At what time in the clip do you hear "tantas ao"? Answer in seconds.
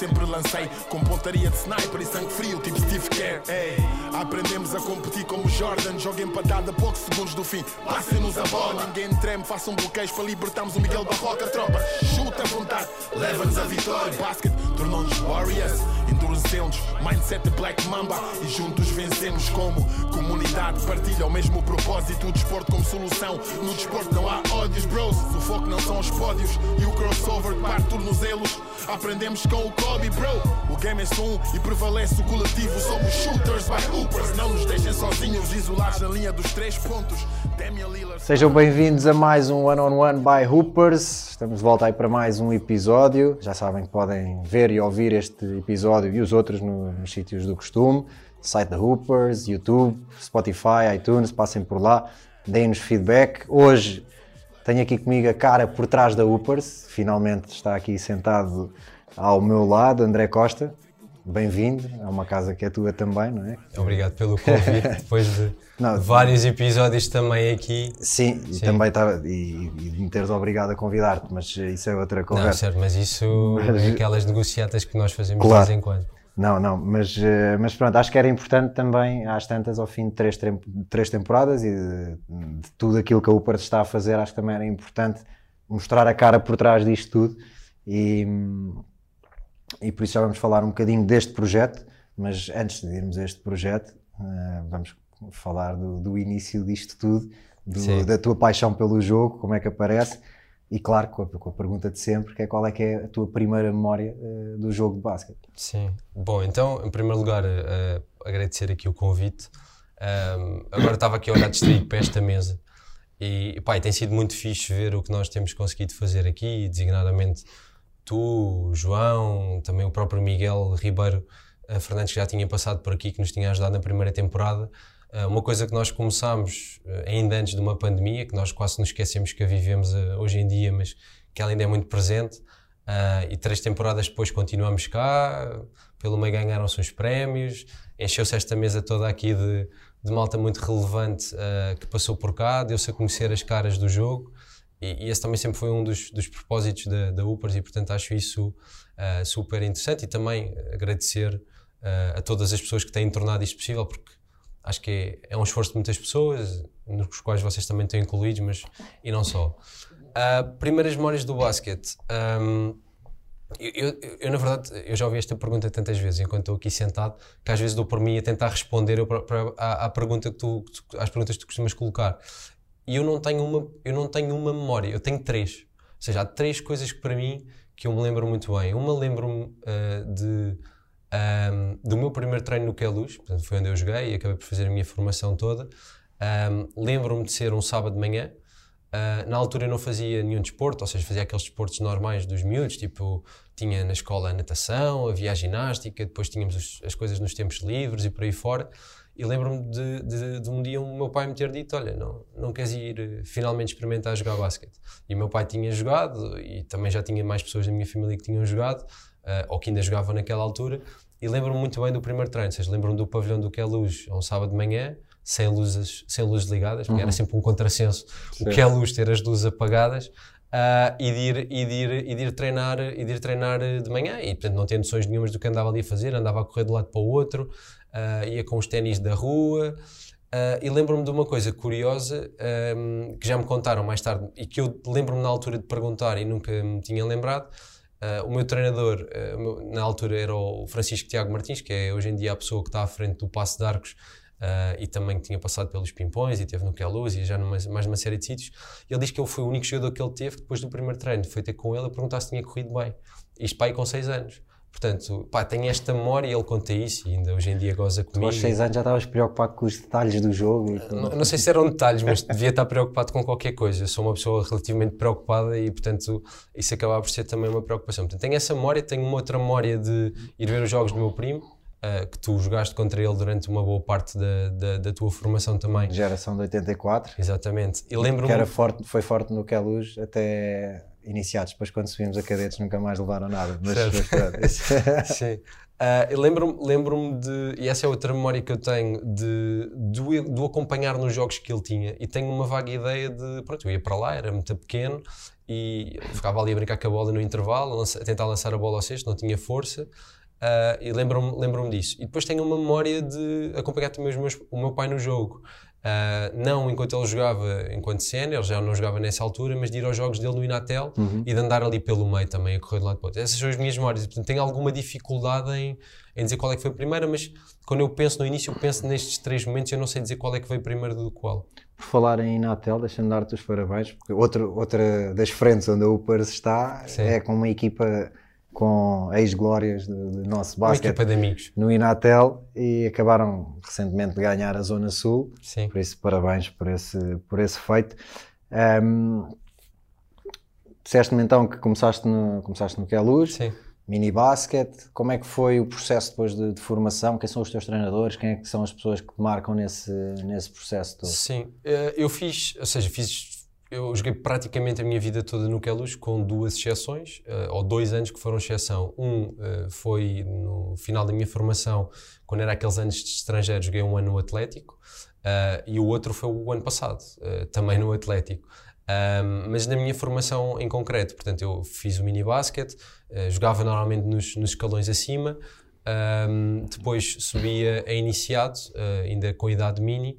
79.46-79.86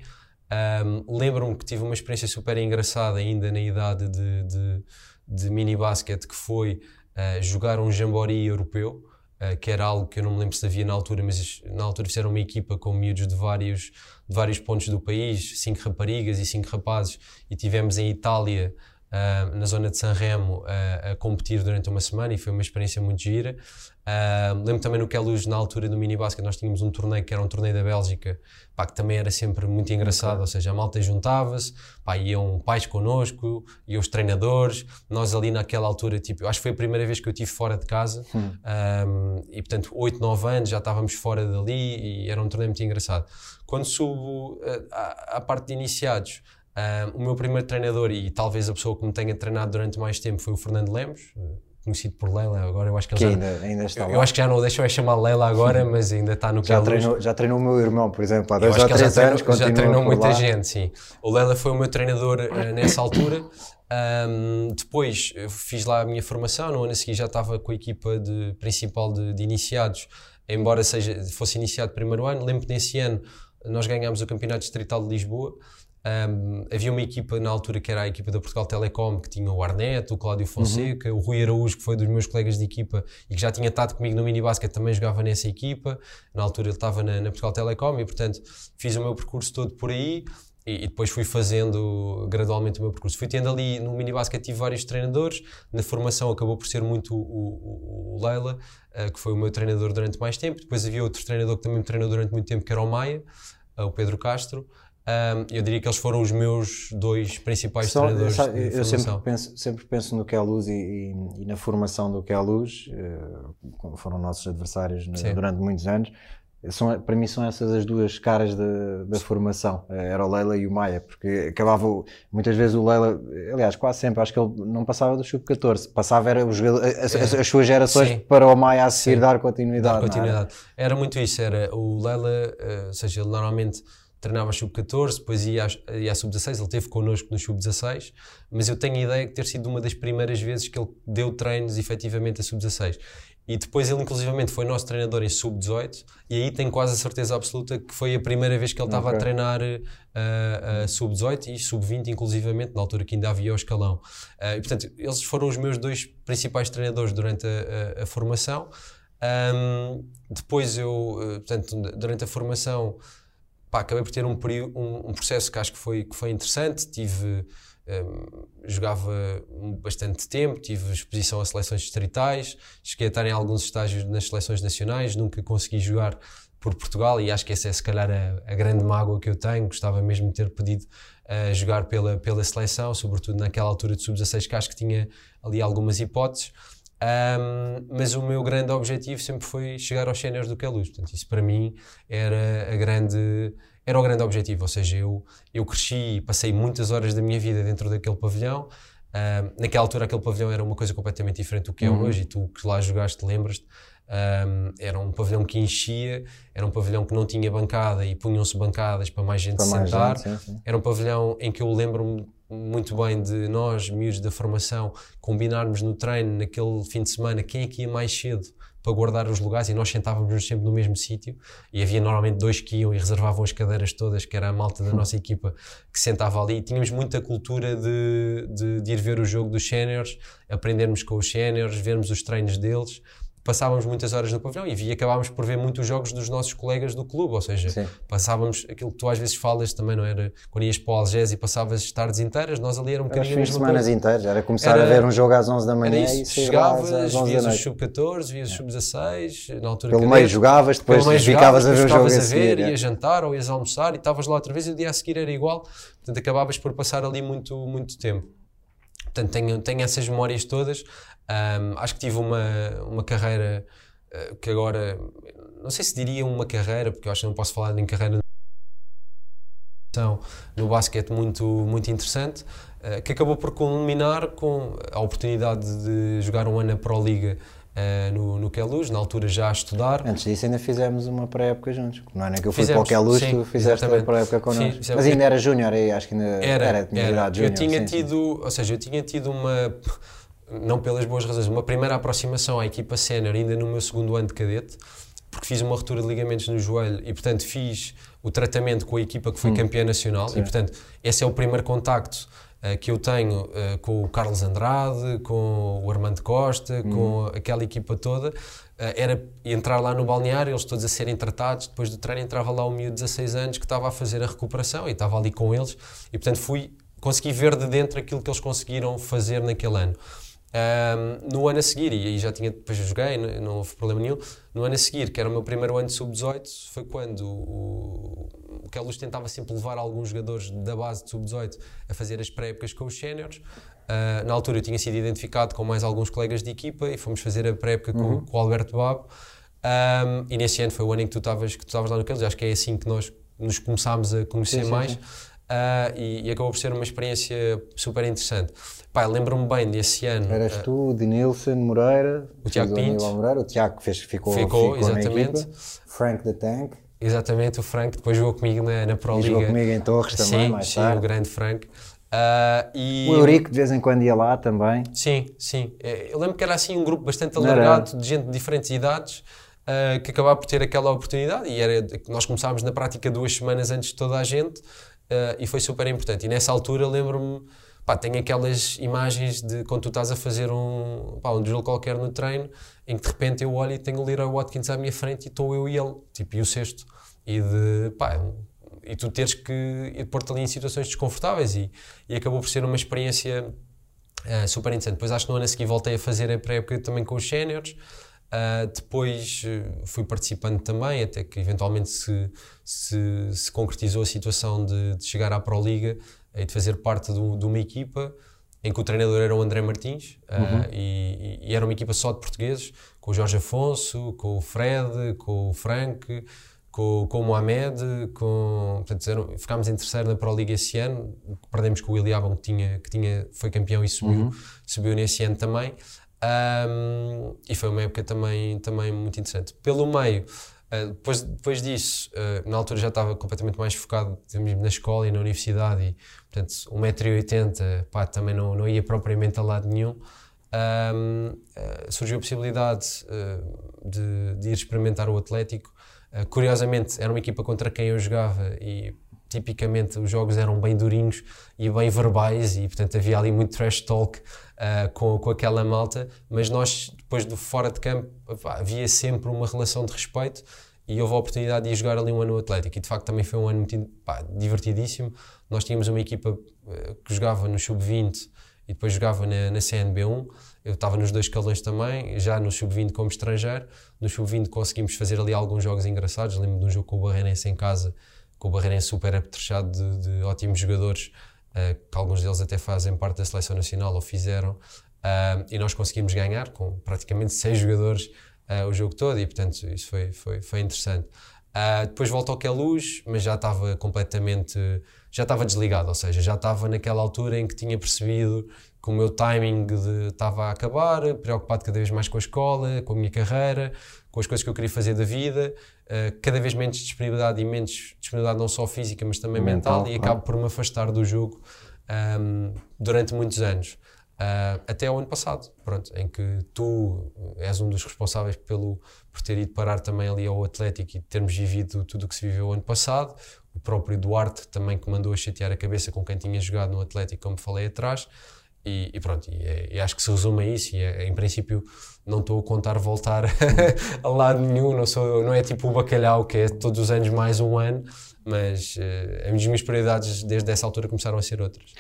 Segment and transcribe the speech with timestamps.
[0.51, 4.83] Um, Lembro-me que tive uma experiência super engraçada ainda na idade de, de,
[5.25, 6.81] de mini basquete que foi
[7.15, 9.01] uh, jogar um jamboree europeu,
[9.41, 11.85] uh, que era algo que eu não me lembro se havia na altura, mas na
[11.85, 13.91] altura fizeram uma equipa com miúdos de vários,
[14.27, 17.17] de vários pontos do país, cinco raparigas e cinco rapazes,
[17.49, 18.75] e tivemos em Itália
[19.11, 23.01] uh, na zona de Sanremo uh, a competir durante uma semana e foi uma experiência
[23.01, 23.55] muito gira.
[24.01, 27.33] Uh, lembro também no Queluz, na altura do mini basket, nós tínhamos um torneio que
[27.33, 28.39] era um torneio da Bélgica,
[28.75, 30.41] pá, que também era sempre muito engraçado, okay.
[30.41, 31.73] ou seja, a malta juntava-se,
[32.23, 36.75] iam pais connosco, iam os treinadores, nós ali naquela altura, tipo, acho que foi a
[36.75, 38.51] primeira vez que eu estive fora de casa, hum.
[39.07, 42.83] um, e portanto, 8, 9 anos já estávamos fora dali e era um torneio muito
[42.83, 43.25] engraçado.
[43.67, 44.59] Quando subo
[44.91, 46.41] à, à parte de iniciados,
[46.71, 50.19] Uh, o meu primeiro treinador e talvez a pessoa que me tenha treinado durante mais
[50.19, 51.19] tempo foi o Fernando Lemos,
[51.83, 52.61] conhecido por Lela.
[52.61, 54.11] Agora eu acho que, que ainda, já, ainda está eu.
[54.11, 56.63] Eu acho que já não o deixam é chamar Lela agora, mas ainda está no
[56.63, 59.41] já treinou, já treinou o meu irmão, por exemplo, há dois ou três anos.
[59.57, 60.33] Já treinou muita lá.
[60.33, 60.91] gente, sim.
[61.21, 63.43] O Lela foi o meu treinador uh, nessa altura.
[63.91, 67.75] Um, depois fiz lá a minha formação, no ano a seguir já estava com a
[67.75, 70.07] equipa de, principal de, de iniciados,
[70.47, 72.45] embora seja, fosse iniciado primeiro ano.
[72.45, 73.21] Lembro que nesse ano
[73.65, 75.53] nós ganhámos o Campeonato Distrital de Lisboa.
[76.03, 79.51] Um, havia uma equipa na altura que era a equipa da Portugal Telecom, que tinha
[79.51, 81.17] o Arneto, o Cláudio Fonseca, uhum.
[81.17, 83.95] o Rui Araújo, que foi dos meus colegas de equipa e que já tinha estado
[83.95, 85.99] comigo no minibasket, também jogava nessa equipa.
[86.33, 88.41] Na altura ele estava na, na Portugal Telecom e, portanto,
[88.77, 90.25] fiz o meu percurso todo por aí
[90.65, 93.17] e, e, depois fui fazendo gradualmente o meu percurso.
[93.17, 95.43] Fui tendo ali no minibasket, tive vários treinadores.
[95.71, 98.57] Na formação acabou por ser muito o, o, o Leila,
[98.95, 100.61] uh, que foi o meu treinador durante mais tempo.
[100.61, 103.23] Depois havia outro treinador que também me treinou durante muito tempo, que era o Maia,
[103.77, 104.67] uh, o Pedro Castro.
[105.07, 108.37] Um, eu diria que eles foram os meus dois principais Só, treinadores.
[108.37, 112.21] Eu, de eu sempre penso, sempre penso no Queluz e, e, e na formação do
[112.21, 112.87] Queluz,
[113.83, 116.11] uh, foram nossos adversários durante muitos anos.
[116.69, 120.55] São, para mim são essas as duas caras da, da formação, eh, era o Leila
[120.55, 121.87] e o Maia, porque acabava
[122.31, 123.19] muitas vezes o Leila,
[123.51, 127.33] aliás, quase sempre, acho que ele não passava do sub-14, passava era os, as, as,
[127.33, 128.19] as, suas gerações Sim.
[128.19, 129.21] para o Maia a seguir Sim.
[129.21, 129.95] dar continuidade.
[129.95, 130.53] Dar continuidade.
[130.77, 130.85] Era?
[130.89, 130.95] era?
[130.95, 133.81] muito isso, era o Leila, uh, ou seja, ele normalmente
[134.21, 135.67] treinava sub-14, depois ia
[135.99, 138.13] ia à sub-16, ele esteve connosco no sub-16,
[138.51, 141.33] mas eu tenho a ideia de ter sido uma das primeiras vezes que ele deu
[141.33, 142.99] treinos efetivamente a sub-16.
[143.47, 147.35] E depois ele inclusivamente foi nosso treinador em sub-18 e aí tenho quase a certeza
[147.35, 149.17] absoluta que foi a primeira vez que ele estava okay.
[149.17, 153.95] a treinar uh, uh, sub-18 e sub-20 inclusivamente, na altura que ainda havia o escalão.
[154.39, 158.69] Uh, e portanto, eles foram os meus dois principais treinadores durante a, a, a formação.
[159.53, 162.97] Um, depois eu, portanto, durante a formação
[163.71, 166.85] pá, acabei por ter um, um, um, processo que acho que foi, que foi interessante.
[166.91, 167.47] Tive,
[167.87, 169.43] um, jogava
[169.81, 174.61] bastante tempo, tive exposição a seleções distritais, cheguei a estar em alguns estágios nas seleções
[174.61, 176.19] nacionais, nunca consegui jogar
[176.59, 179.35] por Portugal e acho que essa é se calhar a, a grande mágoa que eu
[179.35, 179.65] tenho.
[179.65, 180.85] Gostava mesmo de ter pedido
[181.25, 185.09] uh, jogar pela, pela seleção, sobretudo naquela altura de sub-16, que acho que tinha
[185.41, 186.51] ali algumas hipóteses.
[187.03, 190.89] Um, mas o meu grande objetivo sempre foi chegar aos séniores do Queluz.
[190.89, 191.73] Portanto, isso para mim
[192.07, 193.53] era a grande
[193.85, 194.63] era o grande objetivo.
[194.63, 198.69] Ou seja, eu eu cresci e passei muitas horas da minha vida dentro daquele pavilhão.
[199.13, 202.03] Um, naquela altura aquele pavilhão era uma coisa completamente diferente do que é uhum.
[202.03, 203.65] hoje e tu que lá jogaste lembras-te.
[204.07, 208.57] Um, era um pavilhão que enchia, era um pavilhão que não tinha bancada e punham-se
[208.57, 210.17] bancadas para mais gente Para mais sentar.
[210.17, 210.61] gente, sim, sim.
[210.65, 215.81] Era um pavilhão em que eu lembro-me muito bem de nós, miúdos da formação, combinarmos
[215.81, 218.41] no treino, naquele fim de semana, quem é que ia mais cedo
[218.83, 221.37] para guardar os lugares e nós sentávamos sempre no mesmo sítio
[221.71, 224.83] e havia normalmente dois que iam e reservavam as cadeiras todas, que era a malta
[224.83, 225.53] da nossa equipa
[225.93, 226.57] que sentava ali.
[226.57, 230.17] E tínhamos muita cultura de, de, de ir ver o jogo dos séniores,
[230.49, 233.01] aprendermos com os séniores, vermos os treinos deles
[233.43, 236.93] passávamos muitas horas no pavilhão e, e acabávamos por ver muitos jogos dos nossos colegas
[236.93, 237.87] do clube, ou seja, Sim.
[238.07, 240.31] passávamos aquilo que tu às vezes falas também, não era?
[240.49, 243.35] Quando ias para o Algés e passavas tardes inteiras, nós ali era um Era bocadinho
[243.35, 243.91] a fins de mesma semana coisa.
[243.91, 246.39] inteiros, era começar Era- a ver um jogo às 11 da manhã Era e isso,
[246.39, 247.63] às, chegavas, às 11 da vias os noite.
[247.63, 251.77] sub-14, vias os sub-16, na altura Pelo meio jogavas, depois meio ficavas a ver o
[251.77, 252.59] jogo ficavas a a ver, seguir.
[252.63, 252.69] é.
[252.69, 255.17] ias jantar ou ias almoçar e estavas lá outra vez e o dia a seguir
[255.17, 255.61] era igual.
[255.97, 258.27] Portanto, acabavas por passar ali muito, muito tempo.
[259.13, 260.83] Portanto, tenho, tenho essas memórias todas.
[261.27, 263.65] Ahm, acho que tive uma, uma carreira
[264.11, 264.97] eh, que agora,
[265.61, 268.19] não sei se diria uma carreira, porque eu acho que não posso falar em carreira
[270.55, 272.45] no basquete muito, muito interessante,
[272.81, 277.37] eh, que acabou por culminar com a oportunidade de jogar um ano na Pro Liga
[277.75, 280.05] eh, no, no Queluz, na altura já a estudar.
[280.05, 282.01] Antes disso ainda fizemos uma pré-época juntos.
[282.13, 284.05] Não é nem que eu fui Fizemos, para o Queluz, sim, tu fizeste a exatamente.
[284.05, 284.83] pré-época connosco.
[284.83, 284.93] Sim.
[284.95, 287.11] Mas ainda era júnior aí, acho que ainda Era, era, tinha era.
[287.11, 287.97] virado Eu tinha sim, sim.
[287.97, 289.73] tido, ou seja, eu tinha tido uma,
[290.49, 294.27] não pelas boas razões, uma primeira aproximação à equipa sénior ainda no meu segundo ano
[294.27, 294.77] de cadete,
[295.29, 299.01] porque fiz uma ruptura de ligamentos no joelho e, portanto, fiz o tratamento com a
[299.01, 302.27] equipa que foi campeã nacional e, portanto, esse é o primeiro contacto
[302.79, 307.97] que eu tenho eh, com o Carlos Andrade, com o Armando Costa, com aquela equipa
[307.97, 308.31] toda,
[308.77, 312.51] eh, era entrar lá no balneário, eles todos a serem tratados, depois do treino entrava
[312.51, 315.31] lá um miúdo de 16 anos que estava a fazer a recuperação e estava ali
[315.31, 315.75] com eles
[316.13, 319.95] e, portanto, fui, consegui ver de dentro aquilo que eles conseguiram fazer naquele ano.
[320.53, 324.01] Ahm, no ano a seguir, e aí já tinha, depois joguei, não, não houve problema
[324.01, 324.17] nenhum.
[324.53, 328.27] No ano a seguir, que era o meu primeiro ano de sub-18, foi quando o,
[328.65, 332.73] o Kelus tentava sempre levar alguns jogadores da base de sub-18 a fazer as pré-épocas
[332.73, 333.41] com os séniores.
[333.91, 337.19] Ah, na altura eu tinha sido identificado com mais alguns colegas de equipa e fomos
[337.19, 339.05] fazer a pré-época com, com o Alberto Babo.
[339.63, 342.23] Ahm, e nesse ano foi o ano em que tu estavas lá no Kelus.
[342.23, 344.91] Acho que é assim que nós nos começámos a conhecer Sim, sim, mais.
[344.91, 344.99] sim.
[345.53, 348.53] Ah, e, e acabou por ser uma experiência super interessante.
[348.95, 350.31] Eu lembro-me bem desse ano.
[350.33, 352.89] Eras ah, tu, o Dinilson Moreira, O Tiago Pinto.
[352.91, 355.47] Aníbal Moreira, o Tiago que fez, ficou, Ficou, ficou exatamente.
[355.85, 359.27] Frank the Tank, Exatamente, o Frank depois jogou comigo na, na Pro e Liga.
[359.29, 360.97] jogou comigo em Torres também, sim, mais sim, tarde.
[360.97, 361.67] o grande Frank.
[362.11, 364.83] Ah, e, O Eurico de vez em quando ia lá também.
[364.93, 365.73] Sim, sim.
[365.83, 369.23] Eh, Eu lembro que era assim um grupo bastante alargado de gente de diferentes idades
[369.67, 373.69] ah, que acabava por ter aquela oportunidade e era, nós começámos na prática duas semanas
[373.71, 374.61] antes de toda a gente
[375.11, 376.25] ah, e foi super importante.
[376.25, 377.45] E nessa altura lembro-me,
[377.85, 381.97] pá, tenho aquelas imagens de quando tu estás a fazer um, pá, um drill qualquer
[381.97, 382.49] no treino
[382.87, 385.27] em que de repente eu olho e tenho o Leroy Watkins à minha frente e
[385.29, 386.85] estou eu e ele, tipo, e o sexto.
[387.25, 388.19] E de, pá,
[388.83, 391.71] e tu teres que pôr-te ali em situações desconfortáveis e,
[392.09, 393.53] e acabou por ser uma experiência
[394.23, 394.93] Uh, super interessante.
[394.93, 397.27] Depois acho que no ano a seguir voltei a fazer a pré-época também com os
[397.27, 397.75] séniores.
[398.33, 402.31] Uh, depois uh, fui participando também, até que eventualmente se,
[402.63, 402.97] se,
[403.33, 405.97] se concretizou a situação de, de chegar à Pro Liga
[406.33, 408.15] e de fazer parte do- de uma equipa
[408.63, 412.13] em que o treinador era o André Martins uh, e, e era uma equipa só
[412.13, 412.71] de portugueses,
[413.01, 416.23] com o Jorge Afonso, com o Fred, com o Frank,
[416.71, 421.13] com, com o Mohamed, com, portanto, eram- ficámos em terceiro na Pro Liga esse ano,
[421.51, 424.31] perdemos com o Iliabon que, tinha, que tinha, foi campeão e subiu,
[424.65, 425.73] subiu nesse ano também.
[426.23, 429.53] Um, e foi uma época também, também muito interessante.
[429.55, 434.67] Pelo meio, uh, depois, depois disso, uh, na altura já estava completamente mais focado na
[434.67, 435.95] escola e na universidade, e
[436.29, 439.99] portanto 1,80m pá, também não, não ia propriamente a lado nenhum.
[440.53, 443.05] Um, uh, surgiu a possibilidade
[443.83, 445.73] de, de ir experimentar o Atlético.
[446.29, 448.93] Curiosamente, era uma equipa contra quem eu jogava e
[449.31, 451.23] tipicamente os jogos eram bem durinhos
[451.57, 456.07] e bem verbais e portanto havia ali muito trash talk uh, com, com aquela malta,
[456.29, 458.09] mas nós depois do fora de campo
[458.45, 460.43] havia sempre uma relação de respeito
[460.87, 463.23] e houve a oportunidade de jogar ali um ano no Atlético e de facto também
[463.23, 465.13] foi um ano muito pá, divertidíssimo.
[465.49, 468.29] Nós tínhamos uma equipa uh, que jogava no Sub-20
[468.67, 470.27] e depois jogava na, na CNB1.
[470.63, 473.67] Eu estava nos dois escalões também, já no Sub-20 como estrangeiro.
[473.99, 476.37] No Sub-20 conseguimos fazer ali alguns jogos engraçados.
[476.37, 477.95] Lembro de um jogo com o Barreirense em casa,
[478.41, 481.11] com o Barreirense super apetrechado de, de ótimos jogadores,
[481.51, 484.53] uh, que alguns deles até fazem parte da seleção nacional ou fizeram.
[484.53, 488.09] Uh, e nós conseguimos ganhar com praticamente seis jogadores
[488.49, 491.07] uh, o jogo todo e portanto isso foi, foi, foi interessante.
[491.89, 492.51] Depois volto ao que é
[493.05, 494.57] mas já estava completamente,
[495.11, 498.47] já estava desligado, ou seja, já estava naquela altura em que tinha percebido
[498.81, 499.67] que o meu timing
[500.07, 503.73] estava a acabar, preocupado cada vez mais com a escola, com a minha carreira,
[504.11, 505.53] com as coisas que eu queria fazer da vida,
[505.85, 509.93] uh, cada vez menos disponibilidade e menos disponibilidade não só física, mas também mental, mental
[509.93, 511.41] e acabo por me afastar do jogo
[512.19, 513.77] um, durante muitos anos.
[514.21, 518.79] Uh, até ao ano passado, pronto, em que tu és um dos responsáveis pelo,
[519.11, 522.27] por ter ido parar também ali ao Atlético e termos vivido tudo o que se
[522.27, 523.15] viveu ano passado.
[523.55, 526.81] O próprio Duarte também que mandou a chatear a cabeça com quem tinha jogado no
[526.81, 528.07] Atlético, como falei atrás.
[528.65, 530.75] E, e pronto, e, é, e, acho que se resume a isso.
[530.75, 531.63] E é, em princípio,
[532.05, 533.25] não estou a contar voltar
[534.03, 534.75] a lado nenhum.
[534.75, 537.83] Não, sou, não é tipo o bacalhau, que é todos os anos mais um ano.
[538.23, 541.73] Mas uh, as minhas prioridades desde essa altura começaram a ser outras.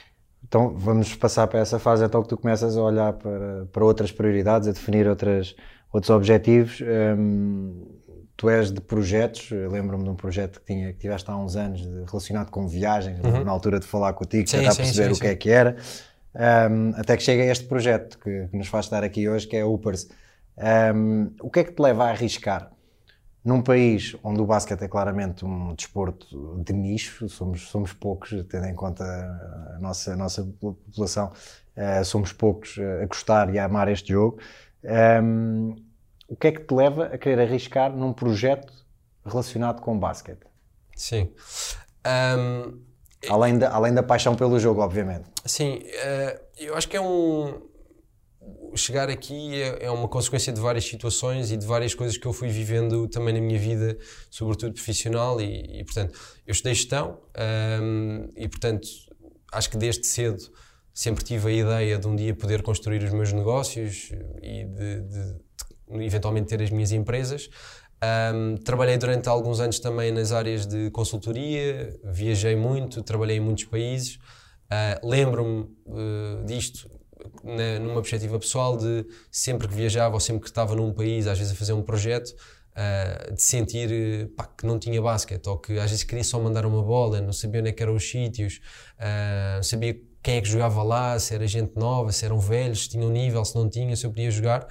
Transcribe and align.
Então 0.43 0.75
vamos 0.75 1.13
passar 1.15 1.45
para 1.47 1.59
essa 1.59 1.77
fase 1.77 2.03
então 2.03 2.21
que 2.23 2.29
tu 2.29 2.35
começas 2.35 2.75
a 2.75 2.81
olhar 2.81 3.13
para, 3.13 3.67
para 3.71 3.85
outras 3.85 4.11
prioridades, 4.11 4.67
a 4.67 4.71
definir 4.71 5.07
outras, 5.07 5.55
outros 5.93 6.09
objetivos. 6.09 6.81
Um, 6.81 8.01
tu 8.35 8.49
és 8.49 8.71
de 8.71 8.81
projetos, 8.81 9.51
lembro-me 9.51 10.03
de 10.03 10.09
um 10.09 10.15
projeto 10.15 10.59
que, 10.59 10.65
tinha, 10.65 10.91
que 10.91 10.97
tiveste 10.97 11.29
há 11.29 11.37
uns 11.37 11.55
anos 11.55 11.81
de, 11.81 12.03
relacionado 12.05 12.49
com 12.49 12.67
viagens, 12.67 13.19
uhum. 13.19 13.43
na 13.43 13.51
altura 13.51 13.79
de 13.79 13.85
falar 13.85 14.13
contigo, 14.13 14.49
sim, 14.49 14.57
tentar 14.57 14.71
sim, 14.71 14.81
perceber 14.81 15.13
sim, 15.13 15.19
o 15.19 15.21
que 15.21 15.27
é 15.27 15.35
que 15.35 15.49
era, 15.51 15.77
um, 16.33 16.93
até 16.95 17.17
que 17.17 17.23
chega 17.23 17.43
a 17.43 17.47
este 17.47 17.65
projeto 17.65 18.17
que, 18.17 18.47
que, 18.47 18.57
nos 18.57 18.67
faz 18.67 18.85
estar 18.85 19.03
aqui 19.03 19.27
hoje, 19.27 19.47
que 19.47 19.57
é 19.57 19.65
o 19.65 19.73
Upers. 19.73 20.09
Um, 20.95 21.33
o 21.41 21.49
que 21.49 21.59
é 21.59 21.63
que 21.63 21.71
te 21.71 21.81
leva 21.81 22.05
a 22.05 22.09
arriscar? 22.09 22.71
Num 23.43 23.61
país 23.61 24.15
onde 24.23 24.39
o 24.39 24.45
basquete 24.45 24.83
é 24.83 24.87
claramente 24.87 25.43
um 25.43 25.73
desporto 25.73 26.61
de 26.63 26.73
nicho, 26.73 27.27
somos, 27.27 27.69
somos 27.69 27.91
poucos, 27.91 28.29
tendo 28.47 28.67
em 28.67 28.75
conta 28.75 29.03
a 29.03 29.79
nossa, 29.79 30.13
a 30.13 30.15
nossa 30.15 30.43
população, 30.59 31.31
uh, 31.75 32.05
somos 32.05 32.31
poucos 32.31 32.77
a 33.01 33.05
gostar 33.07 33.53
e 33.53 33.57
a 33.57 33.65
amar 33.65 33.87
este 33.87 34.13
jogo. 34.13 34.39
Um, 34.83 35.75
o 36.27 36.35
que 36.35 36.47
é 36.47 36.51
que 36.51 36.61
te 36.61 36.73
leva 36.73 37.07
a 37.07 37.17
querer 37.17 37.41
arriscar 37.41 37.91
num 37.91 38.13
projeto 38.13 38.71
relacionado 39.25 39.81
com 39.81 39.97
basquete? 39.97 40.45
Sim. 40.95 41.33
Um, 42.05 42.79
além, 43.29 43.57
da, 43.57 43.71
além 43.71 43.93
da 43.93 44.03
paixão 44.03 44.35
pelo 44.35 44.59
jogo, 44.59 44.81
obviamente. 44.81 45.25
Sim, 45.45 45.77
uh, 45.77 46.39
eu 46.57 46.75
acho 46.75 46.87
que 46.87 46.97
é 46.97 47.01
um 47.01 47.69
chegar 48.75 49.09
aqui 49.09 49.61
é, 49.61 49.85
é, 49.85 49.91
uma 49.91 50.07
consequência 50.07 50.51
de 50.51 50.59
várias 50.59 50.85
situações 50.85 51.51
e 51.51 51.57
de 51.57 51.65
várias 51.65 51.93
coisas 51.93 52.17
que 52.17 52.25
eu 52.25 52.33
fui 52.33 52.47
vivendo 52.47 53.07
também 53.07 53.33
na 53.33 53.41
minha 53.41 53.59
vida, 53.59 53.97
sobretudo 54.29 54.73
profissional, 54.73 55.41
e, 55.41 55.79
e 55.79 55.83
portanto, 55.83 56.17
eu 56.45 56.51
estudei 56.51 56.73
gestão 56.73 57.19
um, 57.81 58.29
e, 58.35 58.47
portanto, 58.47 58.87
acho 59.51 59.69
que 59.69 59.77
desde 59.77 60.07
cedo 60.07 60.41
sempre 60.93 61.23
tive 61.23 61.49
a 61.49 61.51
ideia 61.51 61.97
de 61.97 62.07
um 62.07 62.15
dia 62.15 62.33
poder 62.33 62.61
construir 62.61 63.03
os 63.03 63.11
meus 63.11 63.31
negócios 63.31 64.11
e 64.41 64.65
de, 64.65 65.01
de, 65.01 65.33
de 65.33 66.05
eventualmente 66.05 66.47
ter 66.47 66.61
as 66.61 66.69
minhas 66.69 66.91
empresas. 66.91 67.49
Um, 68.03 68.57
trabalhei 68.57 68.97
durante 68.97 69.29
alguns 69.29 69.59
anos 69.59 69.79
também 69.79 70.11
nas 70.11 70.31
áreas 70.31 70.65
de 70.65 70.89
consultoria, 70.89 71.95
viajei 72.03 72.55
muito, 72.55 73.03
trabalhei 73.03 73.37
em 73.37 73.39
muitos 73.39 73.65
países. 73.65 74.15
Uh, 74.15 75.07
Lembro-me 75.07 75.61
uh, 75.85 76.43
disto 76.45 76.89
na, 77.43 77.79
numa 77.79 78.01
perspectiva 78.01 78.39
pessoal 78.39 78.75
de 78.75 79.05
sempre 79.29 79.67
que 79.67 79.75
viajava 79.75 80.15
ou 80.15 80.19
sempre 80.19 80.41
que 80.41 80.47
estava 80.47 80.75
num 80.75 80.91
país, 80.91 81.27
às 81.27 81.37
vezes 81.37 81.53
a 81.53 81.55
fazer 81.55 81.73
um 81.73 81.81
projeto, 81.83 82.29
uh, 82.29 83.33
de 83.33 83.41
sentir 83.41 84.31
pá, 84.35 84.45
que 84.45 84.65
não 84.65 84.79
tinha 84.79 85.01
basquete 85.01 85.45
ou 85.47 85.57
que 85.57 85.73
às 85.73 85.91
vezes 85.91 86.03
queria 86.03 86.23
só 86.23 86.39
mandar 86.39 86.65
uma 86.65 86.81
bola, 86.81 87.21
não 87.21 87.33
sabia 87.33 87.61
onde 87.61 87.69
é 87.69 87.73
que 87.73 87.83
eram 87.83 87.95
os 87.95 88.09
sítios, 88.09 88.59
uh, 88.97 89.63
sabia 89.63 89.95
quem 90.23 90.37
é 90.37 90.41
que 90.41 90.47
jogava 90.47 90.83
lá, 90.83 91.17
se 91.19 91.33
era 91.33 91.47
gente 91.47 91.75
nova, 91.75 92.11
se 92.11 92.25
eram 92.25 92.39
velhos, 92.39 92.83
se 92.83 92.89
tinham 92.89 93.09
nível, 93.09 93.43
se 93.43 93.55
não 93.55 93.69
tinha, 93.69 93.95
se 93.95 94.05
eu 94.05 94.11
podia 94.11 94.29
jogar. 94.29 94.67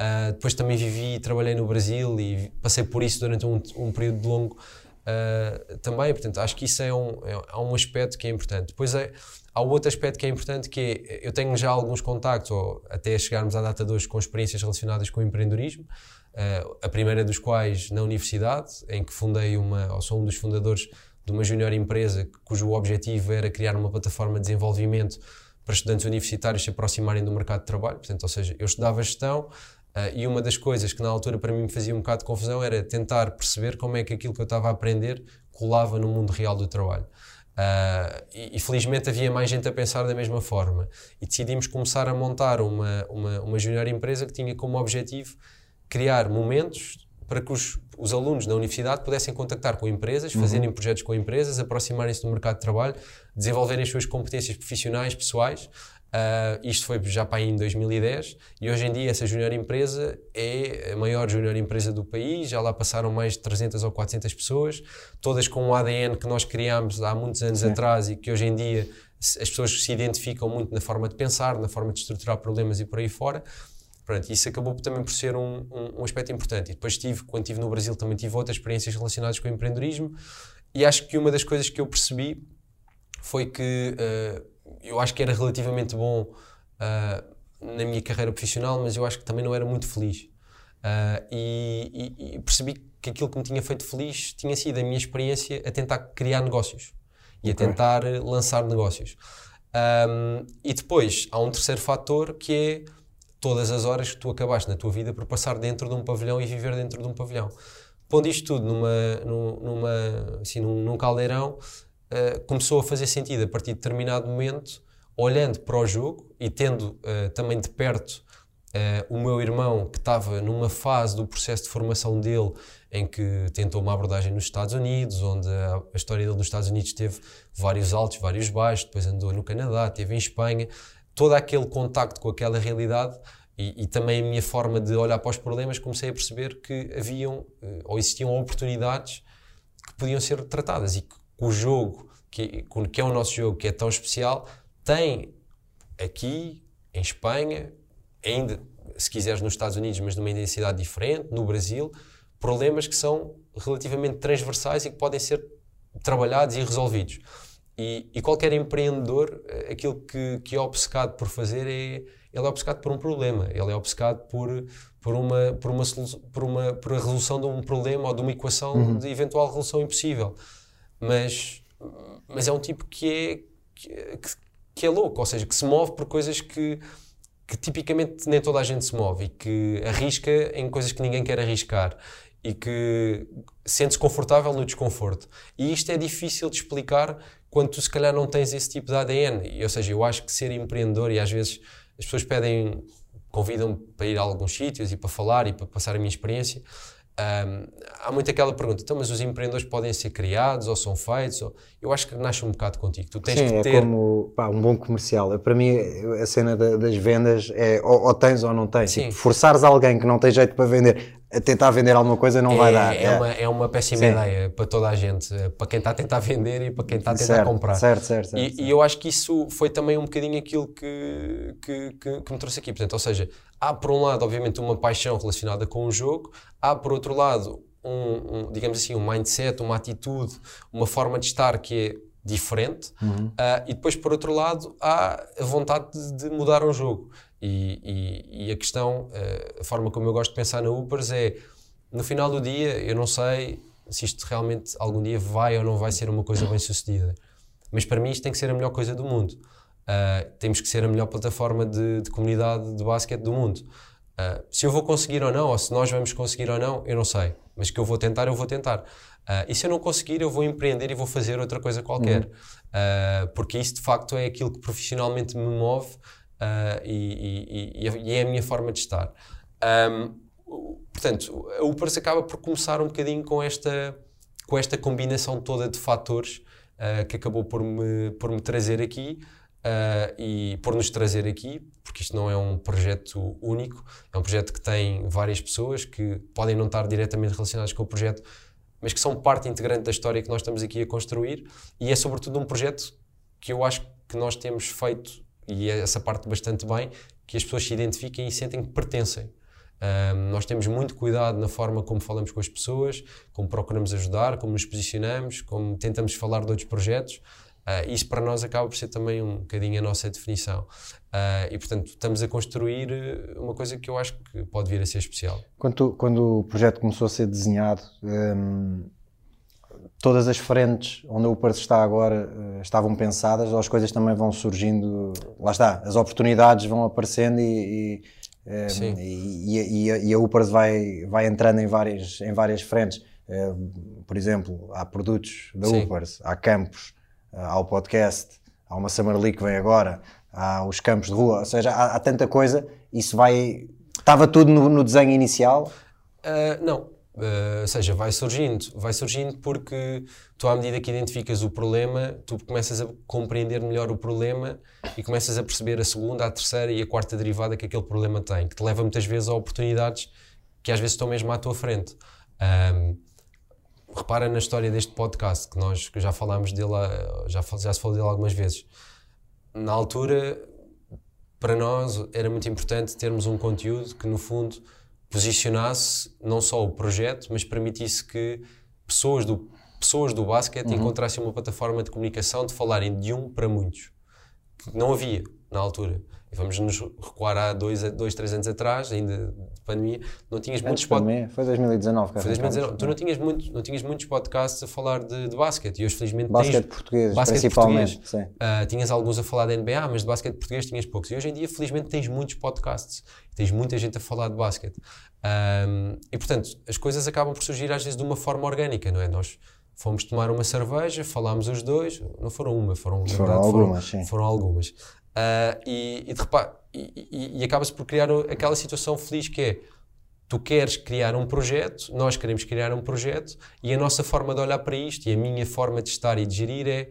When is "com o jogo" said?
225.66-226.32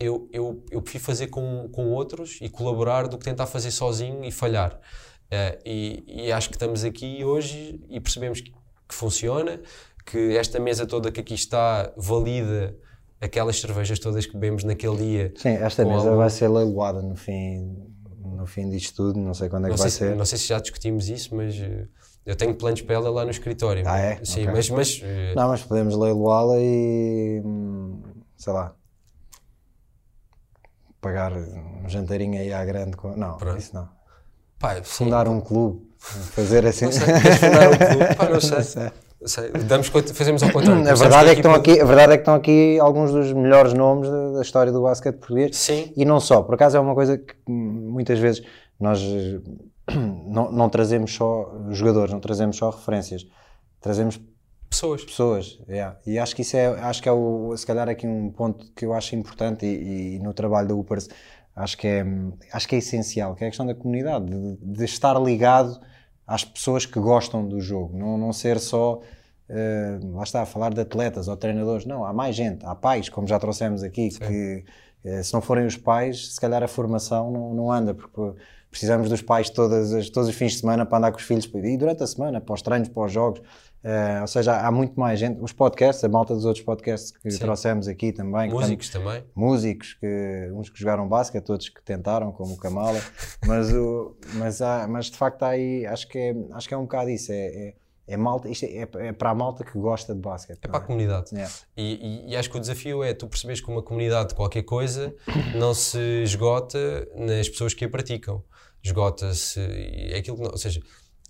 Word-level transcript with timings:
eu, 0.00 0.28
eu, 0.32 0.64
eu 0.70 0.82
prefiro 0.82 1.04
fazer 1.04 1.28
com, 1.28 1.68
com 1.68 1.90
outros 1.90 2.38
e 2.40 2.48
colaborar 2.48 3.06
do 3.06 3.18
que 3.18 3.24
tentar 3.24 3.46
fazer 3.46 3.70
sozinho 3.70 4.24
e 4.24 4.32
falhar. 4.32 4.74
Uh, 4.74 5.60
e, 5.64 6.04
e, 6.24 6.32
acho 6.32 6.48
que 6.48 6.56
estamos 6.56 6.82
aqui 6.82 7.22
hoje 7.22 7.78
e 7.88 8.00
percebemos 8.00 8.40
que, 8.40 8.50
que, 8.50 8.94
funciona, 8.94 9.60
que 10.04 10.36
esta 10.36 10.58
mesa 10.58 10.86
toda 10.86 11.12
que 11.12 11.20
aqui 11.20 11.34
está 11.34 11.92
valida 11.96 12.76
aquelas 13.20 13.60
cervejas 13.60 13.98
todas 13.98 14.26
que 14.26 14.32
bebemos 14.32 14.64
naquele 14.64 14.96
dia. 14.96 15.32
Sim, 15.36 15.50
esta 15.50 15.84
mesa 15.84 16.06
algum... 16.06 16.16
vai 16.16 16.30
ser 16.30 16.48
leiloada 16.48 17.02
no 17.02 17.14
fim, 17.14 17.76
no 18.24 18.46
fim 18.46 18.68
disto 18.70 18.96
tudo, 18.96 19.18
não 19.20 19.34
sei 19.34 19.48
quando 19.48 19.66
é 19.66 19.68
não 19.68 19.74
que 19.74 19.80
vai 19.80 19.90
se, 19.90 19.98
ser. 19.98 20.16
Não 20.16 20.24
sei 20.24 20.38
se 20.38 20.46
já 20.46 20.58
discutimos 20.58 21.08
isso, 21.08 21.34
mas 21.34 21.54
uh, 21.58 21.86
Eu 22.24 22.34
tenho 22.34 22.54
planos 22.54 22.80
para 22.80 22.94
ela 22.94 23.10
lá 23.10 23.24
no 23.24 23.30
escritório. 23.30 23.82
Ah, 23.86 23.98
é? 23.98 24.24
Sim, 24.24 24.42
Ok. 24.42 24.52
mas, 24.54 24.70
mas 24.70 25.00
eh, 25.02 25.34
Não, 25.34 25.48
mas 25.48 25.62
podemos 25.62 25.94
leiloá-la 25.96 26.58
e. 26.58 27.42
sei 28.36 28.52
lá. 28.52 28.74
Pagar 31.00 31.32
um 31.32 31.88
janteirinho 31.88 32.38
aí 32.38 32.52
à 32.52 32.64
grande. 32.64 32.96
Não, 33.16 33.36
Pronto. 33.36 33.58
isso 33.58 33.74
não. 33.74 33.88
sim. 34.82 34.82
Fundar 34.84 35.28
um 35.28 35.40
clube. 35.40 35.88
Fazer 35.98 36.66
assim. 36.66 36.86
Não 36.86 36.92
sei, 36.92 37.02
fundar 37.02 37.70
um 37.72 37.76
clube? 37.76 38.14
Pá, 38.16 38.28
não 38.28 38.40
sei. 38.40 38.56
Não 38.56 38.64
sei. 38.64 38.90
Sei. 39.26 39.50
Damos, 39.50 39.88
fazemos 39.88 40.42
ao 40.42 40.50
contrário. 40.52 40.88
A 40.88 40.94
verdade, 40.94 41.28
é 41.28 41.34
que 41.34 41.40
estão 41.40 41.54
aqui, 41.54 41.80
a 41.80 41.84
verdade 41.84 42.12
é 42.12 42.16
que 42.16 42.22
estão 42.22 42.34
aqui 42.34 42.78
alguns 42.80 43.12
dos 43.12 43.32
melhores 43.32 43.74
nomes 43.74 44.08
da, 44.08 44.30
da 44.32 44.42
história 44.42 44.72
do 44.72 44.82
basquete 44.82 45.16
português. 45.16 45.56
Sim. 45.56 45.92
E 45.96 46.04
não 46.04 46.20
só, 46.20 46.42
por 46.42 46.54
acaso 46.54 46.76
é 46.76 46.80
uma 46.80 46.94
coisa 46.94 47.18
que 47.18 47.34
muitas 47.46 48.18
vezes 48.18 48.42
nós 48.78 49.00
não, 50.26 50.50
não 50.50 50.68
trazemos 50.68 51.12
só 51.14 51.52
jogadores, 51.70 52.12
não 52.12 52.20
trazemos 52.20 52.56
só 52.56 52.70
referências, 52.70 53.26
trazemos 53.80 54.20
Pessoas. 54.70 55.04
pessoas. 55.04 55.58
yeah. 55.68 55.96
E 56.06 56.16
acho 56.16 56.34
que 56.34 56.42
isso 56.42 56.56
é, 56.56 56.66
acho 56.66 57.02
que 57.02 57.08
é 57.08 57.12
o, 57.12 57.54
se 57.56 57.66
calhar 57.66 57.88
aqui 57.88 58.06
um 58.06 58.30
ponto 58.30 58.72
que 58.72 58.84
eu 58.86 58.94
acho 58.94 59.16
importante 59.16 59.66
e, 59.66 60.14
e 60.14 60.18
no 60.20 60.32
trabalho 60.32 60.68
da 60.68 60.74
Upers 60.76 61.08
acho 61.56 61.76
que 61.76 61.88
é, 61.88 62.06
acho 62.52 62.68
que 62.68 62.76
é 62.76 62.78
essencial, 62.78 63.34
que 63.34 63.42
é 63.42 63.48
a 63.48 63.50
questão 63.50 63.66
da 63.66 63.74
comunidade, 63.74 64.26
de, 64.26 64.56
de 64.62 64.84
estar 64.84 65.20
ligado 65.20 65.78
às 66.30 66.44
pessoas 66.44 66.86
que 66.86 67.00
gostam 67.00 67.44
do 67.44 67.60
jogo, 67.60 67.98
não, 67.98 68.16
não 68.16 68.32
ser 68.32 68.60
só 68.60 69.00
eh, 69.48 69.98
lá 70.12 70.22
está, 70.22 70.42
a 70.42 70.46
falar 70.46 70.72
de 70.72 70.80
atletas 70.80 71.26
ou 71.26 71.36
treinadores, 71.36 71.84
não, 71.84 72.04
há 72.04 72.12
mais 72.12 72.36
gente, 72.36 72.64
há 72.64 72.72
pais, 72.72 73.08
como 73.08 73.26
já 73.26 73.36
trouxemos 73.36 73.82
aqui, 73.82 74.10
que 74.10 74.64
eh, 75.04 75.24
se 75.24 75.34
não 75.34 75.40
forem 75.40 75.66
os 75.66 75.76
pais, 75.76 76.34
se 76.34 76.40
calhar 76.40 76.62
a 76.62 76.68
formação 76.68 77.32
não, 77.32 77.52
não 77.52 77.72
anda, 77.72 77.94
porque 77.94 78.40
precisamos 78.70 79.08
dos 79.08 79.20
pais 79.20 79.50
todas 79.50 79.92
as, 79.92 80.08
todos 80.08 80.28
os 80.28 80.36
fins 80.36 80.52
de 80.52 80.60
semana 80.60 80.86
para 80.86 80.98
andar 80.98 81.10
com 81.10 81.18
os 81.18 81.24
filhos. 81.24 81.50
E 81.52 81.76
durante 81.76 82.04
a 82.04 82.06
semana, 82.06 82.40
para 82.40 82.54
os 82.54 82.62
treinos, 82.62 82.88
para 82.88 83.02
os 83.02 83.12
jogos. 83.12 83.42
Eh, 83.82 84.20
ou 84.20 84.26
seja, 84.26 84.60
há 84.60 84.70
muito 84.70 84.98
mais 85.00 85.18
gente. 85.18 85.40
Os 85.40 85.52
podcasts, 85.52 86.04
a 86.04 86.08
malta 86.08 86.34
dos 86.34 86.44
outros 86.44 86.64
podcasts 86.64 87.10
que 87.12 87.30
Sim. 87.30 87.38
trouxemos 87.38 87.88
aqui 87.88 88.12
também. 88.12 88.50
Músicos 88.50 88.90
também. 88.90 89.24
músicos, 89.34 89.94
que, 89.94 90.50
uns 90.52 90.68
que 90.68 90.78
jogaram 90.78 91.08
basquete, 91.08 91.48
outros 91.50 91.68
que 91.70 91.82
tentaram, 91.82 92.30
como 92.32 92.54
o 92.54 92.56
Kamala, 92.58 93.00
mas, 93.46 93.72
o, 93.72 94.16
mas, 94.34 94.60
há, 94.60 94.86
mas 94.86 95.06
de 95.06 95.16
facto 95.16 95.42
aí, 95.44 95.86
acho 95.86 96.06
que 96.08 96.18
é, 96.18 96.34
acho 96.52 96.68
que 96.68 96.74
é 96.74 96.76
um 96.76 96.82
bocado 96.82 97.08
isso, 97.08 97.32
é, 97.32 97.36
é, 97.36 97.74
é 98.08 98.16
malta, 98.18 98.48
isto 98.50 98.64
é, 98.66 98.86
é 98.98 99.12
para 99.12 99.30
a 99.30 99.34
malta 99.34 99.64
que 99.64 99.78
gosta 99.78 100.14
de 100.14 100.20
basquete. 100.20 100.58
É 100.62 100.68
para 100.68 100.78
a 100.78 100.82
comunidade. 100.82 101.30
Yeah. 101.32 101.50
E, 101.76 102.26
e- 102.26 102.30
e 102.32 102.36
acho 102.36 102.50
que 102.50 102.56
o 102.58 102.60
desafio 102.60 103.02
é 103.02 103.14
tu 103.14 103.26
perceberes 103.28 103.62
que 103.62 103.70
uma 103.70 103.82
comunidade 103.82 104.30
de 104.30 104.34
qualquer 104.34 104.62
coisa 104.64 105.14
não 105.54 105.72
se 105.72 105.98
esgota 106.22 107.08
nas 107.16 107.48
pessoas 107.48 107.72
que 107.72 107.84
a 107.84 107.88
praticam. 107.88 108.42
Esgota-se. 108.82 109.60
É 110.12 110.18
aquilo 110.18 110.36
que 110.38 110.42
não, 110.42 110.50
ou 110.50 110.56
seja, 110.58 110.80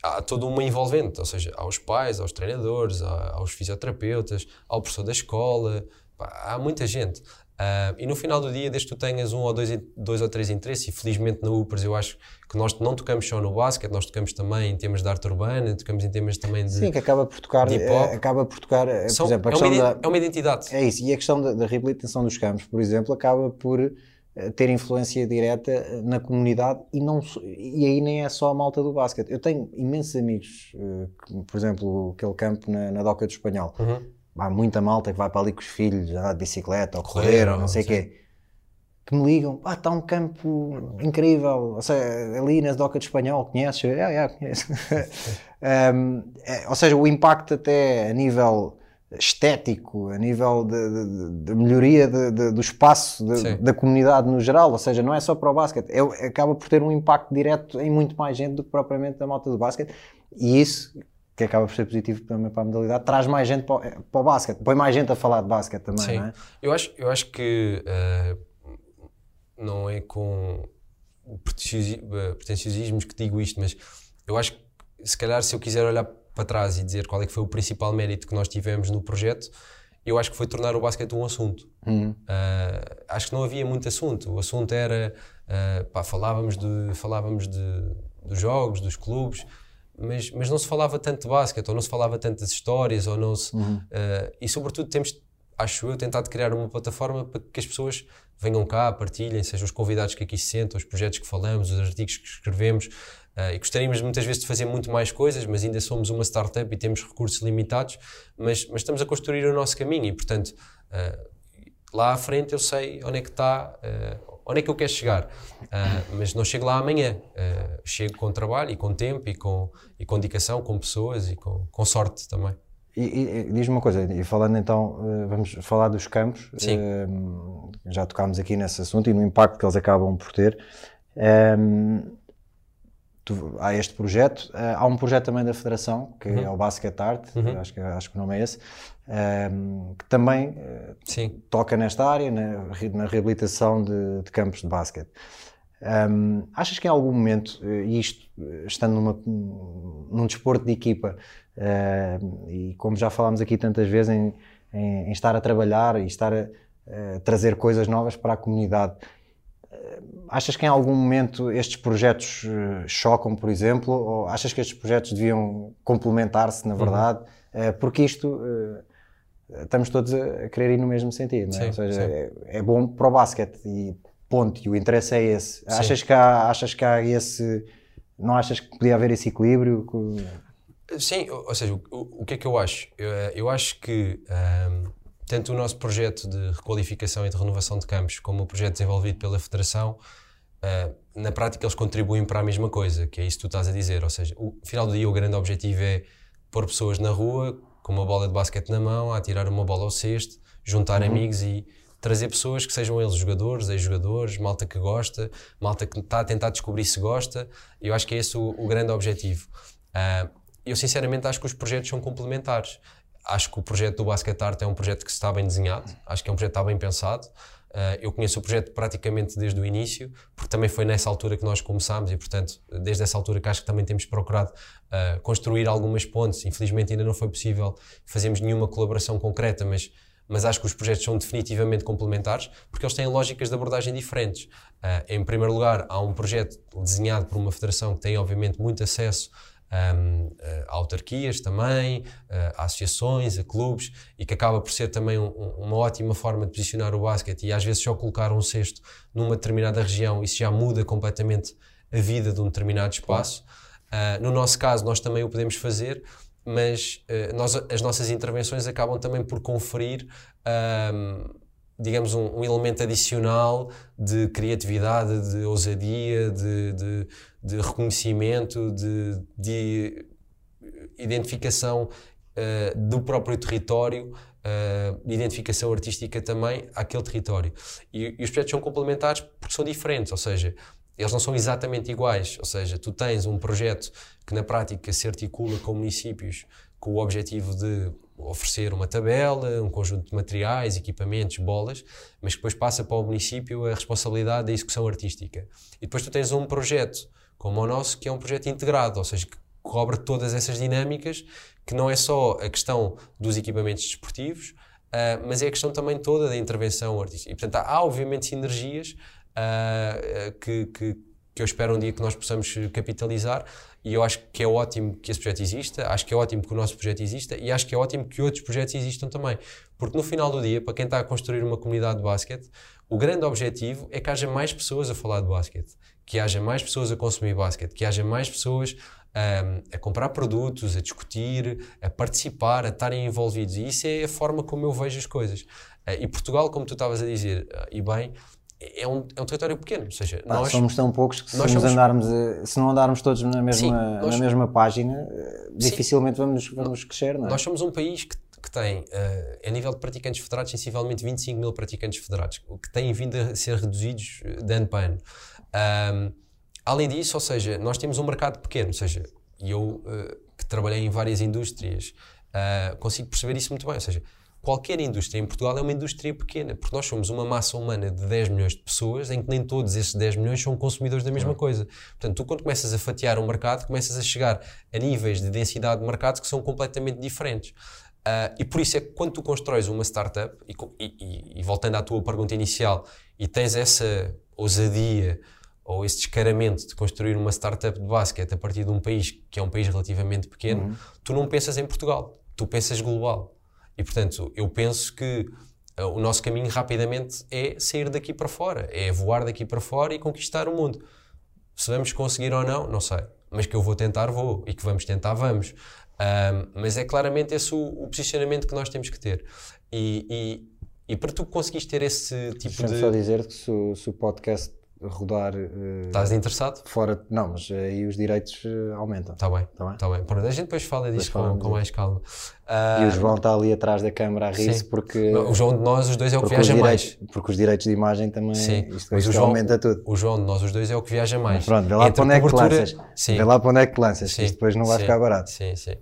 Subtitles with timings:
[0.03, 5.13] há toda uma envolvente, ou seja, aos pais, aos treinadores, aos fisioterapeutas, ao professor da
[5.13, 5.85] escola,
[6.19, 7.23] há muita gente.
[7.63, 10.31] Ah, e no final do dia, desde que tu tenhas um ou dois, dois ou
[10.31, 12.17] três interesses, e felizmente na UPERS eu acho
[12.51, 15.77] que nós não tocamos só no basquete, nós tocamos também em temas de arte urbana,
[15.77, 16.73] tocamos em temas também de.
[16.73, 19.57] Sim, que acaba por tocar, eh, acaba por tocar, eh, por São- exemplo, a é,
[19.59, 20.75] uma, da, é uma identidade.
[20.75, 23.93] É isso, e a questão da, da reabilitação dos campos, por exemplo, acaba por
[24.51, 28.83] ter influência direta eh, na comunidade e, não, e aí nem é só a malta
[28.83, 29.31] do basquete.
[29.31, 31.09] Eu tenho imensos amigos, eh,
[31.47, 33.75] por exemplo, aquele campo na, na Doca do Espanhol.
[33.79, 34.01] Uhum.
[34.39, 37.27] Há muita malta que vai para ali com os filhos, andar de bicicleta ou Correr,
[37.27, 38.17] correr, ou ou não sei o quê.
[39.05, 43.47] Que me ligam, ah, está um campo incrível, ou seja, ali na Doca do Espanhol,
[43.47, 43.85] conheces?
[43.85, 44.67] É, é, conheço.
[45.63, 48.80] Um, é, ou seja, o impacto até a nível
[49.19, 54.79] estético, a nível de melhoria de- de- do espaço de- da comunidade no geral, ou
[54.79, 57.91] seja, não é só para o basquete, é- acaba por ter um impacto direto em
[57.91, 59.93] muito mais gente do que propriamente da malta do basquete,
[60.37, 60.97] e isso,
[61.37, 64.21] que acaba por ser positivo também para a modalidade, traz mais gente para o, para
[64.21, 66.19] o basquete, põe mais gente a falar de basquete também, Sim.
[66.19, 66.33] não é?
[66.63, 68.37] Eu acho, eu acho que eh,
[69.59, 70.63] não é com
[71.27, 71.39] eh,
[72.35, 73.77] pretenciosismos que digo isto, mas
[74.27, 74.61] eu acho que
[75.03, 76.05] se calhar se eu quiser olhar
[76.41, 79.03] para trás e dizer qual é que foi o principal mérito que nós tivemos no
[79.03, 79.51] projeto,
[80.05, 81.69] eu acho que foi tornar o basquete um assunto.
[82.27, 84.33] Eh, acho que não havia muito assunto.
[84.33, 85.15] O assunto era,
[85.47, 87.83] eh, pá, falávamos, de, falávamos de,
[88.25, 89.47] dos jogos, dos clubes,
[89.99, 93.07] mas, mas não se falava tanto de basquete, ou não se falava tanto das histórias,
[93.07, 93.55] ou não se,
[93.91, 95.21] eh, e sobretudo temos,
[95.59, 98.07] acho eu, tentado criar uma plataforma para que as pessoas
[98.39, 101.79] venham cá, partilhem, sejam os convidados que aqui se sentam, os projetos que falamos, os
[101.79, 102.89] artigos que escrevemos,
[103.41, 106.73] eh, e gostaríamos muitas vezes de fazer muito mais coisas, mas ainda somos uma startup
[106.73, 107.99] e temos recursos limitados,
[108.37, 110.53] mas, mas estamos a construir o nosso caminho e, portanto,
[110.93, 111.19] eh,
[111.93, 114.91] lá à frente eu sei onde é que está, eh, onde é que eu quero
[114.91, 115.29] chegar,
[116.13, 117.17] mas não chego lá amanhã.
[117.85, 121.69] Chego com trabalho e com tempo e com, e com dedicação, com pessoas e com,
[121.71, 122.57] com sorte também.
[122.97, 126.79] E, e- diz-me uma coisa, e falando então, vamos falar dos campos, Sim.
[127.87, 130.59] já tocámos aqui nesse assunto e no impacto que eles acabam por ter.
[131.17, 132.03] Ehm,
[133.25, 136.99] tu- há este projeto, eh, há um projeto também da Federação, que é o Basket
[137.01, 137.29] Art,
[137.59, 138.59] acho, que, acho que o nome é esse,
[139.09, 144.67] ehm, que também eh, Sim, toca nesta área, na, na reabilitação de, de campos de
[144.69, 145.09] basquete.
[145.83, 148.29] Hum, achas que em algum momento, eh, isto
[148.67, 151.17] estando numa, num desporto de equipa,
[151.57, 154.35] eh, e como já falámos aqui tantas vezes, em,
[154.73, 156.47] em- em estar a trabalhar e estar a,
[157.25, 158.95] trazer coisas novas para a comunidade,
[160.31, 164.79] achas que em algum momento estes projetos eh, chocam, por exemplo, ou achas que estes
[164.79, 167.21] projetos deviam complementar-se, na verdade?
[167.53, 168.41] Eh, porque isto.
[168.45, 168.83] eh,
[169.63, 171.61] estamos todos a querer ir no mesmo sentido, não é?
[171.63, 173.97] Sim, ou seja, é, é bom para o basquete e
[174.29, 175.65] ponto, e o interesse é esse.
[175.69, 177.65] Achas que, há, achas que há esse.
[178.19, 179.85] Não achas que podia haver esse equilíbrio?
[180.99, 182.89] Sim, ou seja, o, o- que é que eu acho?
[182.99, 184.85] Eu, eu acho que ahm,
[185.31, 189.17] tanto o nosso projeto de requalificação e de renovação de campos como o projeto desenvolvido
[189.17, 189.97] pela Federação,
[190.61, 193.69] ah, na prática eles contribuem para a mesma coisa, que é isso que tu estás
[193.69, 194.03] a dizer.
[194.03, 196.03] Ou seja, o no final do dia o grande objetivo é
[196.51, 199.85] pôr pessoas na rua com uma bola de basquete na mão, a tirar uma bola
[199.85, 201.65] ao cesto, juntar amigos e
[202.01, 206.51] trazer pessoas que sejam eles jogadores, ex-jogadores, malta que gosta, malta que está a tentar
[206.51, 207.49] descobrir se gosta.
[207.81, 209.47] Eu acho que é esse o, o grande objetivo.
[209.95, 210.29] Ah,
[210.67, 212.81] eu sinceramente acho que os projetos são complementares.
[213.25, 216.25] Acho que o projeto do Basket Art é um projeto que está bem desenhado, acho
[216.25, 217.27] que é um projeto que está bem pensado.
[217.71, 221.45] Uh, eu conheço o projeto praticamente desde o início, porque também foi nessa altura que
[221.45, 225.69] nós começámos e, portanto, desde essa altura que acho que também temos procurado uh, construir
[225.69, 226.45] algumas pontes.
[226.45, 229.91] Infelizmente ainda não foi possível fazermos nenhuma colaboração concreta, mas
[230.31, 234.45] mas acho que os projetos são definitivamente complementares porque eles têm lógicas de abordagem diferentes.
[234.45, 238.81] Uh, em primeiro lugar, há um projeto desenhado por uma federação que tem, obviamente, muito
[238.81, 239.29] acesso
[239.73, 240.31] um,
[240.69, 242.05] a autarquias também,
[242.57, 246.53] a associações, a clubes, e que acaba por ser também um, uma ótima forma de
[246.53, 247.47] posicionar o basquete.
[247.47, 248.81] E às vezes só colocar um cesto
[249.15, 251.55] numa determinada região, isso já muda completamente
[251.93, 253.45] a vida de um determinado espaço.
[253.91, 256.03] Uh, no nosso caso, nós também o podemos fazer,
[256.45, 260.07] mas uh, nós, as nossas intervenções acabam também por conferir,
[260.95, 261.25] um,
[261.79, 267.09] digamos, um, um, elemento adicional de criatividade, de ousadia, de, de,
[267.43, 270.07] de reconhecimento, de, de
[270.99, 274.13] identificação uh, do próprio território.
[274.41, 277.53] Uh, identificação artística também àquele território.
[277.93, 280.55] E, e os projetos são complementares porque são diferentes, ou seja,
[280.97, 282.39] eles não são exatamente iguais.
[282.39, 283.93] Ou seja, tu tens um projeto
[284.27, 286.47] que na prática se articula com municípios
[286.79, 291.85] com o objetivo de oferecer uma tabela, um conjunto de materiais, equipamentos, bolas,
[292.21, 295.47] mas que depois passa para o município a responsabilidade da execução artística.
[295.77, 297.09] E depois tu tens um projeto
[297.41, 301.25] como o nosso, que é um projeto integrado, ou seja, que cobre todas essas dinâmicas,
[301.65, 305.99] que não é só a questão dos equipamentos desportivos, uh, mas é a questão também
[305.99, 307.33] toda da intervenção artística.
[307.33, 308.95] E, portanto, há, há obviamente sinergias
[309.31, 310.95] uh, que, que,
[311.35, 313.47] que eu espero um dia que nós possamos capitalizar
[313.83, 316.53] e eu acho que é ótimo que esse projeto exista, acho que é ótimo que
[316.53, 319.39] o nosso projeto exista e acho que é ótimo que outros projetos existam também.
[319.79, 322.51] Porque no final do dia, para quem está a construir uma comunidade de basquete,
[322.87, 326.63] o grande objetivo é que haja mais pessoas a falar de basquete, que haja mais
[326.63, 328.77] pessoas a consumir basquete, que haja mais pessoas
[329.15, 333.57] um, a comprar produtos, a discutir, a participar, a estarem envolvidos.
[333.57, 335.43] E isso é a forma como eu vejo as coisas.
[335.43, 338.13] Uh, e Portugal, como tu estavas a dizer, uh, e bem,
[338.77, 341.37] é um, é um território pequeno, ou seja, Pá, nós somos tão poucos que se,
[341.37, 341.65] somos...
[341.65, 342.07] andarmos,
[342.45, 344.15] se não andarmos todos na mesma, Sim, nós...
[344.15, 347.31] na mesma página, eh, dificilmente vamos, vamos crescer, não é?
[347.31, 348.85] Nós somos um país que, que tem, uh,
[349.47, 353.57] a nível de praticantes federados, sensivelmente 25 mil praticantes federados, que têm vindo a ser
[353.57, 354.99] reduzidos de ano para ano.
[355.55, 356.13] Um,
[356.65, 359.03] além disso, ou seja, nós temos um mercado pequeno, ou seja,
[359.41, 361.95] eu uh, que trabalhei em várias indústrias,
[362.35, 364.03] uh, consigo perceber isso muito bem, ou seja,
[364.43, 368.07] qualquer indústria em Portugal é uma indústria pequena, porque nós somos uma massa humana de
[368.07, 371.35] 10 milhões de pessoas, em que nem todos esses 10 milhões são consumidores da mesma
[371.35, 371.67] coisa.
[371.91, 374.41] Portanto, tu quando começas a fatiar um mercado, começas a chegar
[374.73, 377.51] a níveis de densidade de mercados que são completamente diferentes.
[378.01, 381.75] Uh, e por isso é que quando tu constróis uma startup, e, e, e, voltando
[381.75, 382.87] à tua pergunta inicial,
[383.19, 385.21] e tens essa ousadia
[385.71, 389.39] ou esse descaramento de construir uma startup de basquete a partir de um país que
[389.39, 390.75] é um país relativamente pequeno, uhum.
[391.05, 393.37] tu não pensas em Portugal, tu pensas global.
[393.79, 395.29] E portanto, eu penso que
[395.79, 399.95] uh, o nosso caminho rapidamente é sair daqui para fora, é voar daqui para fora
[399.95, 400.85] e conquistar o mundo.
[401.55, 403.05] Se vamos conseguir ou não, não sei.
[403.31, 404.43] Mas que eu vou tentar, vou.
[404.49, 405.55] E que vamos tentar, vamos.
[406.53, 409.25] Mas é claramente esse o, o, posicionamento que nós temos que ter.
[409.71, 410.05] E,
[410.89, 412.81] e, e para tu conseguires ter esse tipo Deixa de.
[412.81, 415.35] só dizer que se se o podcast rodar.
[415.35, 416.63] Uh, Estás interessado?
[416.65, 419.15] Fora, não, mas aí os direitos uh, aumentam.
[419.15, 419.77] Está bem, está bem.
[419.77, 420.05] Tá bem.
[420.05, 421.99] Pronto, a gente depois fala disso com, com, mais calma.
[421.99, 425.15] Uh, e o ah, João está ali atrás da câmara a rir-se porque.
[425.15, 427.11] O João de nós, os dois, é o que viaja direitos, mais.
[427.13, 428.35] Porque os direitos de imagem também.
[428.35, 429.83] Sim, isto, mas isto o João, aumenta tudo.
[429.87, 431.37] O João de nós, os dois, é o que viaja mais.
[431.37, 432.77] Mas pronto, vê lá Entre para onde é que lanças.
[432.97, 433.17] Sim.
[433.17, 434.27] Vê lá para onde é que lanças, sim.
[434.27, 434.83] depois não vai sim.
[434.83, 435.31] ficar barato.
[435.31, 435.77] Sim, sim.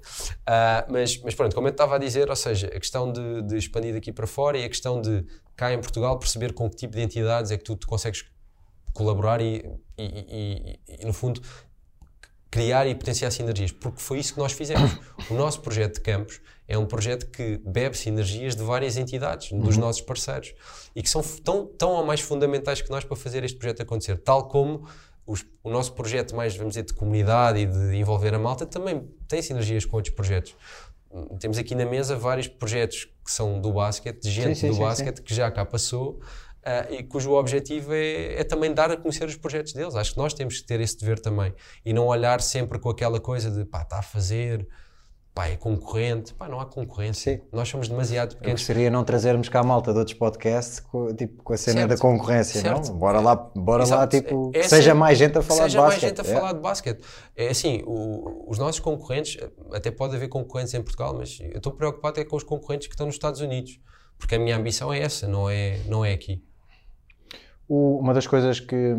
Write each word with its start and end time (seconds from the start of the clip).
mas, 0.90 1.20
mas 1.22 1.34
pronto, 1.34 1.54
como 1.54 1.68
eu 1.68 1.72
estava 1.72 1.94
a 1.94 1.98
dizer, 1.98 2.28
ou 2.28 2.37
seja, 2.37 2.66
a 2.66 2.80
questão 2.80 3.11
de, 3.12 3.42
de 3.42 3.56
expandir 3.56 3.94
daqui 3.94 4.12
para 4.12 4.26
fora 4.26 4.58
e 4.58 4.64
a 4.64 4.68
questão 4.68 5.00
de 5.00 5.24
cá 5.56 5.72
em 5.72 5.80
Portugal 5.80 6.18
perceber 6.18 6.52
com 6.52 6.68
que 6.68 6.76
tipo 6.76 6.94
de 6.94 7.02
entidades 7.02 7.50
é 7.50 7.56
que 7.56 7.64
tu 7.64 7.76
te 7.76 7.87
consegues 7.87 8.24
colaborar 8.98 9.40
e, 9.40 9.64
e, 9.96 10.04
e, 10.04 10.80
e, 11.00 11.06
no 11.06 11.12
fundo, 11.12 11.40
criar 12.50 12.87
e 12.87 12.94
potenciar 12.94 13.30
sinergias, 13.30 13.70
porque 13.70 14.00
foi 14.00 14.18
isso 14.18 14.34
que 14.34 14.40
nós 14.40 14.52
fizemos. 14.52 14.98
O 15.30 15.34
nosso 15.34 15.61
projeto 15.61 15.94
de 15.94 16.00
campos 16.00 16.40
é 16.66 16.76
um 16.76 16.87
projeto 16.87 17.30
que 17.30 17.58
bebe 17.58 17.96
sinergias 17.96 18.56
de 18.56 18.62
várias 18.62 18.96
entidades, 18.96 19.52
dos 19.52 19.76
uhum. 19.76 19.82
nossos 19.82 20.02
parceiros, 20.02 20.54
e 20.96 21.02
que 21.02 21.08
são 21.08 21.22
tão, 21.44 21.66
tão 21.66 21.90
ou 21.90 22.04
mais 22.04 22.20
fundamentais 22.20 22.82
que 22.82 22.90
nós 22.90 23.04
para 23.04 23.16
fazer 23.16 23.44
este 23.44 23.56
projeto 23.56 23.82
acontecer, 23.82 24.18
tal 24.18 24.48
como 24.48 24.87
os, 25.26 25.44
o 25.62 25.70
nosso 25.70 25.92
projeto 25.92 26.34
mais, 26.34 26.56
vamos 26.56 26.72
dizer, 26.72 26.84
de 26.84 26.94
comunidade 26.94 27.61
e 27.61 27.66
de 27.66 27.96
envolver 27.96 28.34
a 28.34 28.38
malta 28.38 28.66
também 28.66 29.06
tem 29.28 29.42
sinergias 29.42 29.84
com 29.84 29.96
outros 29.96 30.14
projetos. 30.14 30.56
Temos 31.38 31.58
aqui 31.58 31.74
na 31.74 31.87
mesa 31.87 32.16
vários 32.16 32.48
projetos 32.48 33.04
que 33.24 33.30
são 33.30 33.61
do 33.61 33.72
basquete, 33.72 34.22
de 34.22 34.30
gente 34.30 34.54
sim, 34.54 34.54
sim, 34.54 34.68
do 34.68 34.74
sim, 34.74 34.80
basquete 34.80 35.22
que 35.22 35.34
já 35.34 35.50
cá 35.50 35.64
passou, 35.64 36.20
Uh, 36.68 36.92
e 36.92 37.02
cujo 37.02 37.33
objetivo 37.33 37.94
é, 37.94 38.40
é, 38.40 38.44
também 38.44 38.74
dar 38.74 38.90
a 38.90 38.96
conhecer 38.96 39.24
os 39.24 39.37
projetos 39.37 39.72
deles. 39.72 39.94
Acho 39.94 40.12
que 40.12 40.18
nós 40.18 40.35
temos 40.35 40.61
que 40.61 40.66
ter 40.66 40.78
esse 40.81 40.98
dever 40.98 41.18
também 41.18 41.54
e 41.83 41.94
não 41.94 42.07
olhar 42.07 42.42
sempre 42.42 42.78
com 42.78 42.90
aquela 42.90 43.18
coisa 43.18 43.50
de 43.50 43.64
pá, 43.64 43.81
está 43.81 44.00
a 44.00 44.02
fazer, 44.02 44.68
pá, 45.33 45.46
é 45.48 45.57
concorrente. 45.57 46.35
Pá, 46.35 46.46
não 46.46 46.61
há 46.61 46.66
concorrência. 46.66 47.37
Sim. 47.37 47.42
Nós 47.50 47.70
somos 47.70 47.88
demasiado 47.88 48.35
pequenos. 48.35 48.61
Eu 48.61 48.66
gostaria 48.66 48.90
não 48.90 49.02
trazermos 49.02 49.48
cá 49.48 49.61
a 49.61 49.62
malta 49.62 49.94
de 49.94 49.98
outros 49.98 50.18
podcasts 50.18 50.81
com, 50.81 51.14
tipo, 51.14 51.42
com 51.42 51.54
a 51.54 51.57
cena 51.57 51.78
certo. 51.78 51.90
da 51.90 51.96
concorrência, 51.96 52.61
certo. 52.61 52.88
não? 52.88 52.98
Bora 52.98 53.20
lá, 53.20 53.35
bora 53.35 53.87
lá 53.87 54.07
tipo, 54.07 54.50
é, 54.52 54.64
seja 54.64 54.90
assim, 54.90 55.00
mais 55.00 55.16
gente 55.16 55.38
a 55.38 55.42
falar 55.42 55.68
de 55.68 55.76
basquete. 55.76 56.00
Seja 56.00 56.07
mais 56.07 56.19
gente 56.19 56.21
a 56.21 56.31
é. 56.31 56.35
falar 56.35 56.52
de 56.52 56.60
basquete. 56.60 57.00
É 57.35 57.48
assim, 57.48 57.83
o, 57.87 58.44
os 58.46 58.58
nossos 58.58 58.81
concorrentes, 58.81 59.38
até 59.73 59.90
pode 59.90 60.14
haver 60.14 60.29
concorrentes 60.29 60.75
em 60.75 60.83
Portugal, 60.83 61.14
mas 61.16 61.38
eu 61.40 61.56
estou 61.56 61.73
preocupado 61.73 62.21
é 62.21 62.27
com 62.27 62.37
os 62.37 62.42
concorrentes 62.42 62.88
que 62.88 62.94
estão 62.94 63.06
nos 63.06 63.14
Estados 63.14 63.40
Unidos. 63.40 63.81
Porque 64.19 64.35
a 64.35 64.38
minha 64.38 64.56
ambição 64.56 64.92
é 64.92 65.00
essa, 65.00 65.27
não 65.29 65.48
é, 65.48 65.79
não 65.87 66.04
é 66.04 66.12
aqui. 66.12 66.42
O, 67.69 67.98
uma 67.98 68.14
das 68.14 68.27
coisas 68.27 68.60
que, 68.60 68.94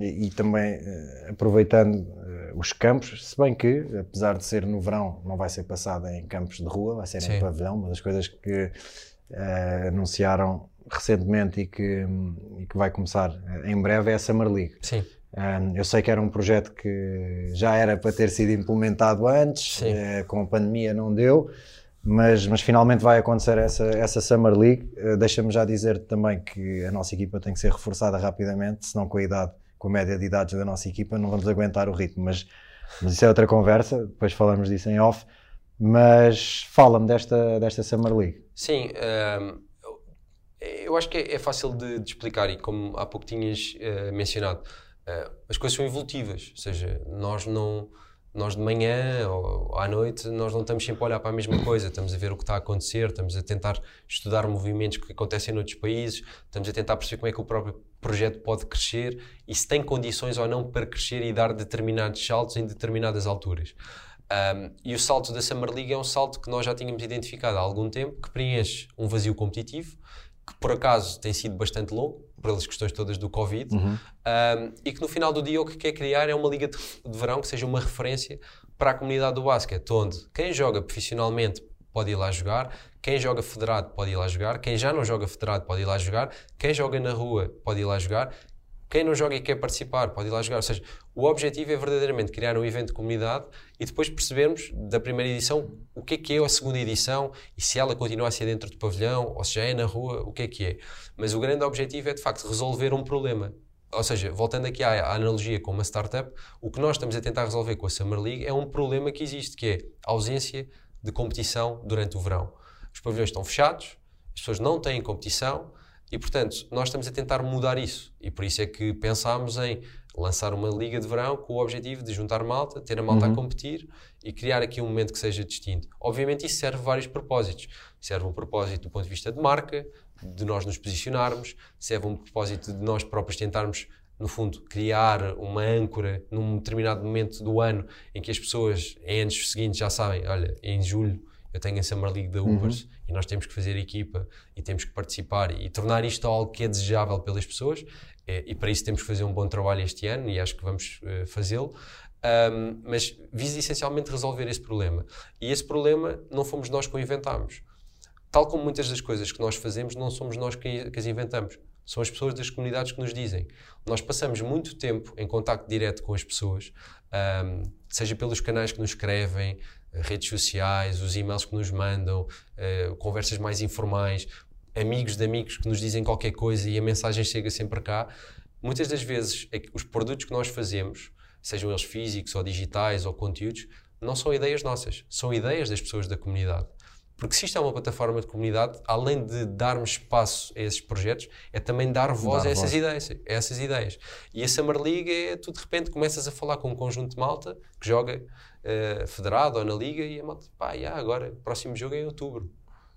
e, 0.00 0.26
e 0.26 0.30
também 0.30 0.76
uh, 0.76 1.30
aproveitando 1.30 2.00
uh, 2.00 2.58
os 2.58 2.72
campos, 2.72 3.28
se 3.28 3.36
bem 3.36 3.54
que, 3.54 3.86
apesar 4.00 4.36
de 4.36 4.44
ser 4.44 4.66
no 4.66 4.80
verão, 4.80 5.22
não 5.24 5.36
vai 5.36 5.48
ser 5.48 5.62
passada 5.62 6.12
em 6.12 6.26
campos 6.26 6.56
de 6.56 6.64
rua, 6.64 6.96
vai 6.96 7.06
ser 7.06 7.22
Sim. 7.22 7.34
em 7.34 7.40
pavilhão, 7.40 7.76
uma 7.76 7.88
das 7.88 8.00
coisas 8.00 8.26
que 8.26 8.72
eh, 9.30 9.88
anunciaram 9.88 10.70
recentemente 10.90 11.60
e 11.60 11.66
que, 11.66 12.06
e 12.60 12.66
que 12.66 12.78
vai 12.78 12.90
começar 12.90 13.30
eh, 13.46 13.70
em 13.70 13.80
breve 13.80 14.10
é 14.10 14.14
a 14.14 14.18
Summer 14.18 14.48
League. 14.48 14.74
Sim. 14.80 15.04
Um, 15.36 15.76
eu 15.76 15.84
sei 15.84 16.00
que 16.00 16.10
era 16.10 16.18
um 16.20 16.30
projeto 16.30 16.72
que 16.72 17.50
já 17.52 17.76
era 17.76 17.98
para 17.98 18.10
ter 18.10 18.30
sido 18.30 18.50
implementado 18.50 19.28
antes, 19.28 19.82
eh, 19.82 20.24
com 20.26 20.40
a 20.40 20.46
pandemia 20.46 20.94
não 20.94 21.14
deu, 21.14 21.50
mas, 22.08 22.46
mas 22.46 22.62
finalmente 22.62 23.02
vai 23.02 23.18
acontecer 23.18 23.58
essa, 23.58 23.84
essa 23.84 24.18
Summer 24.22 24.56
League. 24.56 24.90
Eh, 24.96 25.16
Deixa-me 25.18 25.52
já 25.52 25.66
dizer 25.66 25.98
também 26.06 26.40
que 26.40 26.82
a 26.86 26.90
nossa 26.90 27.14
equipa 27.14 27.38
tem 27.38 27.52
que 27.52 27.60
ser 27.60 27.70
reforçada 27.70 28.16
rapidamente, 28.16 28.86
senão 28.86 29.06
com 29.06 29.18
a 29.18 29.22
idade, 29.22 29.52
com 29.78 29.88
a 29.88 29.90
média 29.90 30.18
de 30.18 30.24
idades 30.24 30.56
da 30.58 30.64
nossa 30.64 30.88
equipa, 30.88 31.18
não 31.18 31.28
vamos 31.28 31.46
aguentar 31.46 31.86
o 31.86 31.92
ritmo. 31.92 32.24
Mas, 32.24 32.46
mas 33.02 33.12
isso 33.12 33.26
é 33.26 33.28
outra 33.28 33.46
conversa, 33.46 34.06
depois 34.06 34.32
falamos 34.32 34.70
disso 34.70 34.88
em 34.88 34.98
off. 34.98 35.26
Mas 35.78 36.62
fala-me 36.70 37.06
desta, 37.06 37.60
desta 37.60 37.82
Summer 37.82 38.16
League. 38.16 38.42
Sim, 38.54 38.90
ehm, 38.94 39.58
eu 40.60 40.96
acho 40.96 41.10
que 41.10 41.18
é, 41.18 41.34
é 41.34 41.38
fácil 41.38 41.74
de, 41.74 41.98
de 41.98 42.10
explicar 42.10 42.48
e 42.48 42.56
como 42.56 42.96
há 42.96 43.04
pouco 43.04 43.26
tinhas 43.26 43.76
eh, 43.78 44.10
mencionado, 44.12 44.62
eh, 45.06 45.30
as 45.46 45.58
coisas 45.58 45.76
são 45.76 45.84
evolutivas, 45.84 46.52
ou 46.52 46.56
seja, 46.56 47.02
nós 47.06 47.44
não, 47.44 47.90
nós 48.34 48.54
de 48.54 48.62
manhã 48.62 49.28
ou 49.28 49.78
à 49.78 49.88
noite, 49.88 50.28
nós 50.28 50.52
não 50.52 50.60
estamos 50.60 50.84
sempre 50.84 51.02
a 51.02 51.06
olhar 51.06 51.20
para 51.20 51.30
a 51.30 51.32
mesma 51.32 51.62
coisa, 51.64 51.88
estamos 51.88 52.14
a 52.14 52.18
ver 52.18 52.32
o 52.32 52.36
que 52.36 52.42
está 52.42 52.54
a 52.54 52.58
acontecer, 52.58 53.08
estamos 53.08 53.36
a 53.36 53.42
tentar 53.42 53.80
estudar 54.06 54.46
movimentos 54.46 54.98
que 54.98 55.12
acontecem 55.12 55.54
noutros 55.54 55.76
países, 55.76 56.22
estamos 56.44 56.68
a 56.68 56.72
tentar 56.72 56.96
perceber 56.96 57.20
como 57.20 57.28
é 57.28 57.32
que 57.32 57.40
o 57.40 57.44
próprio 57.44 57.82
projeto 58.00 58.40
pode 58.40 58.66
crescer 58.66 59.22
e 59.46 59.54
se 59.54 59.66
tem 59.66 59.82
condições 59.82 60.38
ou 60.38 60.46
não 60.46 60.70
para 60.70 60.86
crescer 60.86 61.22
e 61.22 61.32
dar 61.32 61.52
determinados 61.52 62.24
saltos 62.24 62.56
em 62.56 62.66
determinadas 62.66 63.26
alturas. 63.26 63.74
Um, 64.30 64.76
e 64.84 64.94
o 64.94 64.98
salto 64.98 65.32
da 65.32 65.40
Summer 65.40 65.70
League 65.70 65.90
é 65.90 65.96
um 65.96 66.04
salto 66.04 66.38
que 66.38 66.50
nós 66.50 66.64
já 66.66 66.74
tínhamos 66.74 67.02
identificado 67.02 67.56
há 67.56 67.60
algum 67.60 67.88
tempo, 67.88 68.20
que 68.20 68.30
preenche 68.30 68.86
um 68.96 69.08
vazio 69.08 69.34
competitivo, 69.34 69.96
que 70.46 70.54
por 70.60 70.70
acaso 70.70 71.18
tem 71.18 71.32
sido 71.32 71.56
bastante 71.56 71.94
longo, 71.94 72.27
pelas 72.42 72.66
questões 72.66 72.92
todas 72.92 73.18
do 73.18 73.28
Covid, 73.28 73.74
um, 73.74 73.98
e 74.84 74.92
que 74.92 75.00
no 75.00 75.08
final 75.08 75.32
do 75.32 75.42
dia 75.42 75.60
o 75.60 75.64
que 75.64 75.76
quer 75.76 75.92
criar 75.92 76.28
é 76.28 76.34
uma 76.34 76.48
liga 76.48 76.68
de, 76.68 76.76
de 76.76 77.18
verão 77.18 77.40
que 77.40 77.48
seja 77.48 77.66
uma 77.66 77.80
referência 77.80 78.38
para 78.76 78.92
a 78.92 78.94
comunidade 78.94 79.34
do 79.34 79.42
basquete, 79.42 79.90
onde 79.90 80.26
quem 80.32 80.52
joga 80.52 80.80
profissionalmente 80.80 81.62
pode 81.92 82.10
ir 82.10 82.16
lá 82.16 82.30
jogar, 82.30 82.72
quem 83.02 83.18
joga 83.18 83.42
federado 83.42 83.90
pode 83.90 84.10
ir 84.10 84.16
lá 84.16 84.28
jogar, 84.28 84.58
quem 84.58 84.76
já 84.76 84.92
não 84.92 85.04
joga 85.04 85.26
federado 85.26 85.64
pode 85.64 85.82
ir 85.82 85.84
lá 85.84 85.98
jogar, 85.98 86.30
quem 86.56 86.72
joga 86.72 87.00
na 87.00 87.12
rua 87.12 87.52
pode 87.64 87.80
ir 87.80 87.84
lá 87.84 87.98
jogar, 87.98 88.32
quem 88.88 89.04
não 89.04 89.14
joga 89.14 89.34
e 89.34 89.40
quer 89.40 89.56
participar 89.56 90.08
pode 90.10 90.28
ir 90.28 90.30
lá 90.30 90.40
jogar. 90.42 90.56
Ou 90.56 90.62
seja, 90.62 90.82
o 91.14 91.24
objetivo 91.24 91.72
é 91.72 91.76
verdadeiramente 91.76 92.32
criar 92.32 92.56
um 92.56 92.64
evento 92.64 92.88
de 92.88 92.92
comunidade 92.92 93.46
e 93.78 93.84
depois 93.84 94.08
percebermos 94.08 94.70
da 94.74 94.98
primeira 94.98 95.30
edição 95.30 95.78
o 95.94 96.02
que 96.02 96.14
é 96.14 96.18
que 96.18 96.34
é 96.34 96.44
a 96.44 96.48
segunda 96.48 96.78
edição 96.78 97.32
e 97.56 97.62
se 97.62 97.78
ela 97.78 97.94
continua 97.94 98.28
a 98.28 98.30
ser 98.30 98.46
dentro 98.46 98.68
do 98.68 98.76
pavilhão 98.76 99.34
ou 99.36 99.44
se 99.44 99.54
já 99.54 99.62
é 99.62 99.74
na 99.74 99.84
rua, 99.84 100.22
o 100.22 100.32
que 100.32 100.42
é 100.42 100.48
que 100.48 100.64
é. 100.64 100.78
Mas 101.16 101.34
o 101.34 101.40
grande 101.40 101.64
objetivo 101.64 102.08
é 102.08 102.14
de 102.14 102.22
facto 102.22 102.46
resolver 102.48 102.92
um 102.92 103.04
problema. 103.04 103.54
Ou 103.92 104.02
seja, 104.02 104.30
voltando 104.30 104.66
aqui 104.66 104.82
à, 104.82 105.06
à 105.06 105.14
analogia 105.14 105.60
com 105.60 105.70
uma 105.70 105.84
startup, 105.84 106.30
o 106.60 106.70
que 106.70 106.80
nós 106.80 106.96
estamos 106.96 107.16
a 107.16 107.20
tentar 107.20 107.44
resolver 107.44 107.76
com 107.76 107.86
a 107.86 107.90
Summer 107.90 108.20
League 108.20 108.44
é 108.44 108.52
um 108.52 108.68
problema 108.68 109.10
que 109.10 109.22
existe, 109.22 109.56
que 109.56 109.66
é 109.66 109.78
a 110.06 110.12
ausência 110.12 110.68
de 111.02 111.12
competição 111.12 111.82
durante 111.86 112.16
o 112.16 112.20
verão. 112.20 112.52
Os 112.92 113.00
pavilhões 113.00 113.30
estão 113.30 113.44
fechados, 113.44 113.96
as 114.34 114.40
pessoas 114.40 114.60
não 114.60 114.78
têm 114.80 115.00
competição, 115.00 115.72
e, 116.10 116.18
portanto, 116.18 116.66
nós 116.70 116.88
estamos 116.88 117.06
a 117.06 117.12
tentar 117.12 117.42
mudar 117.42 117.78
isso. 117.78 118.14
E 118.20 118.30
por 118.30 118.44
isso 118.44 118.62
é 118.62 118.66
que 118.66 118.94
pensámos 118.94 119.58
em 119.58 119.82
lançar 120.20 120.52
uma 120.52 120.68
liga 120.68 120.98
de 121.00 121.06
verão 121.06 121.36
com 121.36 121.54
o 121.54 121.62
objetivo 121.62 122.02
de 122.02 122.12
juntar 122.12 122.42
malta, 122.44 122.80
ter 122.80 122.98
a 122.98 123.02
malta 123.02 123.26
a 123.26 123.34
competir 123.34 123.88
e 124.24 124.32
criar 124.32 124.62
aqui 124.62 124.80
um 124.80 124.86
momento 124.86 125.12
que 125.12 125.18
seja 125.18 125.44
distinto. 125.44 125.88
Obviamente 126.00 126.46
isso 126.46 126.56
serve 126.56 126.82
vários 126.82 127.06
propósitos. 127.06 127.68
Serve 128.00 128.26
um 128.26 128.32
propósito 128.32 128.82
do 128.82 128.90
ponto 128.90 129.04
de 129.04 129.10
vista 129.10 129.30
de 129.30 129.40
marca, 129.40 129.86
de 130.22 130.44
nós 130.44 130.64
nos 130.66 130.76
posicionarmos, 130.78 131.54
serve 131.78 132.06
um 132.06 132.16
propósito 132.16 132.72
de 132.72 132.82
nós 132.82 133.04
próprios 133.04 133.36
tentarmos 133.36 133.86
no 134.18 134.26
fundo, 134.26 134.62
criar 134.62 135.34
uma 135.38 135.62
âncora 135.62 136.24
num 136.30 136.56
determinado 136.56 137.04
momento 137.04 137.42
do 137.42 137.60
ano 137.60 137.86
em 138.12 138.20
que 138.20 138.30
as 138.30 138.38
pessoas, 138.38 138.96
em 139.04 139.22
anos 139.22 139.52
seguintes, 139.52 139.78
já 139.78 139.88
sabem: 139.88 140.26
olha, 140.26 140.56
em 140.62 140.82
julho 140.82 141.22
eu 141.52 141.60
tenho 141.60 141.78
a 141.78 141.82
Summer 141.82 142.12
League 142.12 142.28
da 142.28 142.42
Ubers 142.42 142.82
Uhum. 142.82 142.88
e 143.08 143.12
nós 143.12 143.24
temos 143.26 143.46
que 143.46 143.54
fazer 143.54 143.76
equipa 143.76 144.28
e 144.56 144.60
temos 144.62 144.84
que 144.84 144.92
participar 144.92 145.50
e 145.58 145.70
tornar 145.70 146.04
isto 146.04 146.26
algo 146.26 146.50
que 146.50 146.64
é 146.64 146.68
desejável 146.68 147.20
pelas 147.20 147.46
pessoas. 147.46 147.84
Eh, 148.28 148.44
E, 148.46 148.54
para 148.54 148.70
isso 148.70 148.84
temos 148.84 149.00
que 149.00 149.06
fazer 149.06 149.24
um 149.24 149.32
bom 149.32 149.48
trabalho 149.48 149.80
este 149.80 150.06
ano 150.06 150.28
e 150.28 150.38
acho 150.38 150.54
que 150.54 150.62
vamos 150.62 151.00
eh, 151.02 151.24
fazê-lo. 151.26 151.74
Ahm, 152.22 152.80
mas 152.84 153.16
visa 153.32 153.58
essencialmente 153.58 154.10
resolver 154.10 154.46
esse 154.48 154.60
problema. 154.60 155.06
E 155.40 155.50
esse 155.50 155.64
problema 155.64 156.20
não 156.30 156.44
fomos 156.44 156.68
nós 156.68 156.86
que 156.86 156.94
o 156.94 156.98
inventámos. 156.98 157.62
Tal 158.30 158.46
como 158.46 158.62
muitas 158.62 158.88
das 158.90 159.00
coisas 159.00 159.32
que 159.32 159.40
nós 159.40 159.56
fazemos, 159.56 159.94
não 159.94 160.10
somos 160.10 160.36
nós 160.36 160.54
que, 160.54 160.90
que 160.90 160.98
as 160.98 161.06
inventamos. 161.06 161.58
São 161.86 162.02
as 162.02 162.10
pessoas 162.10 162.34
das 162.34 162.50
comunidades 162.50 162.92
que 162.92 163.00
nos 163.00 163.14
dizem. 163.14 163.46
Nós 163.86 164.02
passamos 164.02 164.42
muito 164.42 164.76
tempo 164.76 165.14
em 165.16 165.26
contacto 165.26 165.66
direto 165.66 166.02
com 166.02 166.12
as 166.12 166.22
pessoas, 166.22 166.72
ahm, 167.10 167.62
seja 167.88 168.14
pelos 168.14 168.40
canais 168.40 168.72
que 168.72 168.80
nos 168.80 168.90
escrevem, 168.90 169.58
redes 169.92 170.28
sociais, 170.28 171.00
os 171.00 171.16
e-mails 171.16 171.46
que 171.46 171.54
nos 171.54 171.70
mandam, 171.70 172.26
eh, 172.56 172.94
conversas 172.98 173.38
mais 173.38 173.62
informais, 173.62 174.28
amigos 174.80 175.16
de 175.16 175.24
amigos 175.24 175.56
que 175.56 175.68
nos 175.68 175.80
dizem 175.80 176.04
qualquer 176.04 176.32
coisa 176.32 176.68
e 176.68 176.78
a 176.78 176.82
mensagem 176.82 177.24
chega 177.24 177.50
sempre 177.50 177.80
cá. 177.80 178.08
Muitas 178.62 178.88
das 178.88 179.02
vezes, 179.02 179.48
é 179.52 179.58
que 179.58 179.70
os 179.72 179.84
produtos 179.84 180.24
que 180.24 180.32
nós 180.32 180.48
fazemos, 180.48 181.10
sejam 181.40 181.70
eles 181.70 181.82
físicos 181.82 182.34
ou 182.34 182.42
digitais 182.42 183.06
ou 183.06 183.14
conteúdos, 183.14 183.66
não 184.00 184.14
são 184.14 184.32
ideias 184.32 184.62
nossas, 184.62 185.04
são 185.08 185.32
ideias 185.32 185.68
das 185.68 185.80
pessoas 185.80 186.06
da 186.06 186.16
comunidade. 186.16 186.66
Porque 187.16 187.34
se 187.34 187.46
isto 187.46 187.58
é 187.58 187.60
uma 187.60 187.72
plataforma 187.72 188.20
de 188.20 188.28
comunidade, 188.28 188.78
além 188.86 189.26
de 189.26 189.44
darmos 189.44 189.90
espaço 189.90 190.52
a 190.56 190.60
esses 190.60 190.80
projetos, 190.80 191.28
é 191.52 191.58
também 191.58 191.90
dar 191.90 192.12
voz 192.14 192.44
Dar 192.44 192.48
a 192.48 192.52
essas 192.52 192.70
voz. 192.70 192.74
ideias, 192.74 193.10
a 193.10 193.14
essas 193.26 193.58
ideias. 193.58 193.98
E 194.32 194.44
a 194.44 194.48
Summer 194.48 194.80
League 194.80 195.10
é 195.10 195.36
tu 195.36 195.52
de 195.52 195.58
repente 195.58 195.90
começas 195.90 196.28
a 196.28 196.30
falar 196.30 196.58
com 196.58 196.70
um 196.70 196.76
conjunto 196.76 197.16
de 197.16 197.20
malta 197.20 197.58
que 197.80 197.88
joga 197.88 198.24
eh, 198.62 199.04
federado 199.08 199.58
ou 199.58 199.64
na 199.64 199.74
liga 199.74 200.04
e 200.04 200.20
a 200.20 200.24
malta, 200.24 200.46
pá, 200.56 200.76
já, 200.76 200.94
agora, 200.94 201.32
o 201.32 201.36
próximo 201.36 201.74
jogo 201.74 201.96
é 201.96 202.02
em 202.02 202.04
outubro. 202.06 202.52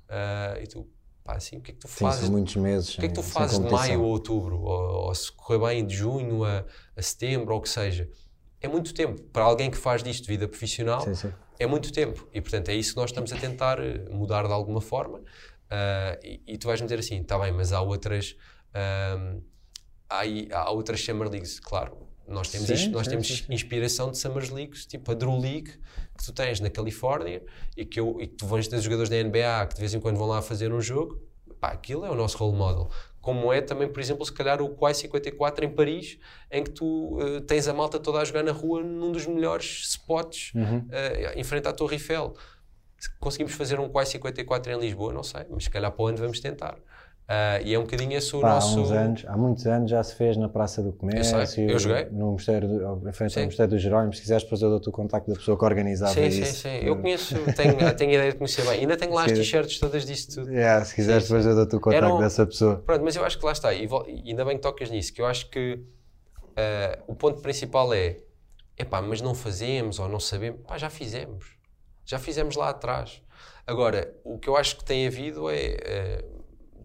Ah, 0.07 0.55
e 0.61 0.67
tu, 0.67 0.87
pá, 1.23 1.35
assim, 1.35 1.57
o 1.57 1.61
que 1.61 1.71
é 1.71 1.73
que 1.73 1.79
tu 1.79 1.87
Sim, 1.87 1.97
fazes? 1.97 2.23
são 2.23 2.31
muitos 2.31 2.55
meses. 2.55 2.95
O 2.95 2.99
que 2.99 3.05
é 3.05 3.09
que 3.09 3.15
tu 3.15 3.23
fazes 3.23 3.59
de 3.59 3.69
maio 3.71 4.01
a 4.01 4.05
outubro? 4.05 4.59
Ou, 4.61 5.07
ou 5.07 5.15
se 5.15 5.31
correr 5.31 5.59
bem 5.59 5.85
de 5.85 5.95
junho 5.95 6.43
a, 6.43 6.65
a 6.95 7.01
setembro 7.01 7.53
ou 7.53 7.59
o 7.59 7.61
que 7.61 7.69
seja? 7.69 8.09
É 8.59 8.67
muito 8.67 8.93
tempo. 8.93 9.21
Para 9.31 9.43
alguém 9.43 9.71
que 9.71 9.77
faz 9.77 10.03
disto 10.03 10.27
vida 10.27 10.47
profissional, 10.47 11.05
Sim, 11.05 11.15
sim. 11.15 11.33
é 11.59 11.65
muito 11.67 11.91
tempo. 11.91 12.27
E 12.33 12.41
portanto 12.41 12.69
é 12.69 12.75
isso 12.75 12.91
que 12.93 12.97
nós 12.97 13.09
estamos 13.09 13.31
a 13.33 13.37
tentar 13.37 13.79
eh, 13.79 14.05
mudar 14.09 14.45
de 14.47 14.53
alguma 14.53 14.81
forma. 14.81 15.21
Ah, 15.69 16.17
e, 16.23 16.41
e 16.47 16.57
tu 16.57 16.67
vais-me 16.67 16.85
dizer 16.87 16.99
assim, 16.99 17.21
está 17.21 17.39
bem, 17.39 17.51
mas 17.51 17.71
há 17.73 17.81
outras. 17.81 18.35
há, 20.09 20.21
há 20.53 20.71
outras 20.71 21.01
Summer 21.03 21.29
Leagues, 21.29 21.59
claro. 21.59 22.07
Nós 22.27 22.49
temos, 22.49 22.69
Sim, 22.69 22.75
isto- 22.75 22.91
nós 22.93 23.07
sim, 23.07 23.11
temos 23.11 23.27
sim, 23.27 23.35
sim. 23.35 23.53
inspiração 23.53 24.11
de 24.11 24.17
Summers 24.17 24.49
Leagues, 24.49 24.85
tipo 24.85 25.11
a 25.11 25.15
Drew 25.15 25.37
League, 25.39 25.73
que 26.21 26.27
tu 26.27 26.33
tens 26.33 26.59
na 26.59 26.69
Califórnia 26.69 27.43
e 27.75 27.83
que, 27.85 27.99
eu, 27.99 28.17
e 28.21 28.27
que 28.27 28.35
tu 28.35 28.45
vais 28.45 28.67
ter 28.67 28.79
jogadores 28.79 29.09
da 29.09 29.21
NBA 29.21 29.67
que 29.67 29.75
de 29.75 29.79
vez 29.81 29.93
em 29.93 29.99
quando 29.99 30.17
vão 30.17 30.27
lá 30.27 30.41
fazer 30.41 30.71
um 30.71 30.79
jogo. 30.81 31.19
Pá, 31.59 31.69
aquilo 31.69 32.05
é 32.05 32.09
o 32.09 32.15
nosso 32.15 32.37
role 32.37 32.55
model. 32.57 32.89
Como 33.21 33.53
é 33.53 33.61
também, 33.61 33.87
por 33.87 33.99
exemplo, 33.99 34.25
se 34.25 34.33
calhar 34.33 34.61
o 34.63 34.69
Quai 34.69 34.95
54 34.95 35.63
em 35.63 35.69
Paris, 35.69 36.17
em 36.49 36.63
que 36.63 36.71
tu 36.71 37.19
eh, 37.21 37.39
tens 37.41 37.67
a 37.67 37.73
malta 37.73 37.99
toda 37.99 38.19
a 38.19 38.25
jogar 38.25 38.43
na 38.43 38.51
rua 38.51 38.81
num 38.81 39.11
dos 39.11 39.27
melhores 39.27 39.83
spots 39.89 40.51
Uhum. 40.55 40.87
eh, 40.91 41.33
em 41.35 41.43
frente 41.43 41.67
à 41.67 41.73
Torre 41.73 41.95
Eiffel. 41.97 42.33
Se 42.97 43.09
conseguimos 43.19 43.53
fazer 43.53 43.79
um 43.79 43.87
Quai 43.89 44.05
54 44.07 44.71
em 44.71 44.79
Lisboa, 44.79 45.13
não 45.13 45.21
sei, 45.23 45.45
mas 45.51 45.65
se 45.65 45.69
calhar 45.69 45.91
para 45.91 46.03
onde 46.05 46.19
vamos 46.19 46.39
tentar. 46.39 46.77
Ah, 47.33 47.61
e 47.63 47.73
é 47.73 47.79
um 47.79 47.83
bocadinho 47.83 48.11
esse 48.17 48.35
o 48.35 48.41
Pá, 48.41 48.55
nosso. 48.55 48.93
há, 48.93 48.97
anos, 48.99 49.23
há 49.25 49.37
muitos 49.37 49.65
anos 49.65 49.89
já 49.89 50.03
se 50.03 50.15
fez 50.15 50.35
na 50.35 50.49
Praça 50.49 50.83
do 50.83 50.91
Comércio, 50.91 51.47
sei, 51.47 51.71
eu 51.71 51.79
joguei. 51.79 52.07
no 52.11 52.33
Mosteiro, 52.33 52.67
do- 52.67 53.07
em 53.07 53.13
frente 53.13 53.33
Sim. 53.33 53.39
ao 53.39 53.45
Mosteiro 53.45 53.71
dos 53.71 53.81
Jerónimos. 53.81 54.17
Se 54.17 54.23
quiseres, 54.23 54.43
depois 54.43 54.61
eu 54.61 54.69
dou-te 54.69 54.89
o 54.89 54.91
contacto 54.91 55.31
da 55.31 55.37
pessoa 55.37 55.57
que 55.57 55.63
organizava 55.63 56.13
Sim, 56.13 56.25
isso. 56.27 56.45
sim, 56.45 56.53
sim. 56.79 56.85
Eu 56.85 56.97
conheço, 56.97 57.33
tenho, 57.55 57.77
tenho 57.95 58.11
ideia 58.11 58.31
de 58.33 58.37
conhecer 58.37 58.65
bem. 58.65 58.81
Ainda 58.81 58.97
tenho 58.97 59.13
lá 59.13 59.23
as 59.23 59.31
Sim. 59.31 59.37
t-shirts 59.37 59.79
todas 59.79 60.05
disto 60.05 60.35
tudo. 60.35 60.51
Yeah, 60.51 60.83
se 60.83 60.93
quiseres, 60.93 61.23
Sim, 61.23 61.29
depois 61.29 61.45
eu 61.45 61.55
dou-te 61.55 61.75
o 61.77 61.79
contacto 61.79 62.15
um- 62.15 62.19
dessa 62.19 62.45
pessoa. 62.45 62.83
Pronto, 62.85 63.01
mas 63.05 63.15
eu 63.15 63.23
acho 63.23 63.39
que 63.39 63.45
lá 63.45 63.53
está, 63.53 63.73
e, 63.73 63.87
ainda 64.27 64.43
bem 64.43 64.57
que 64.57 64.61
tocas 64.63 64.89
nisso, 64.91 65.13
que 65.13 65.21
eu 65.21 65.25
acho 65.25 65.49
que 65.49 65.79
ah, 66.57 66.99
o 67.07 67.15
ponto 67.15 67.41
principal 67.41 67.93
é 67.93 68.17
epá, 68.77 69.01
mas 69.01 69.21
não 69.21 69.33
fazemos 69.33 69.99
ou 69.99 70.09
não 70.09 70.19
sabemos, 70.19 70.59
pá, 70.67 70.77
já 70.77 70.89
fizemos, 70.89 71.55
já 72.03 72.19
fizemos 72.19 72.57
lá 72.57 72.69
atrás. 72.69 73.21
Agora, 73.65 74.13
o 74.25 74.37
que 74.37 74.49
eu 74.49 74.57
acho 74.57 74.75
que 74.77 74.83
tem 74.83 75.07
havido 75.07 75.49
é 75.49 75.77
ah, 76.25 76.30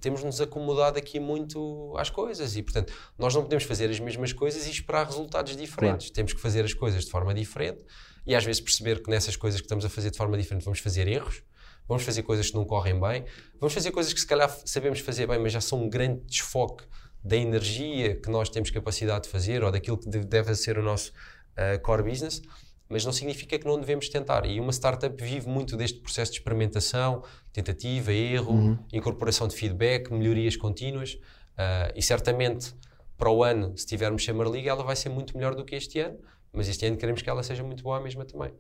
temos-nos 0.07 0.41
acomodado 0.41 0.97
aqui 0.99 1.19
muito 1.19 1.93
às 1.99 2.09
coisas 2.11 2.55
e, 2.57 2.63
portanto, 2.63 2.93
nós 3.19 3.35
não 3.35 3.43
podemos 3.43 3.65
fazer 3.65 3.91
as 3.91 3.99
mesmas 3.99 4.33
coisas 4.33 4.65
e 4.69 4.71
esperar 4.71 5.05
resultados 5.05 5.57
diferentes. 5.57 6.11
Temos 6.11 6.33
que 6.33 6.41
fazer 6.41 6.65
as 6.65 6.73
coisas 6.73 7.05
de 7.05 7.11
forma 7.11 7.35
diferente 7.35 7.85
e 8.25 8.33
às 8.33 8.45
vezes 8.45 8.61
perceber 8.61 9.03
que 9.03 9.11
nessas 9.11 9.35
coisas 9.35 9.61
que 9.61 9.65
estamos 9.67 9.85
a 9.85 9.89
fazer 9.89 10.13
de 10.13 10.17
forma 10.17 10.39
diferente 10.39 10.65
vamos 10.65 10.79
fazer 10.79 11.09
erros, 11.09 11.43
vamos 11.89 12.05
fazer 12.05 12.23
coisas 12.23 12.49
que 12.51 12.55
não 12.55 12.65
correm 12.65 13.01
bem, 13.01 13.25
vamos 13.59 13.75
fazer 13.75 13.91
coisas 13.91 14.13
que 14.13 14.21
se 14.21 14.27
calhar 14.27 14.49
sabemos 14.65 15.01
fazer 15.01 15.27
bem, 15.27 15.41
mas 15.41 15.53
já 15.53 15.61
são 15.61 15.83
um 15.83 15.89
grande 15.91 16.21
desfoque 16.27 16.85
da 17.25 17.37
energia 17.37 18.15
que 18.15 18.31
nós 18.31 18.49
temos 18.49 18.71
capacidade 18.71 19.25
de 19.25 19.31
fazer 19.31 19.65
ou 19.65 19.73
daquilo 19.73 19.99
que 19.99 20.09
deve- 20.09 20.27
deve 20.27 20.55
ser 20.55 20.79
o 20.79 20.83
nosso 20.85 21.11
uh, 21.11 21.81
core 21.83 22.05
business, 22.05 22.41
mas 22.89 23.05
não 23.05 23.13
significa 23.13 23.59
que 23.59 23.67
não 23.67 23.79
devemos 23.79 24.09
tentar. 24.09 24.47
E 24.47 24.61
uma 24.61 24.73
startup 24.73 25.23
vive 25.23 25.49
muito 25.49 25.77
deste 25.77 25.99
processo 25.99 26.33
de 26.33 26.39
experimentação, 26.39 27.23
tentativa, 27.53 28.13
erro, 28.13 28.53
uhum. 28.53 28.79
incorporação 28.93 29.49
de 29.49 29.55
feedback, 29.55 30.13
melhorias 30.13 30.57
contínuas. 30.57 31.15
Uh, 31.15 31.93
e 31.95 32.03
certamente 32.03 32.75
para 33.17 33.31
o 33.31 33.43
ano, 33.43 33.77
se 33.77 33.87
tivermos 33.87 34.25
Summer 34.25 34.49
League, 34.49 34.69
ela 34.69 34.85
vai 34.85 34.95
ser 34.95 35.09
muito 35.09 35.37
melhor 35.37 35.55
do 35.55 35.65
que 35.65 35.75
este 35.75 35.99
ano, 36.01 36.19
mas 36.53 36.69
este 36.69 36.87
ano 36.87 36.97
queremos 36.97 37.23
que 37.23 37.31
ela 37.31 37.43
seja 37.43 37.63
muito 37.63 37.83
boa 37.83 38.01
mesma 38.01 38.25
também. 38.25 38.53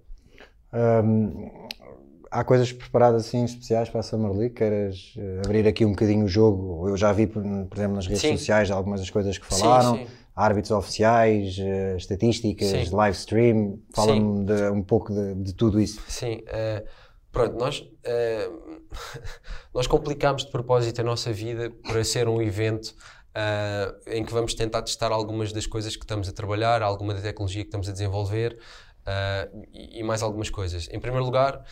Um, 0.72 1.68
há 2.30 2.42
coisas 2.42 2.72
preparadas 2.72 3.26
assim 3.26 3.44
especiais 3.44 3.88
para 3.88 4.00
a 4.00 4.02
Summer 4.02 4.32
League? 4.32 4.54
Queres 4.54 5.14
uh, 5.16 5.42
abrir 5.44 5.66
aqui 5.68 5.84
um 5.84 5.90
bocadinho 5.90 6.24
o 6.24 6.28
jogo? 6.28 6.88
Eu 6.88 6.96
já 6.96 7.12
vi, 7.12 7.26
por, 7.26 7.42
por 7.42 7.78
exemplo, 7.78 7.96
nas 7.96 8.06
redes 8.06 8.22
sim. 8.22 8.36
sociais 8.36 8.70
algumas 8.70 9.00
das 9.00 9.10
coisas 9.10 9.36
que 9.38 9.46
falaram. 9.46 9.96
Sim, 9.96 10.06
sim. 10.06 10.12
Árbitros 10.36 10.70
oficiais, 10.70 11.56
uh, 11.58 11.96
estatísticas, 11.96 12.90
live 12.90 13.16
stream. 13.16 13.78
Fala-me 13.94 14.70
um 14.70 14.82
pouco 14.82 15.12
de, 15.12 15.34
de, 15.36 15.54
tudo 15.54 15.80
isso. 15.80 16.00
Sim. 16.06 16.42
Uh, 16.42 16.86
pronto, 17.32 17.56
nós, 17.58 17.82
nós 19.74 19.86
complicámos 19.86 20.44
de 20.44 20.50
propósito 20.50 21.00
a 21.00 21.04
nossa 21.04 21.32
vida 21.32 21.72
para 21.82 22.04
ser 22.04 22.28
um 22.28 22.40
evento 22.42 22.94
Uh, 23.36 23.92
em 24.06 24.24
que 24.24 24.32
vamos 24.32 24.54
tentar 24.54 24.80
testar 24.80 25.12
algumas 25.12 25.52
das 25.52 25.66
coisas 25.66 25.94
que 25.94 26.04
estamos 26.04 26.26
a 26.26 26.32
trabalhar, 26.32 26.80
alguma 26.80 27.12
da 27.12 27.20
tecnologia 27.20 27.62
que 27.62 27.68
estamos 27.68 27.86
a 27.86 27.92
desenvolver 27.92 28.58
uh, 29.02 29.66
e, 29.74 30.00
e, 30.00 30.02
mais 30.02 30.22
algumas 30.22 30.48
coisas. 30.48 30.88
Em 30.90 30.98
primeiro 30.98 31.22
lugar, 31.26 31.62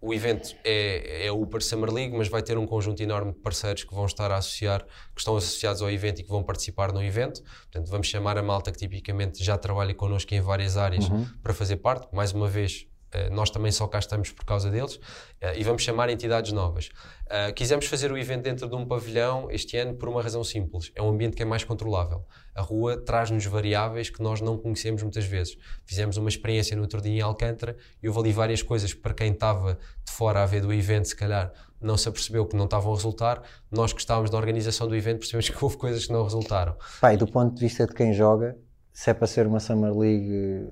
o 0.00 0.14
evento 0.14 0.56
é, 0.64 1.26
é 1.26 1.32
o 1.32 1.42
Uber 1.42 1.62
Summer 1.62 1.92
League, 1.92 2.16
mas 2.16 2.28
vai 2.28 2.42
ter 2.42 2.56
um 2.56 2.66
conjunto 2.66 3.02
enorme 3.02 3.32
de 3.32 3.38
parceiros 3.38 3.84
que 3.84 3.94
vão 3.94 4.06
estar 4.06 4.30
a 4.30 4.36
associar, 4.36 4.82
que 5.14 5.20
estão 5.20 5.36
associados 5.36 5.82
ao 5.82 5.90
evento 5.90 6.20
e 6.20 6.24
que 6.24 6.30
vão 6.30 6.42
participar 6.42 6.90
no 6.90 7.02
evento. 7.02 7.42
Portanto, 7.42 7.90
vamos 7.90 8.06
chamar 8.06 8.38
a 8.38 8.42
malta 8.42 8.72
que 8.72 8.78
tipicamente 8.78 9.44
já 9.44 9.58
trabalha 9.58 9.94
connosco 9.94 10.34
em 10.34 10.40
várias 10.40 10.78
áreas 10.78 11.06
uhum. 11.08 11.26
para 11.42 11.52
fazer 11.52 11.76
parte. 11.76 12.08
Mais 12.14 12.32
uma 12.32 12.48
vez, 12.48 12.86
nós 13.30 13.50
também 13.50 13.72
só 13.72 13.86
cá 13.86 13.98
estamos 13.98 14.30
por 14.30 14.44
causa 14.44 14.70
deles 14.70 15.00
eh, 15.40 15.58
e 15.58 15.64
vamos 15.64 15.82
chamar 15.82 16.08
entidades 16.10 16.52
novas. 16.52 16.90
Uh, 17.26 17.52
quisemos 17.54 17.86
fazer 17.86 18.10
o 18.10 18.18
evento 18.18 18.42
dentro 18.42 18.68
de 18.68 18.74
um 18.74 18.84
pavilhão 18.84 19.48
este 19.50 19.76
ano 19.76 19.94
por 19.94 20.08
uma 20.08 20.22
razão 20.22 20.42
simples: 20.44 20.92
é 20.94 21.02
um 21.02 21.08
ambiente 21.08 21.36
que 21.36 21.42
é 21.42 21.46
mais 21.46 21.64
controlável. 21.64 22.24
A 22.54 22.62
rua 22.62 22.96
traz-nos 22.96 23.44
variáveis 23.46 24.10
que 24.10 24.22
nós 24.22 24.40
não 24.40 24.58
conhecemos 24.58 25.02
muitas 25.02 25.24
vezes. 25.24 25.56
Fizemos 25.84 26.16
uma 26.16 26.28
experiência 26.28 26.76
no 26.76 26.82
outro 26.82 27.00
dia 27.00 27.18
em 27.18 27.20
Alcântara 27.20 27.76
e 28.02 28.08
houve 28.08 28.20
ali 28.20 28.32
várias 28.32 28.62
coisas 28.62 28.92
que, 28.92 29.00
para 29.00 29.14
quem 29.14 29.32
estava 29.32 29.78
de 30.04 30.12
fora 30.12 30.42
a 30.42 30.46
ver 30.46 30.60
do 30.60 30.72
evento, 30.72 31.08
se 31.08 31.16
calhar 31.16 31.52
não 31.80 31.96
se 31.96 32.08
apercebeu 32.08 32.44
que 32.46 32.56
não 32.56 32.64
estavam 32.64 32.92
a 32.92 32.96
resultar. 32.96 33.42
Nós 33.70 33.92
que 33.92 34.00
estávamos 34.00 34.30
na 34.30 34.38
organização 34.38 34.86
do 34.86 34.94
evento 34.94 35.20
percebemos 35.20 35.48
que 35.48 35.64
houve 35.64 35.76
coisas 35.76 36.06
que 36.06 36.12
não 36.12 36.22
resultaram. 36.22 36.76
Pai, 37.00 37.16
do 37.16 37.26
ponto 37.26 37.54
de 37.54 37.60
vista 37.60 37.86
de 37.86 37.94
quem 37.94 38.12
joga, 38.12 38.56
se 38.92 39.10
é 39.10 39.14
para 39.14 39.26
ser 39.26 39.46
uma 39.46 39.60
Summer 39.60 39.96
League 39.96 40.68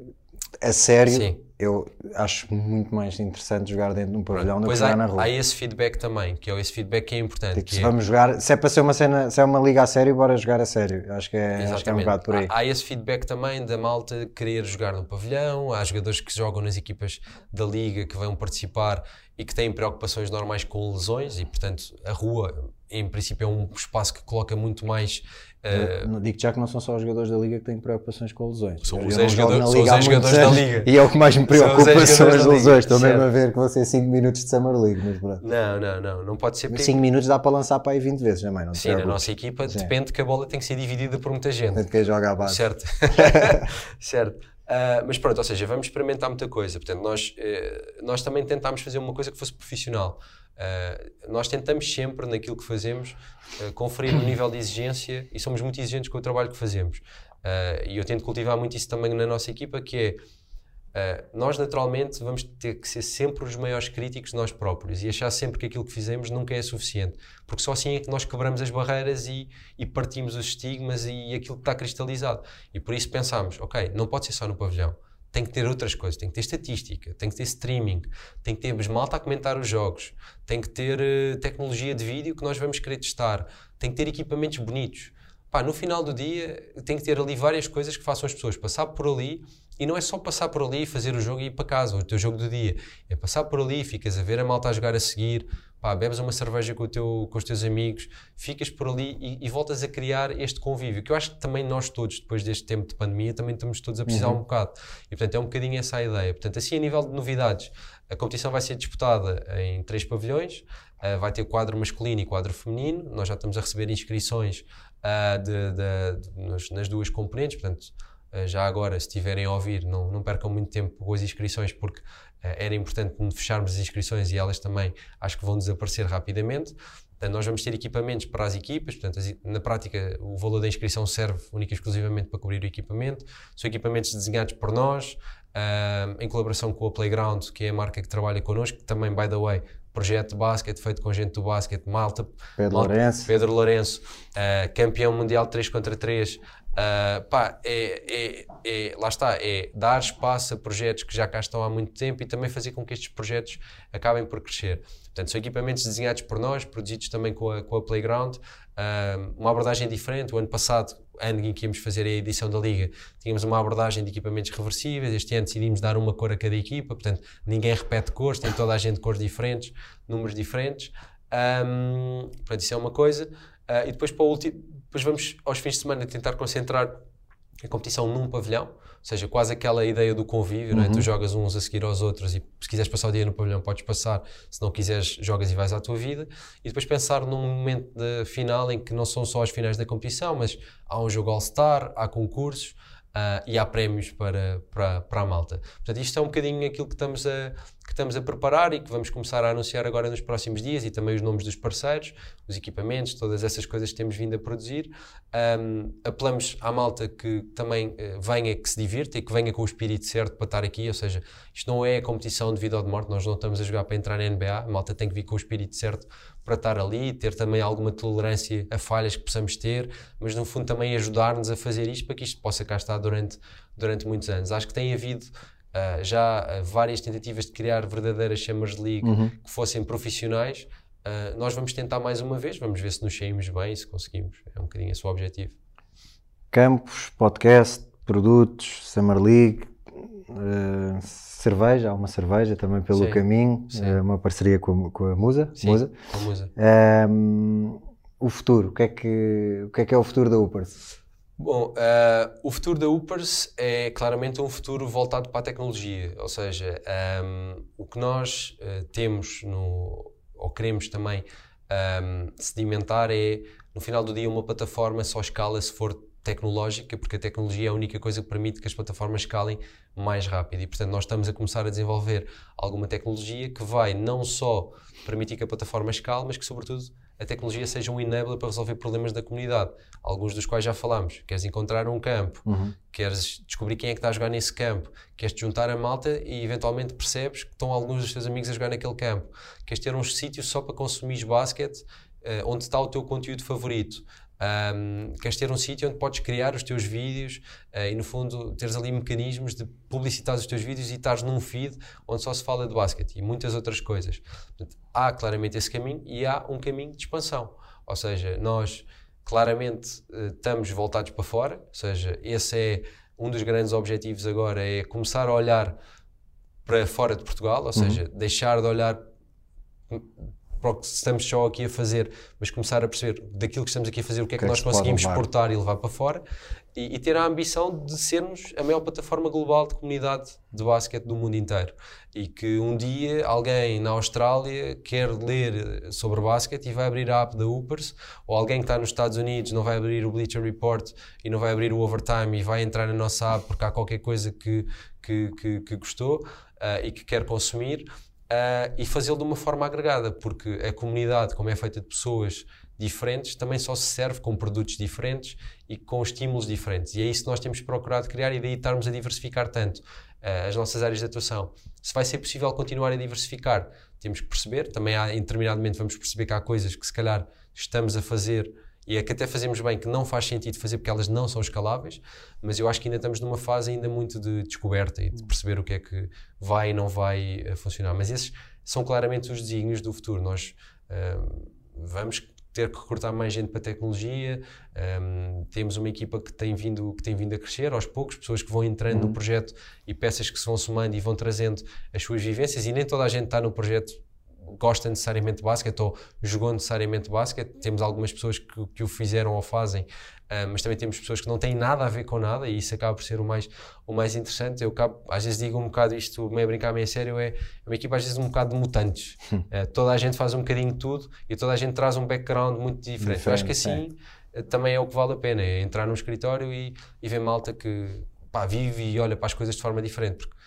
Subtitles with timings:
[0.61, 1.13] a sério.
[1.13, 4.97] Sim eu acho muito mais interessante jogar dentro de um pavilhão do que jogar há,
[4.97, 5.25] na rua.
[5.25, 7.55] Há esse feedback também, que é esse feedback que é importante.
[7.57, 7.83] Tipo, que se é...
[7.83, 10.37] vamos jogar, se é para ser uma cena, se é uma liga a sério, bora
[10.37, 11.13] jogar a sério.
[11.13, 12.47] Acho que é, acho que é um bocado por aí.
[12.49, 16.63] Há, há, esse feedback também da malta querer jogar no pavilhão, há jogadores que jogam
[16.63, 17.19] nas equipas
[17.53, 19.03] da liga que vão participar
[19.37, 23.69] e que têm preocupações normais com lesões e, portanto, a rua em princípio é um
[23.75, 25.23] espaço que coloca muito mais
[25.59, 28.49] Uh, digo já que não são só os jogadores da Liga que têm preocupações com
[28.49, 28.81] lesões.
[28.87, 30.85] São os ex-jogadores jogadores da Liga.
[30.87, 32.85] E é o que mais me preocupa são, as lesões.
[32.85, 35.01] Estou mesmo a ver que vão ser 5 minutos de Summer League.
[35.05, 35.45] Mas pronto.
[35.45, 36.25] Não, não, não.
[36.25, 36.71] Não pode ser.
[36.79, 38.65] 5 minutos dá para lançar para aí 20 vezes também.
[38.65, 39.79] Não Sim, na nossa equipa Sim.
[39.79, 41.71] depende que a bola tem que ser dividida por muita gente.
[41.71, 42.55] Depende de quem joga a base.
[42.55, 42.85] Certo.
[43.99, 44.39] certo.
[44.39, 46.79] Uh, mas pronto, ou seja, vamos experimentar muita coisa.
[46.79, 50.21] Portanto, nós, uh, nós também tentámos fazer uma coisa que fosse profissional.
[50.59, 53.15] Uh, nós tentamos sempre, naquilo que fazemos,
[53.61, 56.99] uh, conferir um nível de exigência e somos muito exigentes com o trabalho que fazemos.
[56.99, 60.17] Uh, e eu tento cultivar muito isso também na nossa equipa, que é
[61.33, 65.31] nós naturalmente vamos ter que ser sempre os maiores críticos de nós próprios e achar
[65.31, 68.61] sempre que aquilo que fizemos nunca é suficiente, porque só assim é que nós quebramos
[68.61, 69.49] as barreiras e,
[69.79, 72.43] e partimos os estigmas e aquilo que está cristalizado.
[72.75, 74.97] E por isso pensamos, ok, não pode ser só no pavilhão
[75.31, 78.03] tem que ter outras coisas, tem que ter estatística, tem que ter streaming,
[78.43, 80.13] tem que ter malta a comentar os jogos,
[80.47, 83.47] tem que ter uh, tecnologia de vídeo que nós vamos querer testar,
[83.79, 85.13] tem que ter equipamentos bonitos.
[85.51, 88.57] Pá, no final do dia tem que ter ali várias coisas que façam as pessoas
[88.57, 89.43] passar por ali
[89.79, 91.97] e não é só passar por ali e fazer o jogo e ir para casa,
[91.97, 92.77] o teu jogo do dia.
[93.09, 95.47] É passar por ali, ficas a ver a malta a jogar a seguir,
[95.81, 99.49] pá, bebes uma cerveja com, teu, com os teus amigos, ficas por ali e, e,
[99.49, 102.89] voltas a criar este convívio, que eu acho que também nós todos, depois deste tempo
[102.89, 104.37] de pandemia, também estamos todos a precisar uhum.
[104.37, 104.73] um bocado.
[105.07, 106.35] E portanto é um bocadinho essa a ideia.
[106.35, 107.71] Portanto, assim a nível de novidades,
[108.11, 110.65] a competição vai ser disputada em três pavilhões,
[111.03, 114.65] uh, vai ter quadro masculino e quadro feminino, nós já estamos a receber inscrições
[115.05, 117.93] uh, de, de, de, nas, nas duas componentes, portanto
[118.33, 121.73] eh, já agora, se estiverem a ouvir, não, não percam muito tempo com as inscrições,
[121.73, 122.01] porque
[122.43, 126.75] eh, era importante fecharmos as inscrições e elas também acho que vão desaparecer rapidamente.
[126.75, 131.05] Portanto, nós vamos ter equipamentos para as equipas, portanto, na prática, o valor da inscrição
[131.05, 133.25] serve única e exclusivamente para cobrir o equipamento.
[133.57, 135.15] São equipamentos desenhados por nós,
[135.49, 139.13] uh, em colaboração com a Playground, que é a marca que trabalha connosco, que também,
[139.13, 139.63] by the way,
[139.99, 142.25] projeto de basquete feito com gente do basquete, Malta,
[142.57, 146.39] Pedro Malta, Lourenço, Pedro Lourenço uh, campeão mundial 3 contra 3,
[146.79, 151.41] Uh, pá, é, é, é, lá está, é dar espaço a projetos que já cá
[151.41, 153.59] estão há muito tempo e também fazer com que estes projetos
[153.93, 154.83] acabem por crescer.
[155.07, 159.51] Portanto, são equipamentos desenhados por nós, produzidos também com a, com a Playground, uh, uma
[159.51, 160.33] abordagem diferente.
[160.33, 162.91] O ano passado, ano em que íamos fazer a edição da Liga,
[163.21, 165.13] tínhamos uma abordagem de equipamentos reversíveis.
[165.13, 168.73] Este ano decidimos dar uma cor a cada equipa, portanto, ninguém repete cores, tem toda
[168.73, 169.73] a gente cores diferentes,
[170.07, 170.93] números diferentes.
[171.65, 173.25] Um, portanto, isso é uma coisa.
[173.69, 176.91] Uh, e depois, para o último depois vamos aos fins de semana tentar concentrar
[177.63, 178.71] a competição num pavilhão,
[179.03, 180.77] seja, quase aquela ideia do convívio, uhum.
[180.77, 180.89] não é?
[180.89, 181.03] tu uhum.
[181.03, 183.83] jogas uns a seguir aos outros e se quiseres passar o dia no pavilhão podes
[183.83, 186.29] passar, se não quiseres jogas e vais à tua vida
[186.65, 187.93] e depois pensar num momento
[188.27, 191.93] final em que não são só as finais da competição, mas há um jogo All-Star,
[191.97, 192.75] há concursos
[193.09, 195.59] uh, e há prémios para, para, para a malta.
[195.59, 197.53] Portanto, isto é um bocadinho aquilo que estamos, a,
[197.89, 200.91] que estamos a preparar e que vamos começar a anunciar agora nos próximos dias e
[200.91, 202.13] também os nomes dos parceiros,
[202.47, 204.91] os equipamentos, todas essas coisas que temos vindo a produzir.
[205.59, 209.63] Um, apelamos à malta que também uh, venha, que se divirta e que venha com
[209.63, 211.23] o espírito certo para estar aqui, ou seja,
[211.55, 213.97] isto não é competição de vida ou de morte, nós não estamos a jogar para
[213.97, 216.07] entrar na NBA, a malta tem que vir com o espírito certo
[216.45, 219.89] para estar ali, ter também alguma tolerância a falhas que possamos ter,
[220.21, 223.39] mas no fundo também ajudar-nos a fazer isto para que isto possa cá estar durante,
[223.75, 224.53] durante muitos anos.
[224.53, 225.25] Acho que tem havido
[225.75, 229.29] uh, já uh, várias tentativas de criar verdadeiras Champions League uhum.
[229.29, 230.69] que fossem profissionais.
[231.07, 234.37] Uh, nós vamos tentar mais uma vez, vamos ver se nos saímos bem, se conseguimos.
[234.55, 235.53] É um bocadinho esse o objetivo.
[236.51, 239.69] Campos, podcast, produtos, Summer League,
[241.01, 243.85] cerveja, há uma cerveja também pelo sim, caminho, sim.
[244.01, 245.51] Uma parceria com a, com a Musa.
[245.55, 245.93] Sim, Musa.
[246.13, 246.51] Com a Musa.
[247.09, 247.81] Um,
[248.19, 250.98] o futuro, o que, é que, o que é que é o futuro da Upers?
[251.41, 256.29] Bom, uh, o futuro da Upers é claramente um futuro voltado para a tecnologia, ou
[256.29, 256.83] seja,
[257.25, 261.23] um, o que nós uh, temos no, ou queremos também
[262.03, 263.41] um, sedimentar é,
[263.73, 267.71] no final do dia, uma plataforma só escala se for tecnológica, porque a tecnologia é
[267.71, 269.61] a única coisa que permite que as plataformas escalem
[269.95, 270.63] mais rápido.
[270.63, 274.73] E, portanto, nós estamos a começar a desenvolver alguma tecnologia que vai não só
[275.07, 276.83] permitir que a plataforma escale, mas que, sobretudo,
[277.19, 281.23] a tecnologia seja um enabler para resolver problemas da comunidade, alguns dos quais já falámos.
[281.27, 282.73] Queres encontrar um campo, uhum.
[282.93, 286.23] queres descobrir quem é que está a jogar nesse campo, queres te juntar a malta
[286.25, 289.29] e eventualmente percebes que estão alguns dos teus amigos a jogar naquele campo.
[289.67, 291.83] Queres ter um sítio só para consumir basquete,
[292.23, 294.05] uh, onde está o teu conteúdo favorito.
[294.41, 297.41] Um, queres ter um sítio onde podes criar os teus vídeos
[297.75, 301.41] uh, e, no fundo, teres ali mecanismos de publicitar os teus vídeos e estares num
[301.41, 301.77] feed
[302.07, 304.21] onde só se fala de basquete e muitas outras coisas.
[304.57, 307.53] Portanto, há claramente esse caminho e há um caminho de expansão.
[307.85, 308.85] Ou seja, nós
[309.25, 312.83] claramente uh, estamos voltados para fora, ou seja, esse é
[313.19, 315.77] um dos grandes objetivos agora, é começar a olhar
[316.65, 317.73] para fora de Portugal, ou uhum.
[317.73, 318.97] seja, deixar de olhar
[320.61, 323.89] para o que estamos só aqui a fazer, mas começar a perceber daquilo que estamos
[323.89, 325.91] aqui a fazer, o que é que, que, é nós conseguimos exportar e levar para
[325.91, 326.23] fora
[326.79, 331.05] e, e, ter a ambição de sermos a maior plataforma global de comunidade de basquete
[331.05, 331.75] do mundo inteiro.
[332.15, 337.23] E que um dia alguém na Austrália quer ler sobre basquete e vai abrir a
[337.23, 337.97] app da Upers,
[338.27, 340.93] ou alguém que está nos Estados Unidos não vai abrir o Bleacher Report
[341.25, 343.99] e não vai abrir o Overtime e vai entrar na nossa app porque há qualquer
[343.99, 344.65] coisa que,
[345.03, 347.85] que, que, que gostou uh, e que quer consumir
[348.33, 352.45] uh, e fazê-lo de uma forma agregada, porque a comunidade, como é feita de pessoas
[352.79, 355.37] diferentes, também só se serve com produtos diferentes
[355.69, 356.95] e com estímulos diferentes.
[356.95, 360.49] E é isso que nós temos procurado criar e daí estarmos a diversificar tanto uh,
[360.49, 361.53] as nossas áreas de atuação.
[361.83, 363.69] Se vai ser possível continuar a diversificar,
[364.01, 364.71] temos que perceber.
[364.71, 368.03] Também há, em determinado momento, vamos perceber que há coisas que se calhar estamos a
[368.03, 368.53] fazer
[368.89, 371.43] e é que até fazemos bem que não faz sentido fazer porque elas não são
[371.43, 372.01] escaláveis,
[372.41, 375.59] mas eu acho que ainda estamos numa fase ainda muito de descoberta e de perceber
[375.59, 376.09] o que é que
[376.41, 377.93] vai e não vai uh, funcionar.
[377.93, 378.33] Mas esses
[378.65, 380.23] são claramente os desígnios do futuro.
[380.23, 380.55] Nós
[380.89, 384.41] uh, vamos ter que recrutar mais gente para a tecnologia,
[385.03, 388.43] um, temos uma equipa que tem, vindo, que tem vindo a crescer aos poucos, pessoas
[388.43, 389.09] que vão entrando uhum.
[389.09, 389.53] no projeto
[389.87, 391.63] e peças que se vão somando e vão trazendo
[391.93, 393.93] as suas vivências e nem toda a gente está no projeto
[394.57, 397.51] gosta necessariamente de basquete ou jogou necessariamente basquete.
[397.61, 401.29] Temos algumas pessoas que, que o fizeram ou fazem, uh, mas também temos pessoas que
[401.29, 403.49] não têm nada a ver com nada e isso acaba por ser o mais,
[403.87, 404.63] o mais interessante.
[404.63, 407.29] Eu acabo, às vezes digo um bocado isto, meio a brincar, meio a sério, é,
[407.29, 407.35] é
[407.67, 409.17] uma equipa às vezes um bocado de mutantes.
[409.33, 412.07] uh, toda a gente faz um bocadinho de tudo e toda a gente traz um
[412.07, 413.19] background muito diferente.
[413.19, 413.97] diferente Eu acho que assim
[414.33, 414.43] é.
[414.43, 417.53] também é o que vale a pena, é entrar num escritório e, e ver malta
[417.53, 420.19] que pá, vive e olha para as coisas de forma diferente.
[420.19, 420.38] Porque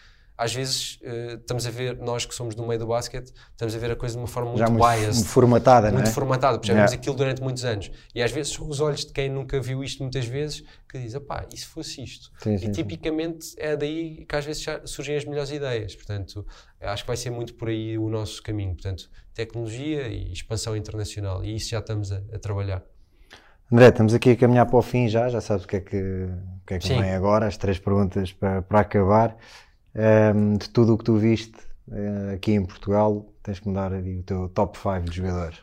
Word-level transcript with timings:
às 0.41 0.55
vezes 0.55 0.99
uh, 1.03 1.35
estamos 1.39 1.67
a 1.67 1.69
ver, 1.69 1.99
nós 1.99 2.25
que 2.25 2.33
somos 2.33 2.55
do 2.55 2.65
meio 2.65 2.79
do 2.79 2.87
basquete, 2.87 3.31
estamos 3.51 3.75
a 3.75 3.77
ver 3.77 3.91
a 3.91 3.95
coisa 3.95 4.15
de 4.15 4.21
uma 4.21 4.27
forma 4.27 4.51
muito, 4.51 4.71
muito 4.71 4.83
biased. 4.83 5.23
formatada, 5.25 5.91
Muito 5.91 6.09
é? 6.09 6.11
formatada, 6.11 6.57
porque 6.57 6.69
já 6.69 6.73
vimos 6.73 6.91
aquilo 6.93 7.15
durante 7.15 7.43
muitos 7.43 7.63
anos. 7.63 7.91
E 8.15 8.23
às 8.23 8.31
vezes 8.31 8.57
os 8.57 8.79
olhos 8.79 9.05
de 9.05 9.13
quem 9.13 9.29
nunca 9.29 9.61
viu 9.61 9.83
isto 9.83 10.01
muitas 10.01 10.25
vezes 10.25 10.63
que 10.89 10.97
diz, 10.97 11.15
pá, 11.19 11.45
e 11.53 11.55
se 11.55 11.67
fosse 11.67 12.03
isto? 12.03 12.31
Sim, 12.39 12.57
sim, 12.57 12.65
e 12.65 12.71
tipicamente 12.71 13.45
sim. 13.45 13.55
é 13.59 13.77
daí 13.77 14.25
que 14.25 14.35
às 14.35 14.43
vezes 14.43 14.65
surgem 14.85 15.15
as 15.15 15.25
melhores 15.25 15.51
ideias. 15.51 15.95
Portanto, 15.95 16.43
acho 16.81 17.03
que 17.03 17.07
vai 17.07 17.17
ser 17.17 17.29
muito 17.29 17.53
por 17.53 17.69
aí 17.69 17.95
o 17.95 18.09
nosso 18.09 18.41
caminho. 18.41 18.73
Portanto, 18.73 19.11
tecnologia 19.35 20.07
e 20.07 20.33
expansão 20.33 20.75
internacional. 20.75 21.45
E 21.45 21.55
isso 21.55 21.69
já 21.69 21.79
estamos 21.79 22.11
a, 22.11 22.17
a 22.33 22.39
trabalhar. 22.39 22.83
André, 23.71 23.89
estamos 23.89 24.15
aqui 24.15 24.31
a 24.31 24.35
caminhar 24.35 24.65
para 24.65 24.77
o 24.79 24.81
fim 24.81 25.07
já, 25.07 25.29
já 25.29 25.39
sabes 25.39 25.65
o 25.65 25.67
que 25.67 25.75
é 25.75 25.81
que, 25.81 25.97
o 25.97 26.65
que, 26.65 26.73
é 26.73 26.79
que 26.79 26.87
vem 26.87 27.11
agora, 27.11 27.45
as 27.45 27.57
três 27.57 27.77
perguntas 27.77 28.33
para, 28.33 28.63
para 28.63 28.79
acabar 28.79 29.37
um, 29.95 30.57
de 30.57 30.69
tudo 30.69 30.93
o 30.93 30.97
que 30.97 31.03
tu 31.03 31.17
viste 31.17 31.57
uh, 31.87 32.33
aqui 32.35 32.53
em 32.53 32.65
Portugal, 32.65 33.33
tens 33.43 33.59
que 33.59 33.67
me 33.67 33.73
dar 33.73 33.93
ali 33.93 34.19
o 34.19 34.23
teu 34.23 34.49
top 34.49 34.77
5 34.77 35.01
de 35.09 35.17
jogadores. 35.17 35.59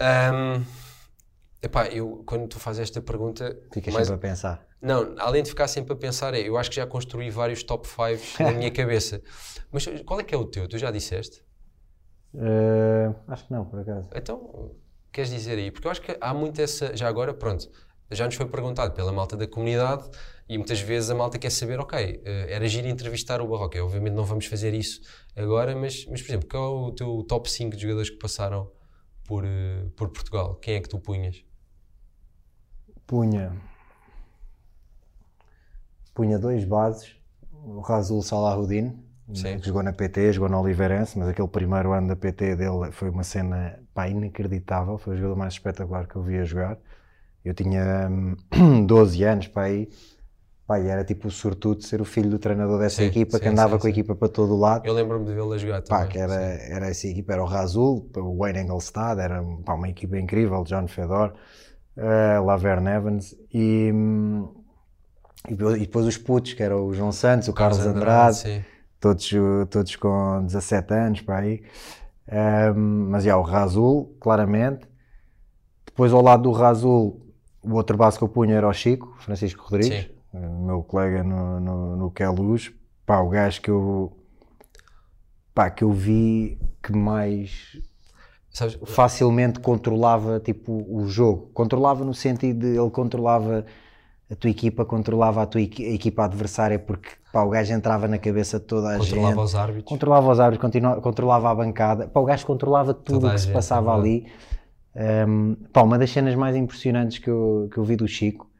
Um, 0.00 0.64
epá, 1.62 1.86
eu 1.86 2.22
quando 2.26 2.48
tu 2.48 2.58
fazes 2.58 2.82
esta 2.82 3.00
pergunta. 3.00 3.56
Ficas 3.72 3.92
mais... 3.94 4.06
sempre 4.06 4.26
a 4.26 4.30
pensar. 4.30 4.66
Não, 4.80 5.14
além 5.18 5.44
de 5.44 5.48
ficar 5.48 5.68
sempre 5.68 5.92
a 5.92 5.96
pensar, 5.96 6.34
é, 6.34 6.40
eu 6.40 6.56
acho 6.56 6.68
que 6.68 6.76
já 6.76 6.86
construí 6.86 7.30
vários 7.30 7.62
top 7.62 7.86
5 7.86 8.42
na 8.42 8.50
minha 8.52 8.70
cabeça. 8.72 9.22
Mas 9.70 9.86
qual 10.04 10.18
é 10.18 10.24
que 10.24 10.34
é 10.34 10.38
o 10.38 10.44
teu? 10.44 10.66
Tu 10.66 10.76
já 10.76 10.90
disseste? 10.90 11.40
Uh, 12.34 13.14
acho 13.28 13.46
que 13.46 13.52
não, 13.52 13.64
por 13.64 13.78
acaso. 13.78 14.08
Então, 14.14 14.74
queres 15.12 15.30
dizer 15.30 15.56
aí? 15.56 15.70
Porque 15.70 15.86
eu 15.86 15.90
acho 15.90 16.02
que 16.02 16.16
há 16.20 16.34
muito 16.34 16.60
essa. 16.60 16.96
Já 16.96 17.06
agora, 17.06 17.32
pronto, 17.32 17.70
já 18.10 18.24
nos 18.26 18.34
foi 18.34 18.46
perguntado 18.46 18.92
pela 18.92 19.12
malta 19.12 19.36
da 19.36 19.46
comunidade 19.46 20.10
e 20.52 20.58
muitas 20.58 20.82
vezes 20.82 21.08
a 21.08 21.14
malta 21.14 21.38
quer 21.38 21.48
saber, 21.48 21.80
ok, 21.80 22.20
eh, 22.22 22.46
era 22.50 22.68
giro 22.68 22.86
entrevistar 22.86 23.40
o 23.40 23.48
Barroca. 23.48 23.82
Obviamente 23.82 24.12
não 24.12 24.24
vamos 24.24 24.44
fazer 24.44 24.74
isso 24.74 25.00
agora, 25.34 25.74
mas, 25.74 26.06
mas 26.10 26.20
por 26.20 26.28
exemplo, 26.28 26.46
qual 26.46 26.62
é 26.62 26.88
o 26.88 26.92
teu 26.92 27.24
top 27.26 27.50
5 27.50 27.74
de 27.74 27.80
jogadores 27.80 28.10
que 28.10 28.18
passaram 28.18 28.70
por, 29.24 29.46
eh, 29.46 29.86
por 29.96 30.10
Portugal? 30.10 30.56
Quem 30.56 30.74
é 30.74 30.80
que 30.80 30.90
tu 30.90 30.98
punhas? 30.98 31.42
Punha. 33.06 33.56
punha 36.12 36.38
dois 36.38 36.64
bases, 36.66 37.16
o 37.50 37.80
Razul 37.80 38.20
Salahuddin, 38.20 39.02
Sim. 39.32 39.58
que 39.58 39.66
jogou 39.66 39.82
na 39.82 39.94
PT, 39.94 40.34
jogou 40.34 40.50
na 40.50 40.60
Oliveirense, 40.60 41.18
mas 41.18 41.28
aquele 41.28 41.48
primeiro 41.48 41.92
ano 41.92 42.08
da 42.08 42.16
PT 42.16 42.56
dele 42.56 42.92
foi 42.92 43.08
uma 43.08 43.24
cena 43.24 43.82
pá, 43.94 44.06
inacreditável, 44.06 44.98
foi 44.98 45.14
o 45.14 45.16
jogador 45.16 45.36
mais 45.36 45.54
espetacular 45.54 46.06
que 46.06 46.16
eu 46.16 46.22
vi 46.22 46.36
a 46.36 46.44
jogar. 46.44 46.78
Eu 47.42 47.54
tinha 47.54 48.08
hum, 48.10 48.36
12 48.86 49.24
anos 49.24 49.48
para 49.48 49.62
aí, 49.62 49.88
pá, 50.72 50.80
e 50.80 50.88
era 50.88 51.04
tipo 51.04 51.28
o 51.28 51.30
sortudo 51.30 51.78
de 51.80 51.86
ser 51.86 52.00
o 52.00 52.04
filho 52.04 52.30
do 52.30 52.38
treinador 52.38 52.78
dessa 52.80 53.02
Sim, 53.02 53.10
equipa, 53.10 53.38
que 53.40 53.48
sim, 53.48 53.48
andava 53.48 53.78
sim, 53.78 53.78
com 53.78 53.86
a 53.86 53.90
equipa 53.90 54.14
para 54.14 54.28
todo 54.28 54.54
o 54.54 54.58
lado. 54.58 54.88
Eu 54.88 54.92
lembro-me 54.94 55.26
de 55.26 55.34
vê-lo 55.34 55.52
a 55.52 55.58
jogar 55.58 55.82
Pá, 55.88 56.06
também. 56.06 56.08
que 56.08 56.18
era, 56.18 56.34
era 56.34 56.88
essa 56.88 57.06
equipa, 57.06 57.34
era 57.34 57.42
o 57.42 57.46
Razul, 57.46 58.10
o 58.16 58.38
Wayne 58.38 58.60
Engelstad, 58.60 59.18
era 59.20 59.42
pá, 59.64 59.74
uma 59.74 59.88
equipa 59.90 60.18
incrível, 60.18 60.64
John 60.64 60.88
Fedor, 60.88 61.34
uh, 61.98 62.44
Laverne 62.44 62.90
Evans 62.90 63.34
e, 63.52 63.92
e 65.48 65.54
depois- 65.54 66.06
os 66.06 66.16
putos, 66.18 66.52
que 66.54 66.62
era 66.62 66.76
o 66.76 66.92
João 66.94 67.12
Santos, 67.12 67.48
o 67.48 67.52
Carlos, 67.52 67.86
Andrade, 67.86 68.42
sim. 68.42 68.64
todos, 69.00 69.30
todos 69.70 69.96
com 69.96 70.44
17 70.46 70.94
anos 70.94 71.20
para 71.22 71.38
aí. 71.40 71.62
Um, 72.76 73.10
mas 73.10 73.24
já, 73.24 73.36
o 73.36 73.42
Razul, 73.42 74.16
claramente. 74.20 74.86
Depois 75.86 76.12
ao 76.12 76.22
lado 76.22 76.44
do 76.44 76.52
Razul, 76.52 77.20
o 77.62 77.74
outro 77.74 77.96
base 77.96 78.18
que 78.18 78.24
eu 78.24 78.28
punha 78.28 78.54
era 78.56 78.68
o 78.68 78.72
Chico, 78.72 79.14
Francisco 79.20 79.62
Rodrigues, 79.64 80.08
meu 80.38 80.82
colega 80.82 81.22
no, 81.22 81.60
no, 81.60 81.96
no 81.96 82.10
Queluz. 82.10 82.72
Pá, 83.04 83.20
o 83.20 83.28
gajo 83.28 83.60
que 83.60 83.70
eu, 83.70 84.12
pá, 85.54 85.70
que 85.70 85.84
eu 85.84 85.92
vi 85.92 86.58
que 86.82 86.92
mais 86.92 87.78
Sabes, 88.50 88.78
facilmente 88.86 89.60
controlava 89.60 90.40
tipo 90.40 90.84
o 90.88 91.06
jogo. 91.06 91.50
Controlava 91.54 92.04
no 92.04 92.14
sentido 92.14 92.60
de 92.60 92.76
ele 92.78 92.90
controlava 92.90 93.64
a 94.30 94.34
tua 94.34 94.50
equipa, 94.50 94.84
controlava 94.84 95.42
a 95.42 95.46
tua 95.46 95.60
equi- 95.60 95.86
a 95.86 95.92
equipa 95.92 96.24
adversária 96.24 96.78
porque 96.78 97.10
pá, 97.32 97.42
o 97.42 97.50
gajo 97.50 97.72
entrava 97.72 98.08
na 98.08 98.18
cabeça 98.18 98.58
de 98.58 98.64
toda 98.66 98.94
a 98.94 98.98
controlava 98.98 99.28
gente. 99.34 99.44
os 99.44 99.54
árbitros. 99.54 99.84
Controlava 99.88 100.32
os 100.32 100.40
árbitros, 100.40 100.72
controlava 101.02 101.50
a 101.50 101.54
bancada. 101.54 102.08
Pá, 102.08 102.20
o 102.20 102.24
gajo 102.24 102.46
controlava 102.46 102.94
tudo 102.94 103.26
o 103.26 103.30
que 103.30 103.38
se 103.38 103.44
gente, 103.46 103.54
passava 103.54 103.90
é 103.90 103.94
ali. 103.94 104.26
Um, 104.94 105.54
pá, 105.72 105.82
uma 105.82 105.98
das 105.98 106.10
cenas 106.10 106.34
mais 106.34 106.54
impressionantes 106.54 107.18
que 107.18 107.28
eu, 107.28 107.68
que 107.72 107.78
eu 107.78 107.84
vi 107.84 107.96
do 107.96 108.06
Chico 108.06 108.51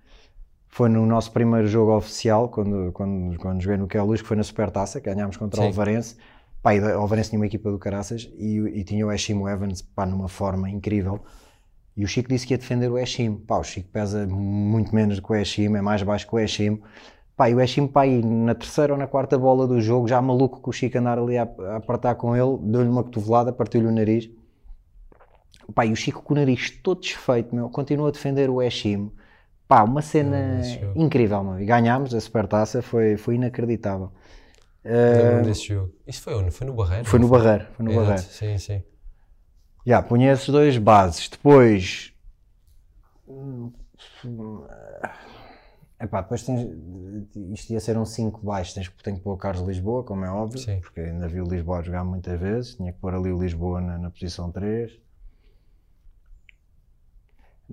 foi 0.73 0.89
no 0.89 1.05
nosso 1.05 1.31
primeiro 1.31 1.69
jogo 1.69 1.95
oficial, 1.95 2.49
quando, 2.49 2.91
quando, 2.93 3.39
quando 3.39 3.61
joguei 3.61 3.77
no 3.77 3.87
Queluz, 3.87 4.23
que 4.23 4.27
foi 4.27 4.39
na 4.39 4.43
Supertaça, 4.43 5.03
que 5.03 5.15
ganhámos 5.15 5.37
contra 5.37 5.61
o 5.61 5.63
Sim. 5.63 5.69
Alvarense. 5.69 6.17
Pá, 6.63 6.73
o 6.73 6.99
Alvarense 6.99 7.29
tinha 7.29 7.39
uma 7.39 7.45
equipa 7.45 7.71
do 7.71 7.79
Caraças 7.79 8.31
e, 8.39 8.57
e 8.57 8.83
tinha 8.83 9.07
o 9.07 9.13
Eshimo 9.13 9.47
Evans 9.47 9.83
pá, 9.83 10.07
numa 10.07 10.29
forma 10.29 10.71
incrível. 10.71 11.21
E 11.95 12.03
o 12.03 12.09
Chico 12.09 12.31
disse 12.31 12.47
que 12.47 12.55
ia 12.55 12.59
defender 12.59 12.89
o 12.89 12.97
Eshim. 12.97 13.35
Pá, 13.35 13.59
o 13.59 13.63
Chico 13.63 13.91
pesa 13.91 14.27
muito 14.27 14.95
menos 14.95 15.17
do 15.17 15.23
que 15.23 15.31
o 15.31 15.35
Eshim, 15.35 15.77
é 15.77 15.83
mais 15.83 16.03
baixo 16.03 16.27
que 16.27 16.35
o 16.35 16.39
Eshim. 16.39 16.81
Pá, 17.37 17.51
e 17.51 17.55
o 17.55 17.61
Eshim, 17.61 17.87
pá, 17.87 18.03
aí 18.03 18.23
na 18.25 18.55
terceira 18.55 18.95
ou 18.95 18.99
na 18.99 19.07
quarta 19.07 19.37
bola 19.37 19.69
do 19.69 19.79
jogo, 19.79 20.09
já 20.09 20.23
maluco 20.23 20.59
com 20.59 20.71
o 20.71 20.73
Chico 20.73 20.97
andar 20.97 21.19
ali 21.19 21.37
a, 21.37 21.43
a 21.43 21.77
apertar 21.77 22.15
com 22.15 22.35
ele, 22.35 22.57
deu-lhe 22.63 22.89
uma 22.89 23.05
cotovelada, 23.05 23.53
partiu-lhe 23.53 23.89
o 23.89 23.93
nariz. 23.93 24.31
Pá, 25.75 25.85
e 25.85 25.93
o 25.93 25.97
Chico 25.97 26.23
com 26.23 26.33
o 26.33 26.37
nariz 26.39 26.71
todo 26.83 27.03
desfeito, 27.03 27.55
meu, 27.55 27.69
continua 27.69 28.09
a 28.09 28.11
defender 28.11 28.49
o 28.49 28.63
Eshim. 28.63 29.13
Pá, 29.73 29.85
uma 29.85 30.03
cena 30.03 30.61
incrível. 30.95 31.59
E 31.59 31.65
ganhámos 31.65 32.15
a 32.15 32.21
Supertaça, 32.21 32.83
foi, 32.83 33.17
foi 33.17 33.37
inacreditável. 33.37 34.13
Lembro-me 34.85 35.45
desse 35.45 35.69
jogo. 35.69 35.95
Isso 36.07 36.21
foi 36.21 36.35
onde? 36.35 36.51
Foi 36.51 36.67
no 36.67 36.75
Barreiro? 36.75 37.07
Foi 37.07 37.19
no 37.19 37.27
Barreiro, 37.27 37.67
foi 37.73 37.87
no 37.87 37.91
Exato, 37.91 38.07
Barreiro. 38.07 38.29
Sim, 38.29 38.59
sim. 38.59 38.83
Já, 39.87 40.03
punha 40.03 40.31
esses 40.31 40.47
dois 40.51 40.77
bases. 40.77 41.27
Depois. 41.27 42.13
Epá, 45.99 46.21
depois 46.21 46.43
tens. 46.43 46.69
Isto 47.55 47.73
ia 47.73 47.81
ser 47.81 47.97
um 47.97 48.05
5 48.05 48.45
baixo. 48.45 48.75
Tens, 48.75 48.93
tenho 49.03 49.17
que 49.17 49.23
pôr 49.23 49.33
o 49.33 49.39
Carlos 49.39 49.67
Lisboa, 49.67 50.05
como 50.05 50.23
é 50.27 50.31
óbvio, 50.31 50.59
Sim. 50.61 50.81
porque 50.81 51.01
ainda 51.01 51.27
vi 51.29 51.41
o 51.41 51.47
Lisboa 51.47 51.83
jogar 51.83 52.05
muitas 52.05 52.39
vezes. 52.39 52.75
Tinha 52.75 52.93
que 52.93 52.99
pôr 52.99 53.15
ali 53.15 53.33
o 53.33 53.41
Lisboa 53.41 53.81
na, 53.81 53.97
na 53.97 54.11
posição 54.11 54.53
3. 54.53 55.01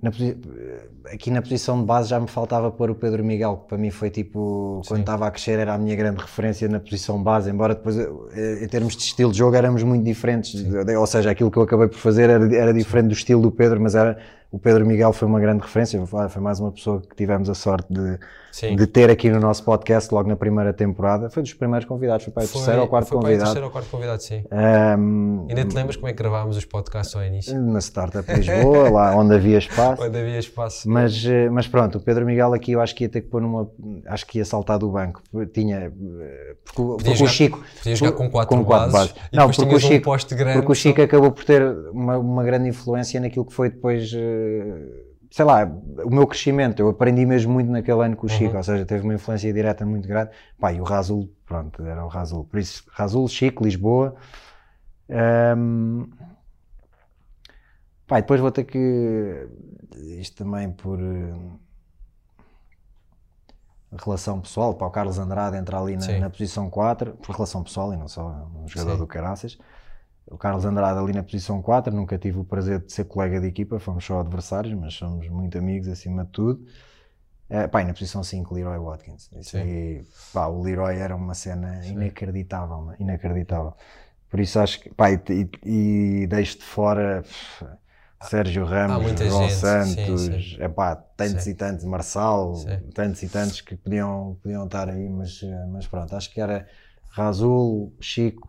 Na 0.02 0.10
posi- 0.10 0.36
aqui 1.12 1.30
na 1.30 1.42
posição 1.42 1.78
de 1.80 1.84
base 1.86 2.08
já 2.08 2.18
me 2.18 2.26
faltava 2.26 2.70
pôr 2.70 2.90
o 2.90 2.94
Pedro 2.94 3.22
Miguel, 3.24 3.58
que 3.58 3.68
para 3.68 3.76
mim 3.78 3.90
foi 3.90 4.08
tipo, 4.08 4.80
quando 4.86 4.98
Sim. 4.98 5.02
estava 5.02 5.26
a 5.26 5.30
crescer, 5.30 5.58
era 5.58 5.74
a 5.74 5.78
minha 5.78 5.94
grande 5.94 6.20
referência 6.20 6.66
na 6.68 6.80
posição 6.80 7.22
base, 7.22 7.50
embora 7.50 7.74
depois, 7.74 7.98
eh, 7.98 8.64
em 8.64 8.68
termos 8.68 8.96
de 8.96 9.02
estilo 9.02 9.30
de 9.32 9.38
jogo, 9.38 9.54
éramos 9.56 9.82
muito 9.82 10.02
diferentes. 10.04 10.54
Ou 10.98 11.06
seja, 11.06 11.30
aquilo 11.30 11.50
que 11.50 11.58
eu 11.58 11.62
acabei 11.64 11.88
por 11.88 11.98
fazer 11.98 12.30
era, 12.30 12.56
era 12.56 12.72
diferente 12.72 13.08
do 13.08 13.12
estilo 13.14 13.42
do 13.42 13.50
Pedro, 13.52 13.80
mas 13.80 13.94
era, 13.94 14.18
o 14.50 14.58
Pedro 14.58 14.84
Miguel 14.86 15.12
foi 15.12 15.28
uma 15.28 15.38
grande 15.40 15.62
referência. 15.62 16.04
Foi 16.06 16.28
foi 16.28 16.42
mais 16.42 16.58
uma 16.60 16.72
pessoa 16.72 17.00
que 17.00 17.14
tivemos 17.14 17.48
a 17.48 17.54
sorte 17.54 17.86
de, 17.92 18.18
Sim. 18.50 18.74
de 18.74 18.86
ter 18.86 19.08
aqui 19.10 19.30
no 19.30 19.38
nosso 19.38 19.62
podcast 19.64 20.12
logo 20.12 20.28
na 20.28 20.34
primeira 20.36 20.72
temporada. 20.72 21.30
Foi 21.30 21.42
dos 21.42 21.54
primeiros 21.54 21.86
convidados, 21.86 22.24
foi 22.24 22.32
para 22.32 22.42
o 22.44 22.46
Foi- 22.48 22.56
terceiro 22.60 22.80
ou 22.82 22.88
quarto 22.88 23.06
foi 23.08 23.16
para 23.16 23.18
o 23.18 23.22
convidado. 23.22 23.44
terceiro 23.44 23.66
ou 23.66 23.72
quarto 23.72 23.88
convidado, 23.90 24.22
sim. 24.22 24.42
Ahm, 24.50 25.46
Ainda 25.48 25.64
te 25.64 25.74
lembras 25.74 25.96
como 25.96 26.08
é 26.08 26.12
que 26.12 26.18
gravámos 26.18 26.56
os 26.56 26.64
podcasts 26.64 27.14
ao 27.14 27.22
início? 27.24 27.60
na 27.60 27.78
Startup 27.80 28.32
Lisboa, 28.32 28.90
lá 28.90 29.14
onde 29.16 29.34
havia 29.34 29.58
espaço. 29.58 30.02
Onde 30.02 30.18
havia 30.18 30.38
espaço. 30.38 30.90
Mas, 30.90 31.24
eh, 31.24 31.48
mas 31.48 31.68
pronto, 31.68 31.98
o 31.98 32.00
Pedro 32.00 32.26
Miguel 32.26 32.52
aqui 32.52 32.72
eu 32.72 32.80
acho 32.80 32.94
que 32.94 33.04
ia 33.04 33.08
ter 33.08 33.20
que 33.20 33.28
pôr 33.28 33.40
numa. 33.40 33.70
Acho 34.06 34.26
que 34.26 34.38
ia 34.38 34.44
saltar 34.44 34.78
do 34.78 34.90
banco. 34.90 35.22
Tinha. 35.54 35.92
eh, 36.20 36.56
Porque, 36.64 36.82
o- 36.82 36.96
porque 36.96 37.10
o 37.10 37.14
jogar- 37.14 37.30
Chico. 37.30 37.62
podia 37.78 37.94
jogar 37.96 38.12
com 38.12 38.28
quatro 38.30 38.64
bases 38.64 38.92
bases. 38.92 39.14
e 39.32 39.36
Não, 39.36 39.48
porque 39.48 39.62
o, 39.62 39.76
um 39.76 39.78
Chico, 39.78 40.04
poste 40.04 40.34
grande 40.34 40.54
porque 40.58 40.72
o 40.72 40.74
só- 40.74 40.80
Chico 40.80 41.02
acabou 41.02 41.30
por 41.30 41.44
ter 41.44 41.62
uma, 41.92 42.18
uma 42.18 42.42
grande 42.44 42.68
influência 42.68 43.20
naquilo 43.20 43.44
que 43.44 43.52
foi 43.54 43.70
depois. 43.70 44.10
Sei 45.30 45.44
lá, 45.44 45.64
o 46.04 46.10
meu 46.10 46.26
crescimento. 46.26 46.80
Eu 46.80 46.88
aprendi 46.88 47.24
mesmo 47.24 47.52
muito 47.52 47.70
naquele 47.70 48.04
ano 48.04 48.16
com 48.16 48.26
o 48.26 48.30
Uhum. 48.30 48.36
Chico, 48.36 48.56
ou 48.56 48.62
seja, 48.62 48.84
teve 48.84 49.04
uma 49.04 49.14
influência 49.14 49.52
direta 49.52 49.86
muito 49.86 50.08
grande. 50.08 50.30
Pá, 50.58 50.72
e 50.72 50.80
o 50.80 50.84
Razul, 50.84 51.30
pronto, 51.46 51.82
era 51.84 52.04
o 52.04 52.08
Razul. 52.08 52.44
Por 52.44 52.58
isso, 52.58 52.84
Razul, 52.90 53.28
Chico, 53.28 53.62
Lisboa. 53.64 54.16
Ahm, 55.08 56.06
Pá, 58.06 58.18
depois 58.18 58.40
vou 58.40 58.50
ter 58.50 58.64
que. 58.64 59.48
Isto 60.18 60.38
também 60.44 60.70
por. 60.72 60.98
eh, 61.00 61.32
Relação 63.92 64.40
pessoal, 64.40 64.74
para 64.74 64.86
o 64.86 64.90
Carlos 64.90 65.18
Andrade 65.18 65.56
entrar 65.56 65.80
ali 65.80 65.96
na, 65.96 66.18
na 66.20 66.30
posição 66.30 66.70
4, 66.70 67.14
por 67.14 67.34
relação 67.34 67.62
pessoal 67.64 67.92
e 67.92 67.96
não 67.96 68.06
só 68.06 68.48
um 68.54 68.68
jogador 68.68 68.92
Sim. 68.92 68.98
do 68.98 69.06
Caraças. 69.06 69.58
O 70.26 70.38
Carlos 70.38 70.64
Andrade 70.64 70.98
ali 70.98 71.12
na 71.12 71.22
posição 71.22 71.60
4, 71.60 71.94
nunca 71.94 72.16
tive 72.18 72.38
o 72.38 72.44
prazer 72.44 72.80
de 72.80 72.92
ser 72.92 73.04
colega 73.04 73.40
de 73.40 73.46
equipa, 73.48 73.78
fomos 73.80 74.04
só 74.04 74.20
adversários, 74.20 74.74
mas 74.74 74.94
somos 74.94 75.28
muito 75.28 75.58
amigos 75.58 75.88
acima 75.88 76.24
de 76.24 76.30
tudo. 76.30 76.64
Eh, 77.48 77.66
pá, 77.66 77.82
na 77.84 77.92
posição 77.92 78.22
5, 78.22 78.54
Leroy 78.54 78.78
Watkins. 78.78 79.28
Isso 79.32 79.56
Sim. 79.56 79.62
aí, 79.62 80.04
pá, 80.32 80.46
o 80.46 80.62
Leroy 80.62 80.96
era 80.98 81.16
uma 81.16 81.34
cena 81.34 81.84
inacreditável, 81.86 82.76
mano, 82.80 82.96
inacreditável. 83.00 83.74
Por 84.30 84.40
isso 84.40 84.60
acho 84.60 84.80
que, 84.80 84.90
pá, 84.94 85.10
e, 85.10 85.20
e, 85.64 86.22
e 86.22 86.26
deixo 86.28 86.58
de 86.58 86.64
fora 86.64 87.22
pff, 87.22 87.66
Sérgio 88.22 88.64
Ramos, 88.64 89.12
João 89.20 89.48
gente, 89.48 89.50
Santos, 89.50 90.22
sim, 90.22 90.42
sim. 90.42 90.62
epá, 90.62 90.94
tantos 90.94 91.44
Sim. 91.44 91.50
e 91.50 91.54
tantos, 91.54 91.84
Marçal, 91.84 92.54
Sim. 92.54 92.90
tantos 92.94 93.22
e 93.22 93.28
tantos 93.28 93.60
que 93.60 93.76
podiam, 93.76 94.38
podiam 94.42 94.64
estar 94.66 94.88
aí, 94.88 95.08
mas, 95.08 95.42
eh, 95.42 95.66
mas 95.72 95.86
pronto, 95.88 96.14
acho 96.14 96.30
que 96.32 96.40
era 96.40 96.68
Razul, 97.10 97.92
Chico, 98.00 98.48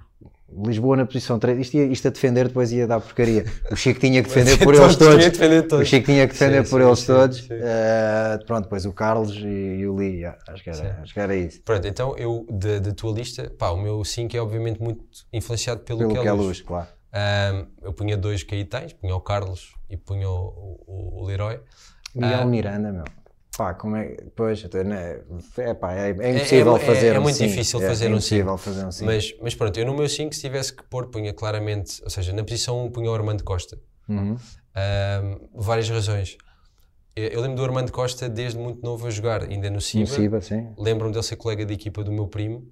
Lisboa 0.65 0.97
na 0.97 1.05
posição 1.05 1.39
3, 1.39 1.59
isto, 1.59 1.75
ia- 1.77 1.85
isto 1.85 2.07
a 2.07 2.11
defender 2.11 2.47
depois 2.47 2.71
ia 2.71 2.85
dar 2.85 2.99
porcaria. 2.99 3.45
O 3.71 3.75
Chico 3.75 3.99
tinha 3.99 4.21
que 4.21 4.27
defender 4.33 4.57
por 4.57 4.75
eles 4.75 4.95
Todos 4.97 5.23
que 5.23 5.29
defender. 5.31 5.73
O 5.73 5.85
Chico 5.85 6.05
tinha 6.05 6.27
que 6.27 6.33
defender 6.33 6.63
Sim, 6.65 6.69
por 6.69 6.81
sim, 6.81 6.87
eles 6.87 6.99
sim, 6.99 7.05
todos. 7.07 7.47
Eh, 7.49 8.39
pronto, 8.45 8.63
depois 8.63 8.85
o 8.85 8.91
Carlos 8.93 9.35
e, 9.37 9.45
e 9.47 9.87
o 9.87 9.95
Lee, 9.95 10.17
yeah, 10.17 10.37
acho, 10.49 10.63
que 10.63 10.69
era, 10.69 10.99
acho 11.01 11.13
que 11.13 11.19
era 11.19 11.35
isso. 11.35 11.61
Pronto, 11.63 11.87
então 11.87 12.15
eu, 12.17 12.45
da, 12.49 12.91
tua 12.93 13.13
lista, 13.13 13.49
pá, 13.57 13.69
o 13.69 13.77
meu 13.77 14.03
5 14.03 14.35
é 14.35 14.41
obviamente 14.41 14.81
muito 14.81 15.03
influenciado 15.31 15.81
pelo, 15.81 15.99
Pelo 15.99 16.11
que 16.13 16.17
é 16.19 16.21
que 16.23 16.27
é 16.27 16.31
luz. 16.33 16.45
luz, 16.47 16.61
claro. 16.61 16.87
Ahm, 17.13 17.65
eu 17.81 17.93
punha 17.93 18.15
dois 18.17 18.43
caetães, 18.43 18.93
punha 18.93 19.15
o 19.15 19.21
Carlos 19.21 19.73
e 19.89 19.95
punha 19.97 20.29
o, 20.29 20.79
o, 20.87 21.21
o 21.21 21.25
Leroy. 21.25 21.59
Miguel 22.13 22.39
Ah. 22.41 22.45
Miranda, 22.45 22.91
meu. 22.91 23.03
Pá, 23.61 23.75
como 23.75 23.95
é. 23.95 24.17
Pois, 24.35 24.63
né, 24.63 25.21
é, 25.57 25.73
pá, 25.75 25.93
é, 25.93 26.09
é 26.09 26.35
impossível 26.35 26.75
é- 26.77 26.79
fazer 26.79 27.07
é 27.15 27.19
um 27.19 27.21
muito 27.21 27.37
difícil 27.37 27.79
É, 27.79 27.87
fazer 27.87 28.05
é 28.05 28.07
um 28.07 28.11
impossível 28.13 28.57
fazer 28.57 28.85
um 28.87 28.91
5. 28.91 29.05
Mas, 29.05 29.35
mas 29.39 29.53
pronto, 29.53 29.79
eu 29.79 29.85
no 29.85 29.93
meu 29.93 30.09
5, 30.09 30.33
se 30.33 30.41
tivesse 30.41 30.73
que 30.73 30.81
pôr, 30.81 31.11
punha 31.11 31.31
claramente, 31.31 32.01
ou 32.03 32.09
seja, 32.09 32.33
na 32.33 32.43
posição 32.43 32.83
1 32.83 32.89
punha 32.89 33.11
o 33.11 33.13
Armando 33.13 33.43
Costa. 33.43 33.77
Uhum. 34.09 34.35
Ahm, 34.73 35.37
várias 35.53 35.87
razões. 35.87 36.37
Eu, 37.15 37.27
eu 37.27 37.41
lembro 37.41 37.57
do 37.57 37.63
Armando 37.63 37.91
Costa 37.91 38.27
desde 38.27 38.57
muito 38.57 38.81
novo 38.81 39.05
a 39.05 39.11
jogar, 39.11 39.43
ainda 39.43 39.69
no 39.69 39.79
Ciba. 39.79 40.05
Impossível, 40.05 40.41
sim. 40.41 40.69
Lembro-me 40.75 41.11
dele 41.13 41.23
ser 41.23 41.35
colega 41.35 41.63
de 41.63 41.73
equipa 41.75 42.03
do 42.03 42.11
meu 42.11 42.25
primo. 42.27 42.65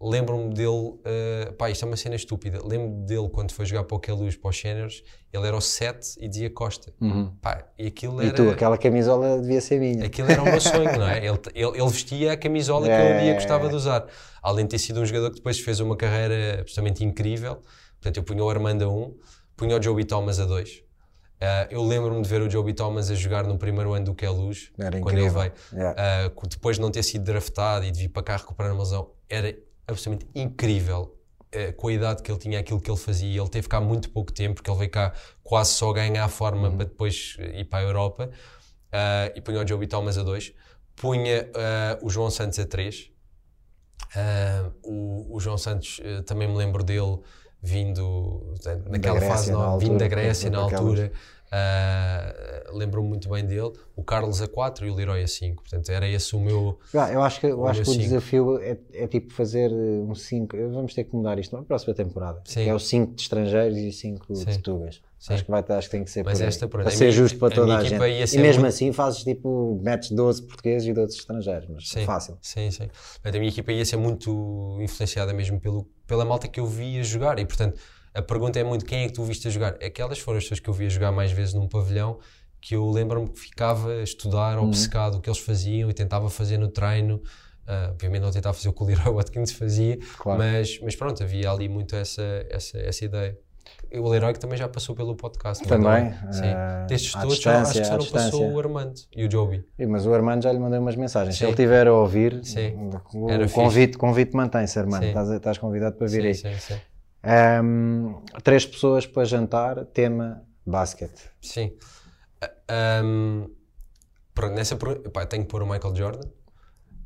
Lembro-me 0.00 0.52
dele, 0.52 1.00
eh, 1.06 1.52
pá, 1.56 1.70
isto 1.70 1.84
é 1.84 1.88
uma 1.88 1.96
cena 1.96 2.14
estúpida. 2.16 2.58
Lembro-me 2.62 3.06
dele 3.06 3.30
quando 3.30 3.52
foi 3.52 3.64
jogar 3.64 3.84
para 3.84 3.96
o 3.96 3.98
Queluz, 3.98 4.36
para 4.36 4.50
os 4.50 4.60
Séniores, 4.60 5.02
ele 5.32 5.46
era 5.46 5.56
o 5.56 5.60
7 5.60 6.16
e 6.20 6.28
dizia 6.28 6.50
Costa. 6.50 6.92
Pá, 7.40 7.64
e 7.78 7.86
aquilo 7.86 8.22
E 8.22 8.26
era. 8.26 8.34
tu, 8.34 8.50
aquela 8.50 8.76
camisola 8.76 9.40
devia 9.40 9.60
ser 9.60 9.80
minha. 9.80 10.04
Aquilo 10.04 10.30
era 10.30 10.42
o 10.42 10.44
meu 10.44 10.60
sonho, 10.60 10.98
não 10.98 11.08
é? 11.08 11.18
Ele, 11.24 11.38
ele, 11.54 11.78
ele 11.80 11.88
vestia 11.88 12.32
a 12.32 12.36
camisola 12.36 12.86
que 12.86 12.92
eu 12.92 12.96
um 13.16 13.20
dia 13.20 13.30
É. 13.30 13.34
gostava 13.34 13.68
de 13.70 13.74
usar. 13.74 14.06
Além 14.42 14.66
de 14.66 14.72
ter 14.72 14.78
sido 14.78 15.00
um 15.00 15.06
jogador 15.06 15.30
que 15.30 15.36
depois 15.36 15.58
fez 15.60 15.80
uma 15.80 15.96
carreira 15.96 16.60
absolutamente 16.60 17.02
incrível. 17.02 17.56
Portanto, 17.94 18.18
eu 18.18 18.22
punha 18.22 18.44
o 18.44 18.50
Armando 18.50 18.84
a 18.84 18.88
1, 18.88 19.14
punha 19.56 19.78
o 19.78 19.82
Joey 19.82 20.04
Thomas 20.04 20.38
a 20.38 20.44
2. 20.44 20.70
Uh, 20.70 20.82
eu 21.70 21.82
lembro-me 21.82 22.22
de 22.22 22.28
ver 22.28 22.40
o 22.40 22.48
Joby 22.50 22.72
Thomas 22.72 23.10
a 23.10 23.14
jogar 23.14 23.44
no 23.44 23.58
primeiro 23.58 23.92
ano 23.92 24.06
do 24.06 24.14
que 24.14 24.24
é 24.24 24.30
luz, 24.30 24.70
Era 24.78 24.98
quando 25.00 25.18
ele 25.18 25.28
veio. 25.28 25.52
Yeah. 25.72 26.30
Uh, 26.34 26.48
depois 26.48 26.76
de 26.76 26.82
não 26.82 26.90
ter 26.90 27.02
sido 27.02 27.24
draftado 27.24 27.84
e 27.84 27.90
de 27.90 27.98
vir 28.00 28.08
para 28.08 28.22
cá 28.22 28.36
recuperar 28.38 28.72
uma 28.72 28.82
lesão, 28.82 29.10
era 29.28 29.54
absolutamente 29.86 30.30
incrível 30.34 31.16
uh, 31.54 31.72
com 31.76 31.88
a 31.88 31.92
idade 31.92 32.22
que 32.22 32.30
ele 32.30 32.38
tinha, 32.38 32.60
aquilo 32.60 32.80
que 32.80 32.90
ele 32.90 32.98
fazia. 32.98 33.40
Ele 33.40 33.48
teve 33.50 33.68
cá 33.68 33.80
muito 33.80 34.10
pouco 34.10 34.32
tempo, 34.32 34.54
porque 34.56 34.70
ele 34.70 34.78
veio 34.78 34.90
cá 34.90 35.12
quase 35.42 35.72
só 35.72 35.92
ganhar 35.92 36.24
a 36.24 36.28
forma 36.28 36.68
Uhum. 36.68 36.76
para 36.76 36.86
depois 36.86 37.36
ir 37.54 37.64
para 37.64 37.80
a 37.80 37.82
Europa. 37.82 38.30
Uh, 38.86 39.32
e 39.36 39.40
punha 39.40 39.62
o 39.62 39.66
Joby 39.66 39.86
Thomas 39.86 40.16
a 40.16 40.22
2, 40.22 40.52
punha 40.94 41.42
uh, 42.00 42.06
o 42.06 42.08
João 42.10 42.30
Santos 42.30 42.58
a 42.58 42.64
3. 42.66 43.10
o, 44.82 45.36
o 45.36 45.40
João 45.40 45.58
Santos 45.58 45.98
uh, 45.98 46.22
também 46.22 46.48
me 46.48 46.56
lembro 46.56 46.82
dele 46.82 47.18
vindo 47.62 48.54
naquela 48.88 49.16
Grécia, 49.18 49.28
fase 49.28 49.52
na 49.52 49.76
vindo 49.76 49.98
da 49.98 50.08
Grécia 50.08 50.50
na 50.50 50.60
daquelas- 50.62 50.80
altura. 50.82 51.12
Uh, 51.56 52.76
lembro-me 52.76 53.08
muito 53.08 53.28
bem 53.28 53.44
dele, 53.44 53.72
o 53.94 54.02
Carlos 54.02 54.42
a 54.42 54.48
4 54.48 54.86
e 54.86 54.90
o 54.90 54.94
Leroy 54.94 55.22
a 55.22 55.26
5. 55.26 55.62
Portanto, 55.62 55.88
era 55.90 56.06
esse 56.06 56.36
o 56.36 56.40
meu. 56.40 56.78
Ah, 56.94 57.10
eu 57.10 57.22
acho 57.22 57.40
que, 57.40 57.46
eu 57.46 57.60
O 57.60 57.66
acho 57.66 57.82
que 57.82 57.90
o 57.90 57.96
desafio 57.96 58.60
é, 58.60 58.76
é 58.92 59.06
tipo 59.06 59.32
fazer 59.32 59.70
eh, 59.70 59.74
um 59.74 60.14
5. 60.14 60.56
Vamos 60.72 60.94
ter 60.94 61.04
que 61.04 61.14
mudar 61.14 61.38
isto 61.38 61.56
na 61.56 61.62
próxima 61.62 61.94
temporada. 61.94 62.42
Sim. 62.44 62.68
É 62.68 62.74
o 62.74 62.78
5 62.78 63.14
de 63.14 63.22
estrangeiros 63.22 63.78
e 63.78 63.92
5 63.92 64.34
de 64.34 64.58
tugas. 64.58 65.00
Sim. 65.18 65.34
Acho 65.34 65.44
que, 65.44 65.50
vai, 65.50 65.64
acho 65.66 65.88
que 65.88 65.96
tem 65.96 66.04
que 66.04 66.10
ser 66.10 66.24
Mas 66.24 66.38
por 66.38 66.46
esta, 66.46 66.68
pronto, 66.68 66.84
para 66.84 66.94
ser 66.94 67.10
justo 67.10 67.38
para 67.38 67.54
toda 67.54 67.78
a, 67.78 67.82
gente. 67.82 67.94
E 67.94 68.38
mesmo 68.38 68.60
muito- 68.60 68.66
assim 68.66 68.92
fazes 68.92 69.24
tipo, 69.24 69.80
metes 69.82 70.10
12 70.10 70.42
portugueses 70.42 70.86
e 70.86 70.92
12 70.92 71.16
estrangeiros, 71.16 71.66
mas 71.68 71.88
Sim, 71.88 72.04
fácil. 72.04 72.36
Sim, 72.42 72.70
sim. 72.70 72.88
Portanto, 73.14 73.34
a 73.36 73.38
minha 73.38 73.50
equipa 73.50 73.72
ia 73.72 73.84
ser 73.84 73.96
muito 73.96 74.78
influenciada 74.80 75.32
mesmo 75.32 75.58
pelo, 75.58 75.88
pela 76.06 76.24
malta 76.24 76.46
que 76.46 76.60
eu 76.60 76.66
via 76.66 77.02
jogar. 77.02 77.38
E, 77.38 77.46
portanto, 77.46 77.80
a 78.16 78.22
pergunta 78.22 78.58
é 78.58 78.64
muito 78.64 78.84
quem 78.84 79.04
é 79.04 79.06
que 79.06 79.12
tu 79.14 79.22
viste 79.24 79.46
a 79.48 79.50
jogar? 79.50 79.74
Aquelas 79.82 80.18
foram 80.18 80.38
as 80.38 80.44
pessoas 80.44 80.60
que 80.60 80.68
eu 80.68 80.74
via 80.74 80.88
jogar 80.90 81.12
mais 81.12 81.30
vezes 81.32 81.54
num 81.54 81.68
pavilhão 81.68 82.18
que 82.60 82.74
eu 82.74 82.88
lembro-me 82.90 83.28
que 83.28 83.38
ficava 83.38 83.90
a 83.92 84.02
estudar, 84.02 84.58
Uhum. 84.58 84.66
obcecado 84.68 85.18
o 85.18 85.20
que 85.20 85.28
eles 85.28 85.38
faziam 85.38 85.88
e 85.90 85.92
tentava 85.94 86.28
fazer 86.30 86.58
no 86.58 86.68
treino. 86.68 87.22
Ah, 87.68 87.88
obviamente 87.92 88.22
não 88.22 88.30
tentava 88.30 88.54
fazer 88.54 88.68
o 88.68 88.72
que 88.72 88.82
o 88.82 88.86
Leroy 88.86 89.12
Watkins 89.14 89.52
fazia, 89.52 89.98
Claro. 90.18 90.38
mas, 90.38 90.78
mas 90.82 90.94
pronto, 90.96 91.22
havia 91.22 91.50
ali 91.50 91.68
muito 91.68 91.94
essa, 91.96 92.22
essa, 92.50 92.78
essa 92.78 93.04
ideia. 93.04 93.36
O 93.92 94.08
Leroy 94.08 94.32
que 94.32 94.38
também 94.38 94.56
já 94.58 94.68
passou 94.68 94.94
pelo 94.94 95.14
podcast. 95.16 95.64
não 95.68 95.92
é? 95.92 96.10
Também, 96.10 96.32
Sim. 96.32 96.44
eh, 96.44 96.86
Destes 96.88 97.12
todos, 97.12 97.46
acho 97.46 97.72
que 97.72 97.84
só 97.84 97.96
não 97.98 98.06
passou 98.06 98.52
o 98.52 98.58
Armando 98.58 98.94
e 99.14 99.24
o 99.26 99.30
Joby. 99.30 99.64
Mas 99.88 100.06
o 100.06 100.14
Armando 100.14 100.42
já 100.44 100.52
lhe 100.52 100.58
mandei 100.58 100.78
umas 100.78 100.94
mensagens. 100.96 101.34
Se 101.34 101.40
Sim. 101.40 101.44
ele 101.46 101.52
estiver 101.52 101.86
a 101.88 101.92
ouvir, 101.92 102.40
Sim. 102.44 102.90
o 103.14 103.30
Era 103.30 103.48
convite, 103.48 103.96
convite 103.98 104.34
mantém-se, 104.36 104.78
Armando. 104.78 105.04
Estás, 105.04 105.28
estás 105.30 105.58
convidado 105.58 105.96
para 105.96 106.06
vir 106.06 106.22
Sim, 106.34 106.48
aí. 106.48 106.54
sim, 106.54 106.60
sim. 106.74 106.80
Ahm, 107.26 108.22
três 108.44 108.64
pessoas 108.64 109.04
para 109.06 109.24
jantar, 109.24 109.84
tema 109.86 110.42
basquete. 110.64 111.28
Sim. 111.42 111.72
Ahm, 112.68 113.46
pronto, 114.34 114.54
nessa 114.54 114.76
pá, 114.76 115.26
tenho 115.26 115.42
que 115.44 115.48
pôr 115.50 115.62
o 115.62 115.66
Michael 115.66 115.94
Jordan. 115.96 116.28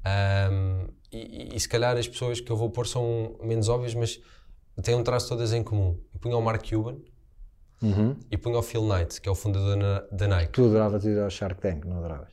Ahm, 0.04 0.88
e, 1.12 1.18
e- 1.52 1.56
e 1.56 1.60
se 1.60 1.68
calhar 1.68 1.96
as 1.96 2.06
pessoas 2.08 2.40
que 2.40 2.50
eu 2.52 2.56
vou 2.56 2.70
pôr 2.70 2.86
são 2.86 3.36
menos 3.42 3.68
óbvias, 3.68 3.94
mas 3.94 4.20
têm 4.82 4.94
um 4.94 5.02
traço 5.02 5.28
todas 5.28 5.52
em 5.52 5.62
comum. 5.62 5.98
Eu 6.14 6.20
punho 6.20 6.38
o 6.38 6.42
Mark 6.42 6.68
Cuban 6.68 6.98
Uhum. 7.82 8.16
e 8.30 8.36
punho 8.36 8.58
o 8.58 8.62
Phil 8.62 8.82
Knight, 8.82 9.20
que 9.20 9.28
é 9.28 9.32
o 9.32 9.34
fundador 9.34 9.76
na- 9.76 10.00
da 10.12 10.28
Nike. 10.28 10.52
Tu 10.52 10.64
adoravas 10.66 11.04
ir 11.04 11.18
ao 11.18 11.30
Shark 11.30 11.60
Tank, 11.60 11.84
não 11.86 11.98
adoravas? 11.98 12.28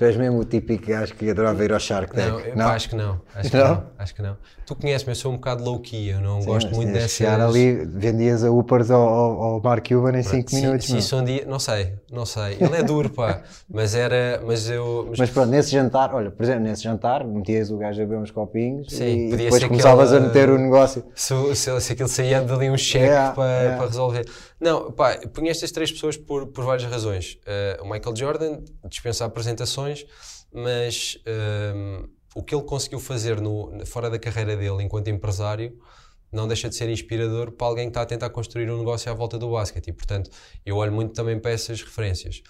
Tu 0.00 0.06
és 0.06 0.16
mesmo 0.16 0.38
o 0.38 0.44
típico 0.46 0.86
gajo 0.86 1.14
que 1.14 1.28
adorava 1.28 1.62
ir 1.62 1.74
ao 1.74 1.78
Shark 1.78 2.14
Tank. 2.14 2.26
Não, 2.26 2.40
eu, 2.40 2.54
pá, 2.54 2.72
acho 2.74 2.88
que 2.88 2.96
não. 2.96 3.20
Acho 3.34 3.50
que 3.50 3.56
Não? 3.58 3.68
não? 3.68 3.82
Acho 3.98 4.14
que 4.14 4.22
não. 4.22 4.36
Tu 4.64 4.74
conheces-me, 4.74 5.10
eu 5.10 5.14
sou 5.16 5.30
um 5.30 5.34
bocado 5.34 5.62
low-key, 5.62 6.08
eu 6.08 6.20
não 6.22 6.40
Sim, 6.40 6.46
gosto 6.46 6.74
muito 6.74 6.90
dessas... 6.90 7.10
chegar 7.10 7.38
ali, 7.38 7.84
vendias 7.84 8.42
a 8.42 8.50
Upers 8.50 8.90
ao, 8.90 9.02
ao, 9.02 9.42
ao 9.42 9.60
Mark 9.60 9.86
Cuban 9.86 10.18
em 10.18 10.22
5 10.22 10.48
Se- 10.48 10.56
minutos. 10.56 10.86
Se 10.86 10.92
meu. 10.92 11.00
isso 11.00 11.16
um 11.16 11.22
dia, 11.24 11.44
não 11.46 11.58
sei, 11.58 11.92
não 12.10 12.24
sei. 12.24 12.56
Ele 12.58 12.76
é 12.76 12.82
duro, 12.82 13.10
pá, 13.10 13.42
mas 13.68 13.94
era, 13.94 14.40
mas 14.46 14.70
eu... 14.70 15.04
mas- 15.10 15.18
Mas 15.18 15.28
pronto, 15.30 15.50
nesse 15.50 15.70
jantar, 15.70 16.14
olha, 16.14 16.30
por 16.30 16.44
exemplo, 16.44 16.62
nesse 16.62 16.82
jantar, 16.82 17.22
metias 17.22 17.70
o 17.70 17.76
gajo 17.76 18.00
a 18.00 18.04
beber 18.06 18.22
uns 18.22 18.30
copinhos 18.30 18.86
Sim, 18.90 19.32
e 19.32 19.36
depois 19.36 19.62
começavas 19.64 20.12
aquela- 20.14 20.24
a 20.24 20.28
meter 20.28 20.48
o 20.48 20.56
negócio. 20.56 21.04
se, 21.14 21.34
se, 21.54 21.78
se 21.78 21.92
aquilo 21.92 22.08
saía 22.08 22.40
dali 22.40 22.70
um 22.70 22.78
cheque 22.78 23.04
Yeah, 23.04 23.32
para, 23.34 23.50
yeah. 23.50 23.76
para 23.76 23.86
resolver. 23.86 24.24
Não, 24.60 24.92
pá, 24.92 25.16
punha 25.32 25.50
estas 25.50 25.72
três 25.72 25.90
pessoas 25.90 26.18
por, 26.18 26.48
por 26.48 26.64
várias 26.64 26.88
razões. 26.90 27.38
Eh, 27.46 27.78
o 27.80 27.88
Michael 27.88 28.14
Jordan 28.14 28.62
dispensa 28.84 29.24
apresentações, 29.24 30.04
mas 30.52 31.18
ehm, 31.24 32.04
o 32.34 32.42
que 32.42 32.54
ele 32.54 32.64
conseguiu 32.64 33.00
fazer 33.00 33.40
no, 33.40 33.84
fora 33.86 34.10
da 34.10 34.18
carreira 34.18 34.54
dele 34.54 34.82
enquanto 34.82 35.08
empresário 35.08 35.78
não 36.30 36.46
deixa 36.46 36.68
de 36.68 36.76
ser 36.76 36.88
inspirador 36.90 37.50
para 37.52 37.66
alguém 37.66 37.86
que 37.86 37.90
está 37.90 38.02
a 38.02 38.06
tentar 38.06 38.30
construir 38.30 38.70
um 38.70 38.78
negócio 38.78 39.10
à 39.10 39.14
volta 39.14 39.38
do 39.38 39.50
basquete 39.50 39.88
e, 39.88 39.92
portanto, 39.92 40.30
eu 40.64 40.76
olho 40.76 40.92
muito 40.92 41.14
também 41.14 41.38
para 41.40 41.52
essas 41.52 41.82
referências. 41.82 42.42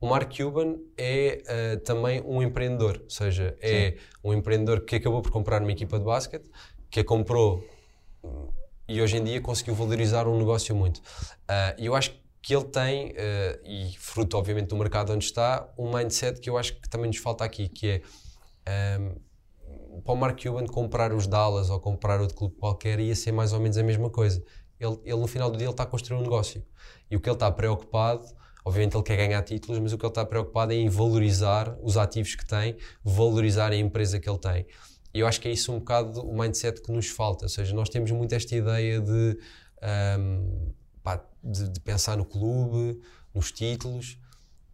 O 0.00 0.06
Mark 0.06 0.36
Cuban 0.36 0.76
é 0.98 1.42
eh, 1.46 1.76
também 1.76 2.22
um 2.26 2.42
empreendedor, 2.42 3.00
ou 3.02 3.10
seja, 3.10 3.56
é 3.62 3.96
um 4.22 4.34
empreendedor 4.34 4.84
que 4.84 4.96
acabou 4.96 5.22
por 5.22 5.32
comprar 5.32 5.62
uma 5.62 5.72
equipa 5.72 5.98
de 5.98 6.04
basquete, 6.04 6.44
que 6.90 7.00
a 7.00 7.04
comprou 7.04 7.64
e 8.88 9.00
hoje 9.00 9.16
em 9.16 9.24
dia 9.24 9.40
conseguiu 9.40 9.74
valorizar 9.74 10.26
um 10.28 10.38
negócio 10.38 10.74
muito. 10.74 11.00
Ah, 11.48 11.74
E 11.78 11.86
eu 11.86 11.94
acho 11.94 12.12
que 12.42 12.54
ele 12.54 12.64
tem, 12.64 13.14
ah, 13.16 13.58
e 13.64 13.94
fruto 13.98 14.36
obviamente 14.36 14.68
do 14.68 14.76
mercado 14.76 15.12
onde 15.12 15.24
está, 15.24 15.68
um 15.78 15.92
mindset 15.92 16.40
que 16.40 16.50
eu 16.50 16.58
acho 16.58 16.74
que 16.80 16.88
também 16.88 17.08
nos 17.08 17.18
falta 17.18 17.44
aqui, 17.44 17.68
que 17.68 17.88
é 17.88 18.02
ahm, 18.66 19.14
para 20.04 20.12
o 20.12 20.16
Mark 20.16 20.42
Cuban 20.42 20.66
comprar 20.66 21.12
os 21.12 21.26
Dallas 21.26 21.70
ou 21.70 21.78
comprar 21.80 22.20
outro 22.20 22.36
clube 22.36 22.56
qualquer 22.56 22.98
ia 23.00 23.14
ser 23.14 23.32
mais 23.32 23.52
ou 23.52 23.60
menos 23.60 23.76
a 23.78 23.82
mesma 23.82 24.10
coisa. 24.10 24.42
Ele, 24.78 24.98
ele 25.04 25.20
no 25.20 25.26
final 25.26 25.50
do 25.50 25.56
dia 25.56 25.68
está 25.70 25.84
a 25.84 25.86
construir 25.86 26.18
um 26.18 26.22
negócio. 26.22 26.64
E 27.10 27.16
o 27.16 27.20
que 27.20 27.28
ele 27.28 27.36
está 27.36 27.50
preocupado, 27.50 28.24
obviamente 28.64 28.96
ele 28.96 29.02
quer 29.04 29.16
ganhar 29.16 29.42
títulos, 29.42 29.78
mas 29.78 29.92
o 29.92 29.98
que 29.98 30.04
ele 30.04 30.10
está 30.10 30.24
preocupado 30.24 30.72
é 30.72 30.76
em 30.76 30.88
valorizar 30.88 31.76
os 31.82 31.96
ativos 31.96 32.34
que 32.34 32.46
tem, 32.46 32.76
valorizar 33.04 33.70
a 33.70 33.76
empresa 33.76 34.18
que 34.18 34.28
ele 34.28 34.38
tem. 34.38 34.66
E 35.14 35.20
eu 35.20 35.28
acho 35.28 35.40
que 35.40 35.46
é 35.46 35.52
isso 35.52 35.72
um 35.72 35.78
bocado 35.78 36.20
o 36.20 36.36
mindset 36.36 36.82
que 36.82 36.90
nos 36.90 37.08
falta. 37.08 37.44
Ou 37.44 37.48
seja, 37.48 37.72
nós 37.72 37.88
temos 37.88 38.10
muito 38.10 38.34
esta 38.34 38.54
ideia 38.56 39.00
de, 39.00 39.38
ahm, 39.80 40.72
pá, 41.04 41.24
de, 41.42 41.68
de 41.68 41.80
pensar 41.80 42.16
no 42.16 42.24
clube, 42.24 43.00
nos 43.32 43.52
títulos, 43.52 44.18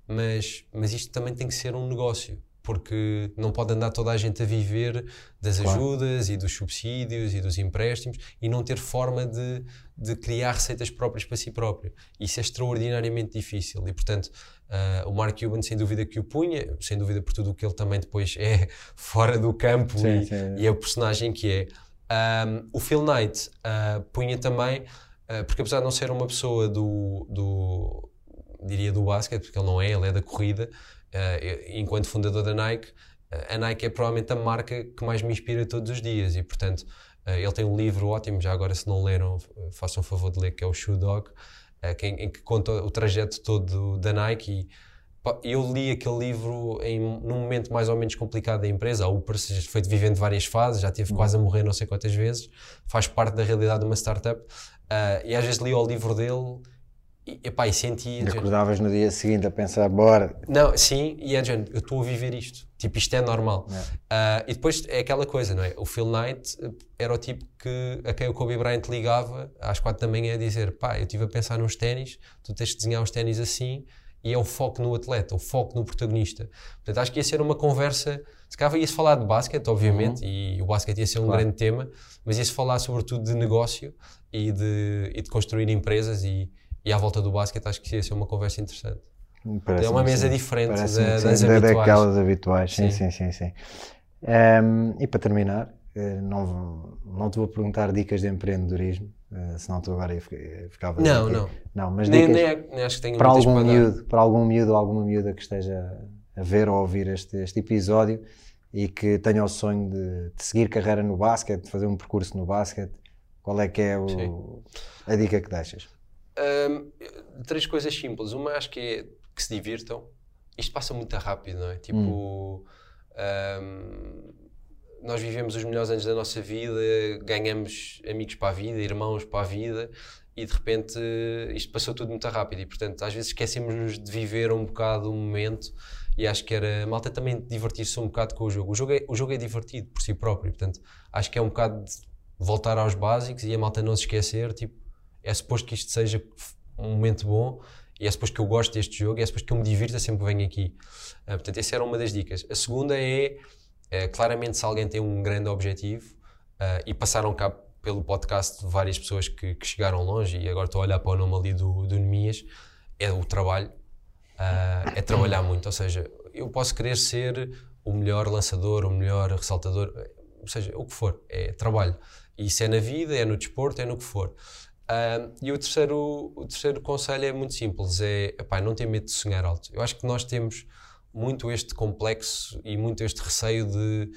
mas, 0.09 0.65
mas 0.73 0.95
isto 0.95 1.13
também 1.13 1.35
tem 1.35 1.47
que 1.47 1.55
ser 1.55 1.75
um 1.75 1.87
negócio. 1.87 2.43
Porque 2.63 3.33
não 3.37 3.51
pode 3.51 3.73
andar 3.73 3.91
toda 3.91 4.11
a 4.11 4.17
gente 4.17 4.43
a 4.43 4.47
viver 4.47 5.05
das 5.41 5.61
ajudas 5.61 6.29
e 6.29 6.37
dos 6.37 6.55
subsídios 6.55 7.35
e 7.35 7.41
dos 7.41 7.59
empréstimos 7.59 8.19
e 8.41 8.49
não 8.49 8.63
ter 8.63 8.79
forma 8.79 9.27
de, 9.27 9.65
de 9.97 10.15
criar 10.15 10.53
receitas 10.53 10.91
próprias 10.91 11.25
para 11.25 11.37
si 11.37 11.51
próprio. 11.51 11.93
Isso 12.19 12.39
é 12.39 12.43
extraordinariamente 12.43 13.33
difícil 13.33 13.87
e, 13.89 13.93
portanto, 13.93 14.31
ah, 14.71 15.03
o 15.05 15.13
Mark 15.13 15.37
Cuban, 15.37 15.61
sem 15.63 15.77
dúvida 15.77 16.07
que 16.07 16.21
o 16.21 16.25
punha, 16.25 16.77
sem 16.79 16.97
dúvida 16.97 17.21
por 17.21 17.33
tudo 17.33 17.51
o 17.51 17.55
que 17.55 17.67
ele 17.67 17.75
também 17.75 17.99
depois 17.99 18.37
é 18.39 18.69
fora 18.95 19.37
do 19.37 19.53
campo 19.53 19.99
Sim, 19.99 20.21
e, 20.21 20.27
sim. 20.27 20.55
e 20.57 20.67
é 20.67 20.71
o 20.71 20.77
personagem 20.77 21.33
que 21.33 21.51
é. 21.51 21.69
Um, 22.13 22.69
o 22.73 22.81
Phil 22.81 23.05
Knight 23.05 23.51
ah, 23.65 24.03
punha 24.13 24.39
também, 24.39 24.85
ah, 25.29 25.45
porque 25.45 25.63
apesar 25.63 25.79
de 25.79 25.85
não 25.85 25.91
ser 25.91 26.11
uma 26.11 26.27
pessoa 26.27 26.69
do, 26.69 27.27
do 27.29 28.09
diria 28.65 28.93
do 28.93 29.03
basquete, 29.03 29.43
porque 29.43 29.59
ele 29.59 29.67
não 29.67 29.81
é, 29.81 29.91
ele 29.91 30.09
é 30.09 30.13
da 30.13 30.23
corrida, 30.23 30.69
enquanto 31.69 32.07
fundador 32.07 32.43
da 32.43 32.53
Nike, 32.53 32.93
a 33.49 33.57
Nike 33.57 33.87
é 33.87 33.89
provavelmente 33.89 34.33
a 34.33 34.37
marca 34.37 34.85
que 34.85 35.05
mais 35.05 35.23
me 35.23 35.33
inspira 35.33 35.65
todos 35.65 35.91
os 35.91 36.03
dias 36.03 36.37
e 36.37 36.43
portanto 36.43 36.85
ele 37.27 37.53
tem 37.53 37.65
um 37.65 37.75
livro 37.75 38.09
ótimo, 38.09 38.41
já 38.41 38.53
agora 38.53 38.75
se 38.75 38.87
não 38.87 39.03
leram 39.03 39.39
façam 39.73 40.03
um 40.03 40.05
favor 40.05 40.31
de 40.31 40.39
ler, 40.41 40.51
que 40.51 40.63
é 40.63 40.67
o 40.67 40.75
Shoe 40.75 40.99
Dog, 40.99 41.31
em, 42.03 42.15
em 42.25 42.31
que 42.31 42.43
conta 42.43 42.73
o 42.73 42.91
trajeto 42.91 43.41
todo 43.41 43.99
da 43.99 44.13
Nike 44.13 44.53
e 44.53 44.69
Eu 45.45 45.71
li 45.73 45.91
aquele 45.91 46.19
livro 46.19 46.81
em, 46.83 46.99
num 46.99 47.41
momento 47.41 47.73
mais 47.73 47.89
ou 47.89 47.97
menos 47.97 48.15
complicado 48.15 48.63
da 48.63 48.69
empresa. 48.69 49.05
A 49.05 49.09
já 49.09 49.63
foi 49.71 49.83
vivendo 49.83 50.17
várias 50.17 50.47
fases, 50.47 50.81
já 50.81 50.91
teve 50.91 51.13
quase 51.13 51.37
a 51.37 51.39
morrer 51.39 51.63
não 51.63 51.73
sei 51.73 51.87
quantas 51.87 52.15
vezes, 52.15 52.49
faz 52.87 53.07
parte 53.07 53.35
da 53.35 53.43
realidade 53.43 53.81
de 53.81 53.87
uma 53.87 53.97
startup. 53.97 54.43
Ah, 54.89 55.21
e 55.25 55.35
às 55.37 55.45
vezes 55.45 55.61
li 55.61 55.75
o 55.75 55.87
livro 55.87 56.15
dele 56.15 56.61
e, 57.27 57.41
epá, 57.45 57.67
e 57.67 57.73
sentia. 57.73 58.23
E 58.23 58.29
acordavas 58.29 58.81
no 58.81 58.91
dia 58.91 59.11
seguinte 59.11 59.47
a 59.47 59.51
pensar, 59.51 59.89
bora. 59.89 60.35
Não, 60.49 60.77
sim, 60.77 61.17
e 61.21 61.37
é 61.37 61.41
eu 61.41 61.79
estou 61.79 62.01
a 62.01 62.05
viver 62.05 62.35
isto. 62.35 62.67
Tipo, 62.79 62.97
isto 62.97 63.15
é 63.15 63.21
normal. 63.21 63.67
É. 63.71 63.85
Ah, 64.09 64.45
e 64.49 64.55
depois 64.55 64.85
é 64.89 65.01
aquela 65.01 65.27
coisa, 65.27 65.55
não 65.55 65.63
é? 65.63 65.75
O 65.77 65.85
Phil 65.85 66.07
Knight 66.07 66.57
era 66.99 67.13
o 67.13 67.19
tipo 67.19 67.45
que, 67.59 68.01
a 68.05 68.15
quem 68.15 68.29
o 68.29 68.33
Kobe 68.33 68.57
Bryant 68.57 68.83
ligava 68.89 69.53
às 69.61 69.79
quatro 69.79 70.07
da 70.07 70.11
manhã 70.11 70.35
a 70.35 70.39
dizer: 70.39 70.79
pá, 70.79 70.99
eu 70.99 71.03
estive 71.03 71.25
a 71.25 71.29
pensar 71.29 71.59
nos 71.59 71.77
ténis, 71.77 72.19
tu 72.43 72.55
tens 72.55 72.71
de 72.71 72.77
desenhar 72.77 73.03
os 73.03 73.11
ténis 73.11 73.39
assim. 73.39 73.85
E 74.23 74.35
é 74.35 74.37
o 74.37 74.45
foco 74.45 74.83
no 74.83 74.95
atleta, 74.95 75.35
o 75.35 75.39
foco 75.39 75.75
no 75.79 75.83
protagonista. 75.83 76.47
Portanto, 76.77 76.99
acho 76.99 77.11
que 77.11 77.19
ia 77.19 77.25
ser 77.25 77.41
uma 77.41 77.55
conversa. 77.55 78.23
Se 78.51 78.57
calhar 78.57 78.77
ia-se 78.77 78.93
falar 78.93 79.15
de 79.15 79.25
basquete, 79.25 79.67
obviamente, 79.69 80.23
e 80.23 80.61
o 80.61 80.67
basquete 80.67 80.99
ia 80.99 81.07
ser 81.07 81.21
um 81.21 81.23
Uhum. 81.23 81.29
Claro. 81.29 81.43
grande 81.43 81.57
tema, 81.57 81.91
mas 82.23 82.37
ia-se 82.37 82.53
falar 82.53 82.79
sobretudo 82.81 83.25
de 83.25 83.33
negócio 83.35 83.95
e 84.31 84.53
de, 84.53 85.11
e 85.15 85.23
de 85.23 85.31
construir 85.31 85.71
empresas. 85.71 86.23
E, 86.23 86.51
e 86.85 86.93
à 86.93 86.97
volta 86.97 87.21
do 87.21 87.31
basquete, 87.31 87.67
acho 87.67 87.81
que 87.83 87.95
ia 87.97 88.03
ser 88.03 88.15
uma 88.15 88.27
conversa 88.27 88.61
interessante. 88.61 89.01
Parece-me 89.65 89.87
É 89.87 89.91
uma 89.91 90.03
mesa 90.05 90.27
sim. 90.29 90.35
diferente 90.35 90.69
da- 90.77 90.87
sim, 90.87 90.97
das 91.03 91.23
da- 91.23 91.31
habituais. 91.57 91.63
daquelas 91.63 92.17
habituais. 92.17 92.75
Sim, 92.75 92.91
sim, 92.91 93.11
Sim. 93.11 93.33
sim. 93.33 93.47
sim, 93.47 93.53
Ehm, 94.23 94.95
e 95.01 95.07
para 95.07 95.19
terminar, 95.21 95.75
eh, 95.95 96.21
não, 96.21 96.99
não 97.07 97.31
te 97.31 97.39
vou 97.39 97.49
perguntar 97.49 97.91
dicas 97.91 98.21
de 98.21 98.29
empreendedorismo, 98.29 99.11
eh, 99.33 99.57
senão 99.59 99.81
tu 99.81 99.93
agora 99.93 100.15
ficava. 100.69 101.01
Não, 101.01 101.25
aqui. 101.25 101.33
não. 101.33 101.49
Não, 101.75 101.91
mas 101.91 102.09
Nem, 102.09 102.27
dicas 102.27 102.37
nem, 102.69 102.81
é- 102.81 102.85
acho 102.85 102.97
que 102.97 103.03
tenho 103.03 103.17
para 103.17 103.29
algum 103.29 103.55
para 103.55 103.65
miúdo, 103.65 104.05
para 104.05 104.21
algum 104.21 104.45
miúdo 104.45 104.73
ou 104.73 104.77
alguma 104.77 105.05
miúda 105.05 105.33
que 105.33 105.41
esteja 105.41 105.99
a 106.37 106.43
ver 106.43 106.69
ou 106.69 106.77
a 106.77 106.81
ouvir 106.83 107.07
este, 107.09 107.39
este 107.39 107.61
episódio 107.61 108.21
e 108.75 108.89
que 108.89 109.19
tenha 109.19 109.43
o 109.43 109.49
sonho 109.49 109.89
de, 109.91 110.31
de 110.37 110.43
seguir 110.45 110.69
carreira 110.69 111.03
no 111.03 111.17
basquete, 111.17 111.63
de 111.65 111.71
fazer 111.71 111.87
um 111.87 111.97
percurso 111.97 112.37
no 112.37 112.45
basquete, 112.45 112.93
qual 113.43 113.59
é 113.61 113.69
que 113.69 113.81
é 113.81 113.99
o- 113.99 114.07
Sim. 114.07 114.63
a 115.07 115.17
dica 115.17 115.41
que 115.41 115.49
deixas? 115.49 115.89
Hum, 116.41 116.91
três 117.47 117.67
coisas 117.67 117.95
simples. 117.95 118.33
Uma 118.33 118.53
acho 118.53 118.71
que 118.71 118.81
é 118.81 119.03
que 119.35 119.43
se 119.43 119.55
divirtam. 119.55 120.09
Isto 120.57 120.73
passa 120.73 120.95
muito 120.95 121.15
rápido, 121.17 121.61
não 121.61 121.71
é? 121.71 121.77
Tipo, 121.77 122.65
hum, 123.59 124.33
nós 125.03 125.21
vivemos 125.21 125.55
os 125.57 125.65
melhores 125.65 125.91
anos 125.91 126.05
da 126.05 126.15
nossa 126.15 126.41
vida, 126.41 126.81
ganhamos 127.23 128.03
amigos 128.09 128.35
para 128.35 128.49
a 128.49 128.53
vida, 128.53 128.79
irmãos 128.79 129.25
para 129.25 129.41
a 129.41 129.45
vida 129.45 129.91
e 130.37 130.45
de 130.45 130.53
repente 130.53 130.99
isto 131.55 131.73
passou 131.73 131.95
tudo 131.95 132.09
muito 132.11 132.29
rápido 132.29 132.61
e 132.61 132.67
portanto 132.67 133.03
às 133.03 133.13
vezes 133.13 133.29
esquecemos 133.29 133.99
de 133.99 134.11
viver 134.11 134.53
um 134.53 134.65
bocado 134.65 135.11
o 135.11 135.15
momento 135.15 135.73
e 136.17 136.27
acho 136.27 136.45
que 136.45 136.55
era 136.55 136.87
malta 136.87 137.11
também 137.11 137.41
divertir-se 137.41 137.99
um 137.99 138.07
bocado 138.07 138.35
com 138.35 138.45
o 138.45 138.51
jogo. 138.51 138.73
O 138.73 138.75
jogo, 138.75 138.93
é, 138.93 139.05
o 139.09 139.17
jogo 139.17 139.33
é 139.33 139.37
divertido 139.37 139.89
por 139.89 140.03
si 140.03 140.15
próprio, 140.15 140.53
portanto 140.53 140.81
acho 141.13 141.31
que 141.31 141.39
é 141.39 141.43
um 141.43 141.49
bocado 141.49 141.85
de 141.85 141.93
voltar 142.39 142.79
aos 142.79 142.95
básicos 142.95 143.45
e 143.45 143.55
a 143.55 143.59
malta 143.59 143.83
não 143.83 143.95
se 143.97 144.03
esquecer, 144.03 144.53
tipo, 144.53 144.80
é 145.23 145.33
suposto 145.35 145.67
que 145.67 145.75
isto 145.75 145.91
seja 145.91 146.23
um 146.79 146.91
momento 146.91 147.27
bom 147.27 147.61
e 148.01 148.07
é 148.07 148.11
suposto 148.11 148.35
que 148.35 148.41
eu 148.41 148.47
gosto 148.47 148.73
deste 148.73 148.99
jogo 148.99 149.21
e 149.21 149.23
é 149.23 149.27
suposto 149.27 149.47
que 149.47 149.53
eu 149.53 149.59
me 149.59 149.63
divirta 149.63 149.99
sempre 149.99 150.21
que 150.21 150.33
venho 150.33 150.47
aqui. 150.47 150.75
Ah, 151.27 151.33
portanto, 151.33 151.59
essa 151.59 151.75
era 151.75 151.85
uma 151.85 151.99
das 151.99 152.13
dicas. 152.13 152.47
A 152.51 152.55
segunda 152.55 152.99
é, 152.99 153.37
eh, 153.91 154.09
claramente, 154.09 154.57
se 154.57 154.65
alguém 154.65 154.89
tem 154.89 155.01
um 155.01 155.23
grande 155.23 155.49
objetivo 155.49 156.15
ah, 156.59 156.81
e 156.87 156.95
passaram 156.95 157.35
cá 157.35 157.51
pelo 157.83 158.03
podcast 158.03 158.65
várias 158.67 158.99
pessoas 158.99 159.29
que, 159.29 159.55
que 159.55 159.67
chegaram 159.67 160.03
longe 160.03 160.39
e 160.39 160.49
agora 160.49 160.65
estou 160.65 160.81
a 160.81 160.85
olhar 160.85 160.99
para 160.99 161.11
o 161.11 161.17
nome 161.17 161.35
ali 161.35 161.55
do, 161.55 161.87
do 161.87 161.99
Nemias, 161.99 162.45
é 162.99 163.13
o 163.13 163.23
trabalho, 163.23 163.71
ah, 164.39 164.93
é 164.97 165.03
trabalhar 165.03 165.43
muito. 165.43 165.67
Ou 165.67 165.73
seja, 165.73 166.11
eu 166.33 166.49
posso 166.49 166.75
querer 166.75 166.97
ser 166.97 167.51
o 167.85 167.93
melhor 167.93 168.29
lançador, 168.29 168.87
o 168.87 168.91
melhor 168.91 169.31
ressaltador, 169.31 169.93
ou 170.41 170.49
seja, 170.49 170.73
o 170.75 170.87
que 170.87 170.93
for, 170.95 171.21
é 171.29 171.53
trabalho. 171.53 171.97
Isso 172.37 172.63
é 172.63 172.69
na 172.69 172.79
vida, 172.79 173.15
é 173.15 173.27
no 173.27 173.37
desporto, 173.37 173.83
é 173.83 173.85
no 173.85 173.99
que 173.99 174.05
for. 174.05 174.35
E 175.43 175.53
o 175.53 175.59
terceiro, 175.59 176.33
o 176.35 176.47
terceiro 176.47 176.81
conselho 176.81 177.25
é 177.25 177.33
muito 177.33 177.55
simples, 177.55 178.01
é 178.01 178.35
epá, 178.39 178.61
não 178.61 178.75
ter 178.75 178.87
medo 178.87 179.05
de 179.07 179.13
sonhar 179.13 179.45
alto. 179.45 179.71
Eu 179.73 179.83
acho 179.83 179.97
que 179.97 180.07
nós 180.07 180.25
temos 180.25 180.67
muito 181.13 181.51
este 181.51 181.75
complexo 181.75 182.61
e 182.65 182.77
muito 182.77 183.03
este 183.05 183.21
receio 183.21 183.67
de 183.67 184.11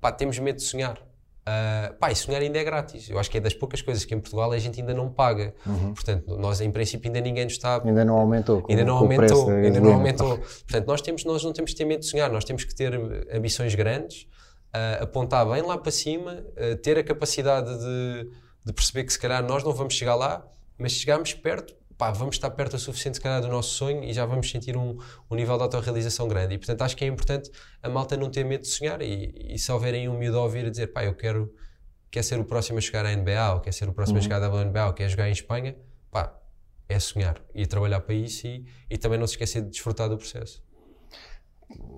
pá, 0.00 0.10
temos 0.12 0.38
medo 0.38 0.56
de 0.56 0.62
sonhar. 0.62 0.98
Ah, 1.46 1.94
pá, 2.00 2.10
e 2.10 2.16
sonhar 2.16 2.40
ainda 2.40 2.58
é 2.58 2.64
grátis. 2.64 3.10
Eu 3.10 3.18
acho 3.18 3.30
que 3.30 3.36
é 3.36 3.40
das 3.40 3.52
poucas 3.52 3.82
coisas 3.82 4.02
que 4.06 4.14
em 4.14 4.18
Portugal 4.20 4.50
a 4.52 4.58
gente 4.58 4.80
ainda 4.80 4.94
não 4.94 5.10
paga. 5.10 5.54
Portanto, 5.94 6.38
nós 6.38 6.60
em 6.62 6.70
princípio 6.70 7.08
ainda 7.08 7.20
ninguém 7.20 7.44
nos 7.44 7.52
está 7.52 7.82
Ainda 7.82 8.02
não 8.02 8.16
aumentou. 8.16 8.62
com- 8.62 8.72
ainda 8.72 8.82
não 8.84 8.96
aumentou, 8.96 9.46
da 9.46 9.52
ainda 9.66 9.80
não 9.80 9.92
aumentou. 9.94 10.38
Portanto, 10.38 10.86
nós, 10.86 11.02
temos, 11.02 11.24
nós 11.24 11.44
não 11.44 11.52
temos 11.52 11.72
que 11.72 11.76
ter 11.76 11.84
medo 11.84 12.00
de 12.00 12.06
sonhar, 12.06 12.30
nós 12.30 12.44
temos 12.44 12.64
que 12.64 12.74
ter 12.74 12.94
ambições 13.30 13.74
grandes, 13.74 14.26
ah, 14.72 15.00
apontar 15.02 15.46
bem 15.50 15.60
lá 15.62 15.76
para 15.76 15.92
cima, 15.92 16.42
ah, 16.56 16.76
ter 16.82 16.96
a 16.98 17.04
capacidade 17.04 17.68
de, 17.78 18.30
de 18.64 18.72
perceber 18.72 19.04
que 19.04 19.12
se 19.12 19.18
calhar 19.18 19.44
nós 19.44 19.62
não 19.62 19.72
vamos 19.72 19.94
chegar 19.94 20.14
lá, 20.14 20.46
mas 20.78 20.92
se 20.92 21.00
chegarmos 21.00 21.34
perto, 21.34 21.74
pá, 21.96 22.10
vamos 22.10 22.36
estar 22.36 22.50
perto 22.50 22.74
o 22.74 22.78
suficiente 22.78 23.16
se 23.16 23.20
calhar 23.20 23.40
do 23.40 23.48
nosso 23.48 23.74
sonho 23.74 24.02
e 24.02 24.12
já 24.12 24.24
vamos 24.26 24.50
sentir 24.50 24.76
um, 24.76 24.98
um 25.30 25.34
nível 25.34 25.56
de 25.56 25.62
autorrealização 25.62 26.26
grande. 26.26 26.54
E 26.54 26.58
portanto 26.58 26.82
acho 26.82 26.96
que 26.96 27.04
é 27.04 27.08
importante 27.08 27.50
a 27.82 27.88
malta 27.88 28.16
não 28.16 28.30
ter 28.30 28.44
medo 28.44 28.62
de 28.62 28.68
sonhar 28.68 29.00
e, 29.02 29.32
e 29.54 29.58
se 29.58 29.70
houverem 29.70 30.08
um 30.08 30.18
miúdo 30.18 30.38
a 30.38 30.42
ouvir 30.42 30.66
a 30.66 30.70
dizer, 30.70 30.88
pá, 30.88 31.04
eu 31.04 31.14
quero 31.14 31.54
quer 32.10 32.22
ser 32.22 32.38
o 32.38 32.44
próximo 32.44 32.78
a 32.78 32.80
chegar 32.80 33.04
à 33.04 33.14
NBA 33.14 33.54
ou 33.54 33.60
quer 33.60 33.72
ser 33.72 33.88
o 33.88 33.92
próximo 33.92 34.18
a 34.18 34.22
chegar 34.22 34.42
à 34.42 34.48
WNBA 34.48 34.86
ou 34.86 34.92
quer 34.92 35.08
jogar 35.08 35.28
em 35.28 35.32
Espanha, 35.32 35.76
pá, 36.10 36.32
é 36.88 36.98
sonhar 37.00 37.42
e 37.54 37.66
trabalhar 37.66 38.00
para 38.00 38.14
isso 38.14 38.46
e, 38.46 38.64
e 38.88 38.96
também 38.96 39.18
não 39.18 39.26
se 39.26 39.34
esquecer 39.34 39.62
de 39.62 39.70
desfrutar 39.70 40.08
do 40.08 40.16
processo. 40.16 40.62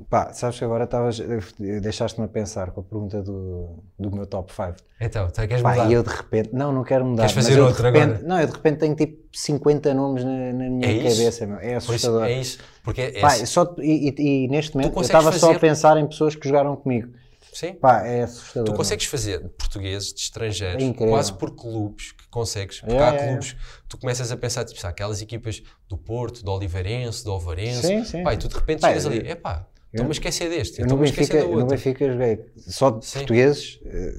Pá, 0.09 0.33
sabes 0.33 0.57
que 0.59 0.65
agora 0.65 0.85
estavas, 0.85 1.19
deixaste-me 1.59 2.27
a 2.27 2.29
pensar 2.29 2.71
com 2.71 2.81
a 2.81 2.85
pergunta 2.85 3.21
do, 3.23 3.71
do 3.99 4.15
meu 4.15 4.25
top 4.25 4.53
5. 4.53 4.75
Então, 5.01 5.29
tá, 5.31 5.47
queres 5.49 5.63
Pá, 5.63 5.71
mudar? 5.73 5.91
e 5.91 5.95
eu 5.95 6.03
de 6.05 6.11
repente, 6.11 6.51
não, 6.53 6.73
não 6.73 6.85
quero 6.85 7.05
mudar. 7.05 7.23
Queres 7.25 7.33
fazer 7.35 7.61
repente- 7.61 7.87
agora? 7.87 8.21
Não, 8.25 8.41
eu 8.41 8.47
de 8.47 8.53
repente 8.53 8.79
tenho 8.79 8.95
tipo 8.95 9.27
50 9.37 9.93
nomes 9.95 10.25
na, 10.25 10.31
na 10.53 10.71
minha 10.71 10.87
É 10.87 10.99
cabeça, 11.11 11.47
meu. 11.47 11.59
é 11.59 11.75
assustador. 11.75 12.23
é 12.25 12.33
isso, 12.41 12.59
porque 12.85 13.01
é, 13.01 13.21
Pá, 13.21 13.31
só, 13.31 13.75
e, 13.79 14.09
e- 14.17 14.45
e 14.45 14.49
neste 14.49 14.77
momento 14.77 14.95
eu 14.97 15.03
estava 15.03 15.33
só 15.33 15.47
a 15.47 15.49
fazer- 15.49 15.59
pensar 15.61 15.97
em 15.97 16.07
pessoas 16.07 16.37
que 16.37 16.47
jogaram 16.47 16.77
comigo. 16.77 17.09
Sim, 17.57 17.77
Pá, 17.81 18.03
é 18.07 18.23
assustador. 18.23 18.67
tu 18.67 18.73
meu. 18.73 18.77
consegues 18.77 19.07
fazer 19.07 19.43
de 19.43 19.49
portugueses, 19.51 20.13
de 20.13 20.21
estrangeiros, 20.21 20.83
É 20.85 20.95
quase 21.11 21.33
por 21.39 21.55
clubes 21.57 22.13
que 22.13 22.29
consegues, 22.29 22.81
porque 22.81 22.95
É, 22.95 22.99
há 23.03 23.13
é, 23.13 23.13
clubes 23.13 23.53
que 23.55 23.89
tu 23.89 23.99
começas 23.99 24.31
a 24.33 24.37
pensar, 24.37 24.65
tipo, 24.65 24.81
sabe, 24.81 24.93
aquelas 24.93 25.21
equipas 25.23 25.63
do 25.89 25.97
Porto, 25.99 26.45
do 26.45 26.53
Oliveirense, 26.53 27.25
do 27.25 27.31
Alvarense, 27.33 27.83
Sim, 27.83 28.05
sim, 28.05 28.23
pá, 28.23 28.35
e 28.35 28.39
tu 28.39 28.49
de 28.49 28.55
repente 28.57 28.81
Pá, 28.81 28.89
chegas 28.89 29.07
ali, 29.07 29.19
epá, 29.29 29.69
estou-me 29.91 30.11
a 30.11 30.13
esquecer 30.13 30.49
deste, 30.51 30.81
Eu 30.81 30.87
no 30.87 30.97
estou-me 30.97 31.05
a 31.05 31.07
esquecer 31.07 31.37
da 31.37 31.45
no 31.45 31.49
outra. 31.49 31.77
Benfica 31.77 32.11
joguei 32.13 32.39
só 32.57 32.91
de 32.91 33.07
Sim. 33.07 33.19
portugueses, 33.19 33.81
eh, 33.85 34.13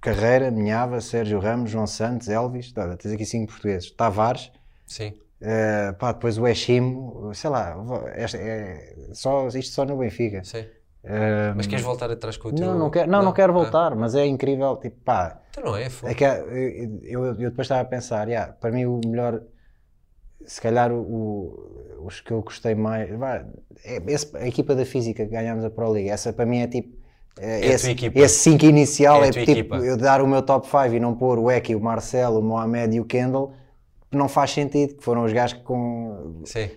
Carreira, 0.00 0.50
Minhava, 0.50 1.00
Sérgio 1.00 1.38
Ramos, 1.40 1.70
João 1.70 1.86
Santos, 1.86 2.28
Elvis, 2.28 2.72
olha, 2.76 2.96
tens 2.96 3.12
aqui 3.14 3.24
cinco 3.24 3.52
portugueses, 3.52 3.90
Tavares, 3.92 4.50
Sim, 4.86 5.14
eh, 5.40 5.92
pá, 5.98 6.12
depois 6.12 6.38
o 6.38 6.46
Eshim, 6.46 6.96
sei 7.34 7.50
lá, 7.50 7.76
esta- 8.14 8.38
é, 8.38 8.94
só, 9.14 9.48
isto 9.48 9.72
só 9.74 9.84
no 9.84 9.96
Benfica. 9.98 10.42
sim. 10.42 10.64
Eh, 11.04 11.52
Mas 11.54 11.66
queres 11.66 11.84
voltar 11.84 12.10
atrás 12.10 12.36
com 12.36 12.48
o 12.48 12.52
teu... 12.52 12.66
não, 12.66 12.78
não, 12.78 12.90
quero, 12.90 13.10
não, 13.10 13.22
não, 13.22 13.32
quero 13.32 13.52
Ah, 13.52 13.56
voltar, 13.56 13.94
mas 13.94 14.14
é 14.14 14.26
incrível, 14.26 14.76
tipo, 14.76 14.96
pá, 15.04 15.38
então 15.50 15.64
não 15.64 15.76
é, 15.76 15.86
é 16.04 16.14
que 16.14 16.24
há- 16.24 16.38
eu, 16.38 17.00
eu, 17.02 17.24
eu 17.26 17.34
depois 17.50 17.66
estava 17.66 17.82
a 17.82 17.84
pensar, 17.84 18.28
yeah, 18.28 18.52
para 18.54 18.70
mim 18.70 18.86
o 18.86 19.00
melhor, 19.04 19.42
se 20.46 20.60
calhar 20.60 20.92
o, 20.92 21.00
o- 21.00 22.06
os 22.06 22.20
que 22.20 22.32
eu 22.32 22.42
gostei 22.42 22.74
mais, 22.74 23.10
vá, 23.18 23.44
é, 23.84 24.02
esse- 24.08 24.36
a 24.36 24.46
equipa 24.46 24.74
da 24.74 24.84
física 24.84 25.24
que 25.24 25.30
ganhámos 25.30 25.64
a 25.64 25.70
Pro 25.70 25.90
League, 25.90 26.08
essa 26.10 26.32
para 26.32 26.46
mim 26.46 26.58
é 26.58 26.66
tipo, 26.66 26.96
é, 27.38 27.60
É 27.66 27.66
esse, 27.72 27.90
equipa. 27.90 28.18
esse 28.20 28.38
5 28.38 28.64
inicial 28.64 29.22
É 29.24 29.28
é, 29.28 29.32
tipo, 29.32 29.40
equipa. 29.40 29.76
eu 29.76 29.96
dar 29.96 30.20
o 30.22 30.26
meu 30.26 30.42
top 30.42 30.66
5 30.68 30.94
e 30.94 31.00
não 31.00 31.14
pôr 31.16 31.38
o 31.38 31.50
Eki, 31.50 31.74
o 31.74 31.80
Marcelo, 31.80 32.38
o 32.40 32.42
Mohamed 32.42 32.96
e 32.96 33.00
o 33.00 33.04
Kendall, 33.04 33.52
não 34.12 34.28
faz 34.28 34.52
sentido, 34.52 34.94
que 34.96 35.02
foram 35.04 35.24
os 35.24 35.32
gajos 35.32 35.58
que, 35.58 35.64
com, 35.64 36.42
Sim. 36.44 36.70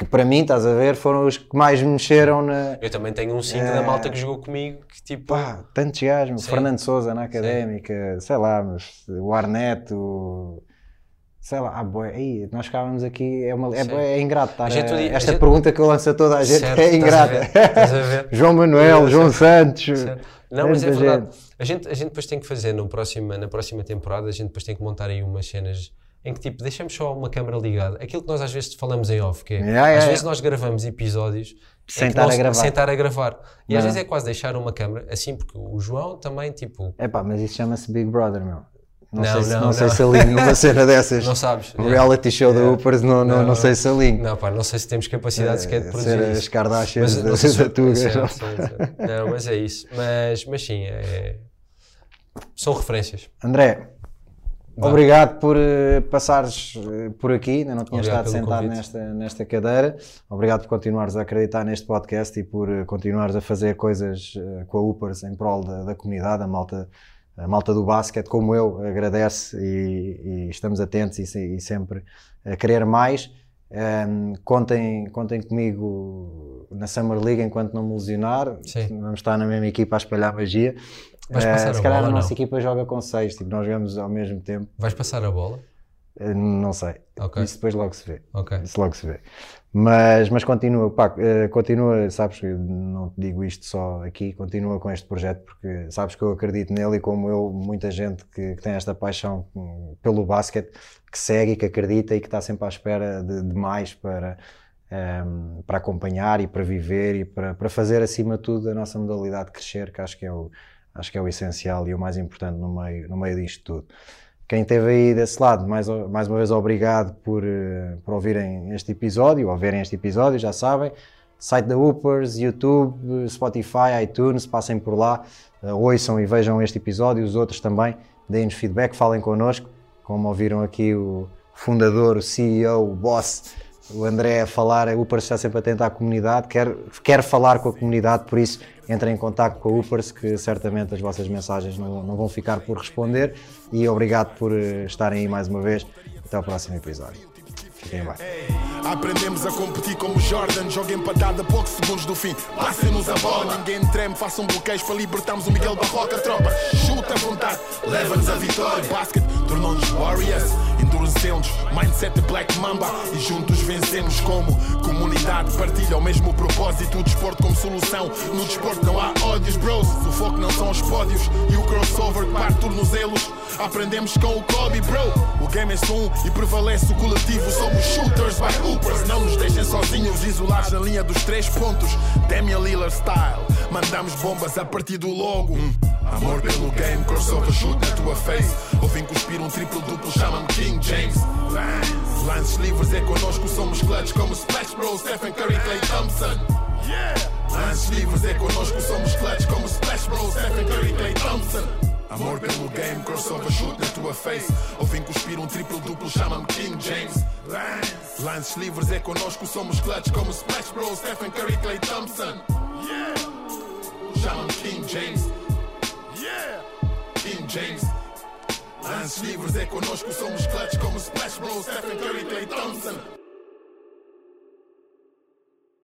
Que 0.00 0.04
para 0.10 0.24
mim, 0.24 0.40
estás 0.40 0.64
a 0.64 0.72
ver, 0.74 0.94
foram 0.96 1.26
os 1.26 1.36
que 1.36 1.54
mais 1.54 1.82
me 1.82 1.88
mexeram 1.88 2.40
na, 2.42 2.78
Eu 2.80 2.88
também 2.88 3.12
tenho 3.12 3.34
um 3.34 3.42
5 3.42 3.62
da 3.64 3.82
malta 3.82 4.08
que 4.08 4.18
jogou 4.18 4.38
comigo 4.38 4.78
que 4.88 5.02
tipo. 5.02 5.34
É. 5.34 5.38
Pá, 5.38 5.64
tantos 5.74 6.00
gajos, 6.00 6.42
Sim. 6.42 6.50
Fernando 6.50 6.78
Souza 6.78 7.12
na 7.14 7.24
académica, 7.24 8.18
sei 8.20 8.36
lá, 8.36 8.62
mas 8.62 9.04
o 9.08 9.32
Arneto, 9.34 9.94
o- 9.96 10.62
sei 11.38 11.60
lá, 11.60 11.72
ah, 11.78 11.84
boy, 11.84 12.08
aí, 12.08 12.48
nós 12.50 12.66
ficávamos 12.66 13.04
aqui, 13.04 13.44
é, 13.44 13.54
uma, 13.54 13.74
é, 13.76 13.84
Sim. 13.84 13.94
é 13.94 14.20
ingrato 14.20 14.52
estar 14.52 14.64
A 14.64 14.70
gente 14.70 14.92
esta 14.92 15.32
gente- 15.32 15.40
pergunta 15.40 15.70
que 15.70 15.80
eu 15.80 15.86
lanço 15.86 16.08
a 16.08 16.14
toda 16.14 16.38
a 16.38 16.44
gente 16.44 16.60
Certo, 16.60 16.78
é 16.78 16.84
estás 16.84 16.94
a 16.94 16.96
ingrata. 16.96 17.32
ver, 17.40 17.44
estás 17.68 17.92
a 17.94 18.00
ver. 18.02 18.28
João 18.32 18.54
Manuel, 18.54 19.08
João 19.08 19.30
Santos, 19.30 19.98
Certo. 20.00 20.26
Não, 20.50 20.68
mas 20.68 20.82
é 20.82 20.90
verdade. 20.90 21.24
gente. 21.26 21.36
A 21.58 21.64
gente, 21.64 21.88
a 21.88 21.94
gente 21.94 22.08
depois 22.08 22.26
tem 22.26 22.40
que 22.40 22.46
fazer 22.46 22.72
no 22.72 22.88
próxima, 22.88 23.38
na 23.38 23.46
próxima 23.48 23.84
temporada, 23.84 24.28
a 24.28 24.32
gente 24.32 24.46
depois 24.48 24.64
tem 24.64 24.74
que 24.74 24.82
montar 24.82 25.08
aí 25.10 25.22
umas 25.22 25.46
cenas 25.46 25.92
em 26.24 26.34
que 26.34 26.40
tipo, 26.40 26.62
deixamos 26.62 26.94
só 26.94 27.16
uma 27.16 27.30
câmara 27.30 27.56
ligada. 27.58 27.96
Aquilo 28.02 28.22
que 28.22 28.28
nós 28.28 28.40
às 28.42 28.52
vezes 28.52 28.74
falamos 28.74 29.08
em 29.10 29.20
off, 29.20 29.42
que 29.44 29.54
é, 29.54 29.58
Yeah, 29.58 29.70
às 29.80 29.86
yeah, 29.88 30.06
vezes 30.06 30.20
yeah. 30.20 30.28
nós 30.28 30.40
gravamos 30.40 30.84
episódios 30.84 31.54
Sem 31.88 32.08
estar 32.08 32.24
nós- 32.24 32.34
a 32.34 32.36
gravar. 32.36 32.54
Sem 32.54 32.68
estar 32.68 32.90
a 32.90 32.94
gravar. 32.94 33.40
E 33.68 33.76
às 33.76 33.82
vezes 33.84 33.98
é 33.98 34.04
quase 34.04 34.24
deixar 34.26 34.54
uma 34.56 34.72
câmara, 34.72 35.06
assim, 35.10 35.34
porque 35.36 35.56
o 35.56 35.78
João 35.80 36.18
também, 36.18 36.52
tipo, 36.52 36.94
É 36.98 37.08
pá, 37.08 37.22
mas 37.24 37.40
isso 37.40 37.54
chama-se 37.54 37.90
Big 37.90 38.10
Brother, 38.10 38.44
meu. 38.44 38.60
Não, 39.12 39.24
Não, 39.24 39.32
sei, 39.32 39.42
se, 39.42 39.50
não, 39.50 39.60
não 39.62 39.72
sei 39.72 39.86
não. 39.88 39.94
se 39.94 40.02
alinho 40.04 40.36
numa 40.36 40.54
cena 40.54 40.86
dessas. 40.86 41.26
não 41.26 41.34
sabes. 41.34 41.74
Um 41.76 41.88
reality 41.88 42.30
show 42.30 42.54
da 42.54 42.60
Hoopers, 42.60 43.02
não, 43.02 43.24
não, 43.24 43.44
não, 43.44 43.54
sei 43.56 43.74
se 43.74 43.88
alinho. 43.88 44.22
Não, 44.22 44.36
pá, 44.36 44.52
não 44.52 44.62
sei 44.62 44.78
se 44.78 44.86
temos 44.86 45.08
capacidade 45.08 45.62
sequer 45.62 45.80
de 45.80 45.88
produzir 45.90 46.10
ser 46.10 46.22
as 46.30 46.46
Kardashians 46.46 47.16
Mas, 47.16 47.24
da, 47.24 47.36
se- 47.48 47.58
da 47.58 47.68
Tuga. 47.70 47.92
Não, 48.98 49.30
mas 49.30 49.48
é 49.48 49.56
isso. 49.56 49.84
Mas, 49.96 50.44
mas 50.44 50.64
sim, 50.64 50.84
é... 50.84 51.38
são 52.54 52.72
referências. 52.72 53.28
André, 53.42 53.88
Vá. 54.80 54.88
obrigado 54.88 55.38
por 55.38 55.56
eh, 55.56 56.00
passares 56.00 56.74
eh, 56.76 57.10
por 57.10 57.32
aqui, 57.32 57.58
ainda 57.58 57.74
não 57.74 57.84
tinha 57.84 58.00
Obrigado 58.00 58.26
estado 58.26 58.32
sentado 58.32 58.62
convite. 58.62 58.76
nesta, 58.76 59.14
nesta 59.14 59.44
cadeira. 59.44 59.96
Obrigado 60.28 60.62
por 60.62 60.68
continuares 60.68 61.16
a 61.16 61.22
acreditar 61.22 61.64
neste 61.64 61.86
podcast 61.86 62.38
e 62.40 62.42
por 62.42 62.68
eh, 62.68 62.84
continuares 62.84 63.36
a 63.36 63.40
fazer 63.40 63.76
coisas 63.76 64.34
com 64.68 64.78
a 64.78 64.82
Upers 64.82 65.22
em 65.22 65.34
prol 65.34 65.62
da, 65.62 65.84
da 65.84 65.94
comunidade, 65.94 66.42
a 66.42 66.46
malta, 66.46 66.88
a 67.36 67.46
malta 67.46 67.74
do 67.74 67.84
basquete, 67.84 68.28
como 68.28 68.54
eu, 68.54 68.84
agradece 68.84 69.56
e, 69.56 70.46
e 70.46 70.50
estamos 70.50 70.80
atentos 70.80 71.18
e, 71.18 71.56
e 71.56 71.60
sempre 71.60 72.02
a 72.44 72.56
querer 72.56 72.84
mais. 72.86 73.30
Ehm, 73.72 74.32
contem, 74.42 75.08
contem 75.10 75.40
comigo 75.40 76.66
na 76.72 76.88
Summer 76.88 77.20
League 77.20 77.40
enquanto 77.40 77.72
não 77.72 77.86
me 77.86 77.92
lesionar. 77.94 78.58
Sim. 78.66 79.00
Vamos 79.00 79.20
estar 79.20 79.38
na 79.38 79.46
mesma 79.46 79.66
equipa 79.66 79.94
a 79.96 79.98
espalhar 79.98 80.34
magia. 80.34 80.74
Vais 81.30 81.44
Eh, 81.44 81.52
passar 81.52 81.74
se 81.74 81.80
a 81.80 81.82
calhar 81.82 81.98
bola 81.98 82.08
a 82.08 82.10
nossa 82.10 82.28
não? 82.28 82.32
equipa 82.32 82.60
joga 82.60 82.84
com 82.86 83.00
seis, 83.00 83.34
tipo, 83.36 83.50
nós 83.50 83.64
jogamos 83.66 83.96
ao 83.98 84.08
mesmo 84.08 84.40
tempo. 84.40 84.70
Vais 84.78 84.94
passar 84.94 85.24
a 85.24 85.30
bola? 85.30 85.58
Eh, 86.18 86.34
Não 86.34 86.72
sei. 86.72 86.94
Ok. 87.18 87.42
Isso 87.42 87.54
depois 87.54 87.74
logo 87.74 87.94
se 87.94 88.06
vê. 88.06 88.22
Ok. 88.32 88.58
Isso 88.62 88.80
logo 88.80 88.94
se 88.94 89.06
vê. 89.06 89.20
Mas, 89.72 90.28
mas 90.28 90.42
continua, 90.44 90.90
pá, 90.90 91.14
eh, 91.18 91.48
continua, 91.48 92.10
sabes 92.10 92.40
que 92.40 92.46
não 92.46 93.10
te 93.10 93.20
digo 93.20 93.44
isto 93.44 93.64
só 93.64 94.02
aqui, 94.04 94.32
continua 94.32 94.80
com 94.80 94.90
este 94.90 95.06
projeto 95.06 95.44
porque 95.44 95.90
sabes 95.90 96.16
que 96.16 96.22
eu 96.22 96.32
acredito 96.32 96.72
nele 96.72 96.96
e 96.96 97.00
como 97.00 97.28
eu, 97.28 97.50
muita 97.50 97.90
gente 97.90 98.24
que, 98.26 98.56
que 98.56 98.62
tem 98.62 98.72
esta 98.72 98.94
paixão 98.94 99.48
hum, 99.54 99.96
pelo 100.02 100.26
basquete, 100.26 100.72
que 101.10 101.18
segue 101.18 101.52
e 101.52 101.56
que 101.56 101.66
acredita 101.66 102.14
e 102.16 102.20
que 102.20 102.26
está 102.26 102.40
sempre 102.40 102.64
à 102.66 102.68
espera 102.68 103.22
de, 103.22 103.42
de 103.42 103.54
mais 103.54 103.94
para, 103.94 104.36
ehm, 104.90 105.62
para 105.66 105.78
acompanhar 105.78 106.40
e 106.40 106.46
para 106.48 106.62
viver 106.64 107.14
e 107.16 107.24
para, 107.24 107.54
para 107.54 107.68
fazer 107.68 108.02
acima 108.02 108.36
de 108.36 108.42
tudo 108.42 108.68
a 108.70 108.74
nossa 108.74 108.98
modalidade 108.98 109.52
crescer, 109.52 109.92
que 109.92 110.00
acho 110.00 110.18
que 110.18 110.26
é 110.26 110.32
o, 110.32 110.50
acho 110.94 111.10
que 111.10 111.18
é 111.18 111.20
o 111.20 111.28
essencial 111.28 111.86
e 111.88 111.94
o 111.94 111.98
mais 111.98 112.16
importante 112.16 112.58
no 112.58 112.74
meio, 112.74 113.08
no 113.08 113.16
meio 113.16 113.36
disto 113.36 113.64
tudo. 113.64 113.86
Quem 114.50 114.62
esteve 114.62 114.90
aí 114.90 115.14
desse 115.14 115.40
lado, 115.40 115.66
mais, 115.66 115.86
mais 115.88 116.26
uma 116.26 116.38
vez 116.38 116.50
obrigado 116.50 117.14
por, 117.22 117.44
eh, 117.44 117.96
por 118.04 118.14
ouvirem 118.14 118.72
este 118.72 118.90
episódio, 118.90 119.48
ou 119.48 119.56
verem 119.56 119.80
este 119.80 119.94
episódio, 119.94 120.40
já 120.40 120.52
sabem. 120.52 120.90
Site 121.38 121.66
da 121.66 121.76
Hoopers, 121.76 122.36
YouTube, 122.36 123.28
Spotify, 123.28 124.02
iTunes, 124.02 124.46
passem 124.46 124.78
por 124.78 124.94
lá, 124.94 125.22
eh, 125.62 125.72
ouçam 125.72 126.18
e 126.20 126.26
vejam 126.26 126.60
este 126.60 126.78
episódio, 126.78 127.24
os 127.24 127.36
outros 127.36 127.60
também, 127.60 127.96
deem-nos 128.28 128.54
feedback, 128.54 128.96
falem 128.96 129.20
connosco. 129.20 129.70
Como 130.02 130.26
ouviram 130.26 130.62
aqui 130.62 130.96
o 130.96 131.28
fundador, 131.54 132.16
o 132.16 132.22
CEO, 132.22 132.90
o 132.90 132.94
boss, 132.94 133.54
o 133.94 134.04
André 134.04 134.40
a 134.40 134.46
falar, 134.46 134.88
a 134.88 134.96
Hoopers 134.96 135.22
está 135.22 135.38
sempre 135.38 135.58
atento 135.58 135.84
à 135.84 135.90
comunidade, 135.90 136.48
quer, 136.48 136.74
quer 137.04 137.22
falar 137.22 137.60
com 137.60 137.68
a 137.68 137.72
comunidade, 137.72 138.24
por 138.24 138.38
isso 138.38 138.60
entrem 138.90 139.14
em 139.14 139.16
contato 139.16 139.60
com 139.60 139.68
a 139.68 139.72
Hoopers, 139.72 140.10
que 140.10 140.36
certamente 140.36 140.94
as 140.94 141.00
vossas 141.00 141.28
mensagens 141.28 141.78
não, 141.78 142.02
não 142.02 142.16
vão 142.16 142.28
ficar 142.28 142.60
por 142.60 142.78
responder. 142.78 143.34
E 143.72 143.88
obrigado 143.88 144.36
por 144.36 144.52
eh, 144.52 144.84
estarem 144.84 145.20
aí 145.20 145.28
mais 145.28 145.48
uma 145.48 145.62
vez. 145.62 145.86
Até 146.24 146.36
ao 146.36 146.42
próximo 146.42 146.76
episódio. 146.76 147.30
Fiquem 147.82 148.04
bem. 148.04 148.14
Aprendemos 148.84 149.46
a 149.46 149.50
competir 149.50 149.96
como 149.96 150.18
Jordan, 150.20 150.68
joga 150.68 150.92
empatada 150.92 151.42
poucos 151.44 151.70
segundos 151.72 152.04
do 152.04 152.14
fim. 152.14 152.34
Passem-nos 152.56 153.08
a 153.08 153.14
bola, 153.14 153.56
ninguém 153.58 153.80
treme, 153.90 154.14
façam 154.14 154.46
bloqueios 154.46 154.82
para 154.82 154.94
libertarmos 154.94 155.46
o 155.46 155.52
Miguel 155.52 155.76
Barroca. 155.76 156.18
Tropa, 156.18 156.50
chuta 156.86 157.14
à 157.14 157.18
vontade, 157.18 157.58
leva-nos 157.86 158.28
a 158.28 158.34
vitória. 158.34 158.84
Basket 158.84 159.22
tornou-nos 159.48 159.88
Warriors, 159.90 160.50
endurecemos, 161.00 161.48
mindset 161.72 162.20
Black 162.22 162.58
Mamba 162.58 162.90
e 163.14 163.18
juntos 163.18 163.58
vencemos 163.60 164.20
como 164.20 164.54
comunidade. 164.80 165.56
Partilha 165.56 165.96
o 165.96 166.02
mesmo 166.02 166.32
propósito, 166.34 166.98
o 166.98 167.02
desporto 167.02 167.42
como 167.42 167.56
solução. 167.56 168.10
No 168.34 168.44
desporto 168.44 168.84
não 168.84 169.00
há 169.00 169.12
ódios, 169.22 169.56
bros. 169.56 169.86
O 170.06 170.12
foco 170.12 170.36
não 170.36 170.50
são 170.50 170.70
os 170.70 170.82
pódios 170.82 171.22
e 171.50 171.56
o 171.56 171.62
crossover 171.62 172.26
que 172.26 172.32
parte 172.32 172.60
tornozelos. 172.60 173.30
Aprendemos 173.58 174.16
com 174.16 174.38
o 174.38 174.42
Kobe, 174.42 174.80
bro. 174.82 175.44
O 175.44 175.48
game 175.48 175.72
é 175.72 175.76
só 175.76 175.94
um 175.94 176.10
e 176.24 176.30
prevalece 176.30 176.92
o 176.92 176.96
coletivo. 176.96 177.50
Somos 177.50 177.84
shooters 177.84 178.36
by 178.38 178.68
hoopers. 178.68 179.08
Não 179.08 179.20
nos 179.20 179.36
deixem 179.36 179.64
sozinhos, 179.64 180.24
isolados 180.24 180.72
na 180.72 180.80
linha 180.80 181.02
dos 181.02 181.22
três 181.24 181.48
pontos. 181.48 181.88
Damian 182.28 182.58
Lillard 182.58 182.92
style. 182.92 183.44
Mandamos 183.70 184.14
bombas 184.16 184.58
a 184.58 184.64
partir 184.64 184.98
do 184.98 185.08
logo. 185.08 185.54
Hum. 185.54 185.72
Amor 186.12 186.40
pelo 186.42 186.70
game, 186.72 187.04
crossover 187.04 187.52
shoot 187.52 187.78
na 187.86 187.94
tua 187.94 188.16
face. 188.16 188.52
Ouvem 188.82 189.04
cuspir 189.04 189.40
um 189.40 189.48
triplo 189.48 189.80
duplo, 189.82 190.10
chama-me 190.10 190.46
King 190.48 190.80
James. 190.90 191.14
Lance. 191.52 192.26
Lances 192.26 192.56
livres 192.56 192.92
é 192.92 193.00
connosco, 193.02 193.46
somos 193.48 193.80
clutch 193.80 194.12
como 194.12 194.34
Splash 194.34 194.74
Bros, 194.74 195.00
Stephen 195.00 195.32
Curry, 195.32 195.58
Clay 195.60 195.78
Thompson. 195.88 196.36
Yeah! 196.88 197.14
Lances 197.52 197.90
livres 197.90 198.24
é 198.24 198.34
connosco, 198.34 198.80
somos 198.80 199.14
clutch 199.14 199.46
como 199.46 199.68
Splash 199.68 200.06
Bros, 200.08 200.32
Stephen 200.32 200.66
Curry, 200.66 200.92
Clay 200.94 201.14
Thompson. 201.14 201.64
Amor 202.10 202.40
pelo 202.40 202.68
game, 202.70 203.04
crossover 203.04 203.52
shoot 203.52 203.78
na 203.78 203.86
tua 203.90 204.12
face. 204.12 204.52
Ouvem 204.80 205.02
cuspir 205.02 205.38
um 205.38 205.46
triplo 205.46 205.78
duplo, 205.80 206.10
chama-me 206.10 206.46
King 206.46 206.76
James. 206.80 207.24
Lance. 207.46 208.22
Lances 208.22 208.56
livres 208.56 208.90
é 208.90 208.98
connosco, 208.98 209.46
somos 209.46 209.80
clutch 209.80 210.10
como 210.10 210.32
Splash 210.32 210.72
Bros, 210.72 210.98
Stephen 210.98 211.30
Curry, 211.30 211.56
Clay 211.58 211.78
Thompson. 211.78 212.34
Yeah! 212.82 213.14
Chama-me 214.20 214.52
King 214.54 214.84
James. 214.88 215.28
Yeah! 216.16 216.62
King 217.14 217.46
James. 217.46 217.89
Lances 219.00 219.22
livres 219.22 219.56
é 219.56 219.64
connosco, 219.64 220.12
somos 220.12 220.46
clutch 220.46 220.76
como 220.78 221.00
Splash 221.00 221.38
Bros, 221.38 221.64
Stephen 221.64 221.96
Curry, 221.96 222.24
Clay 222.26 222.46
Thompson. 222.46 223.19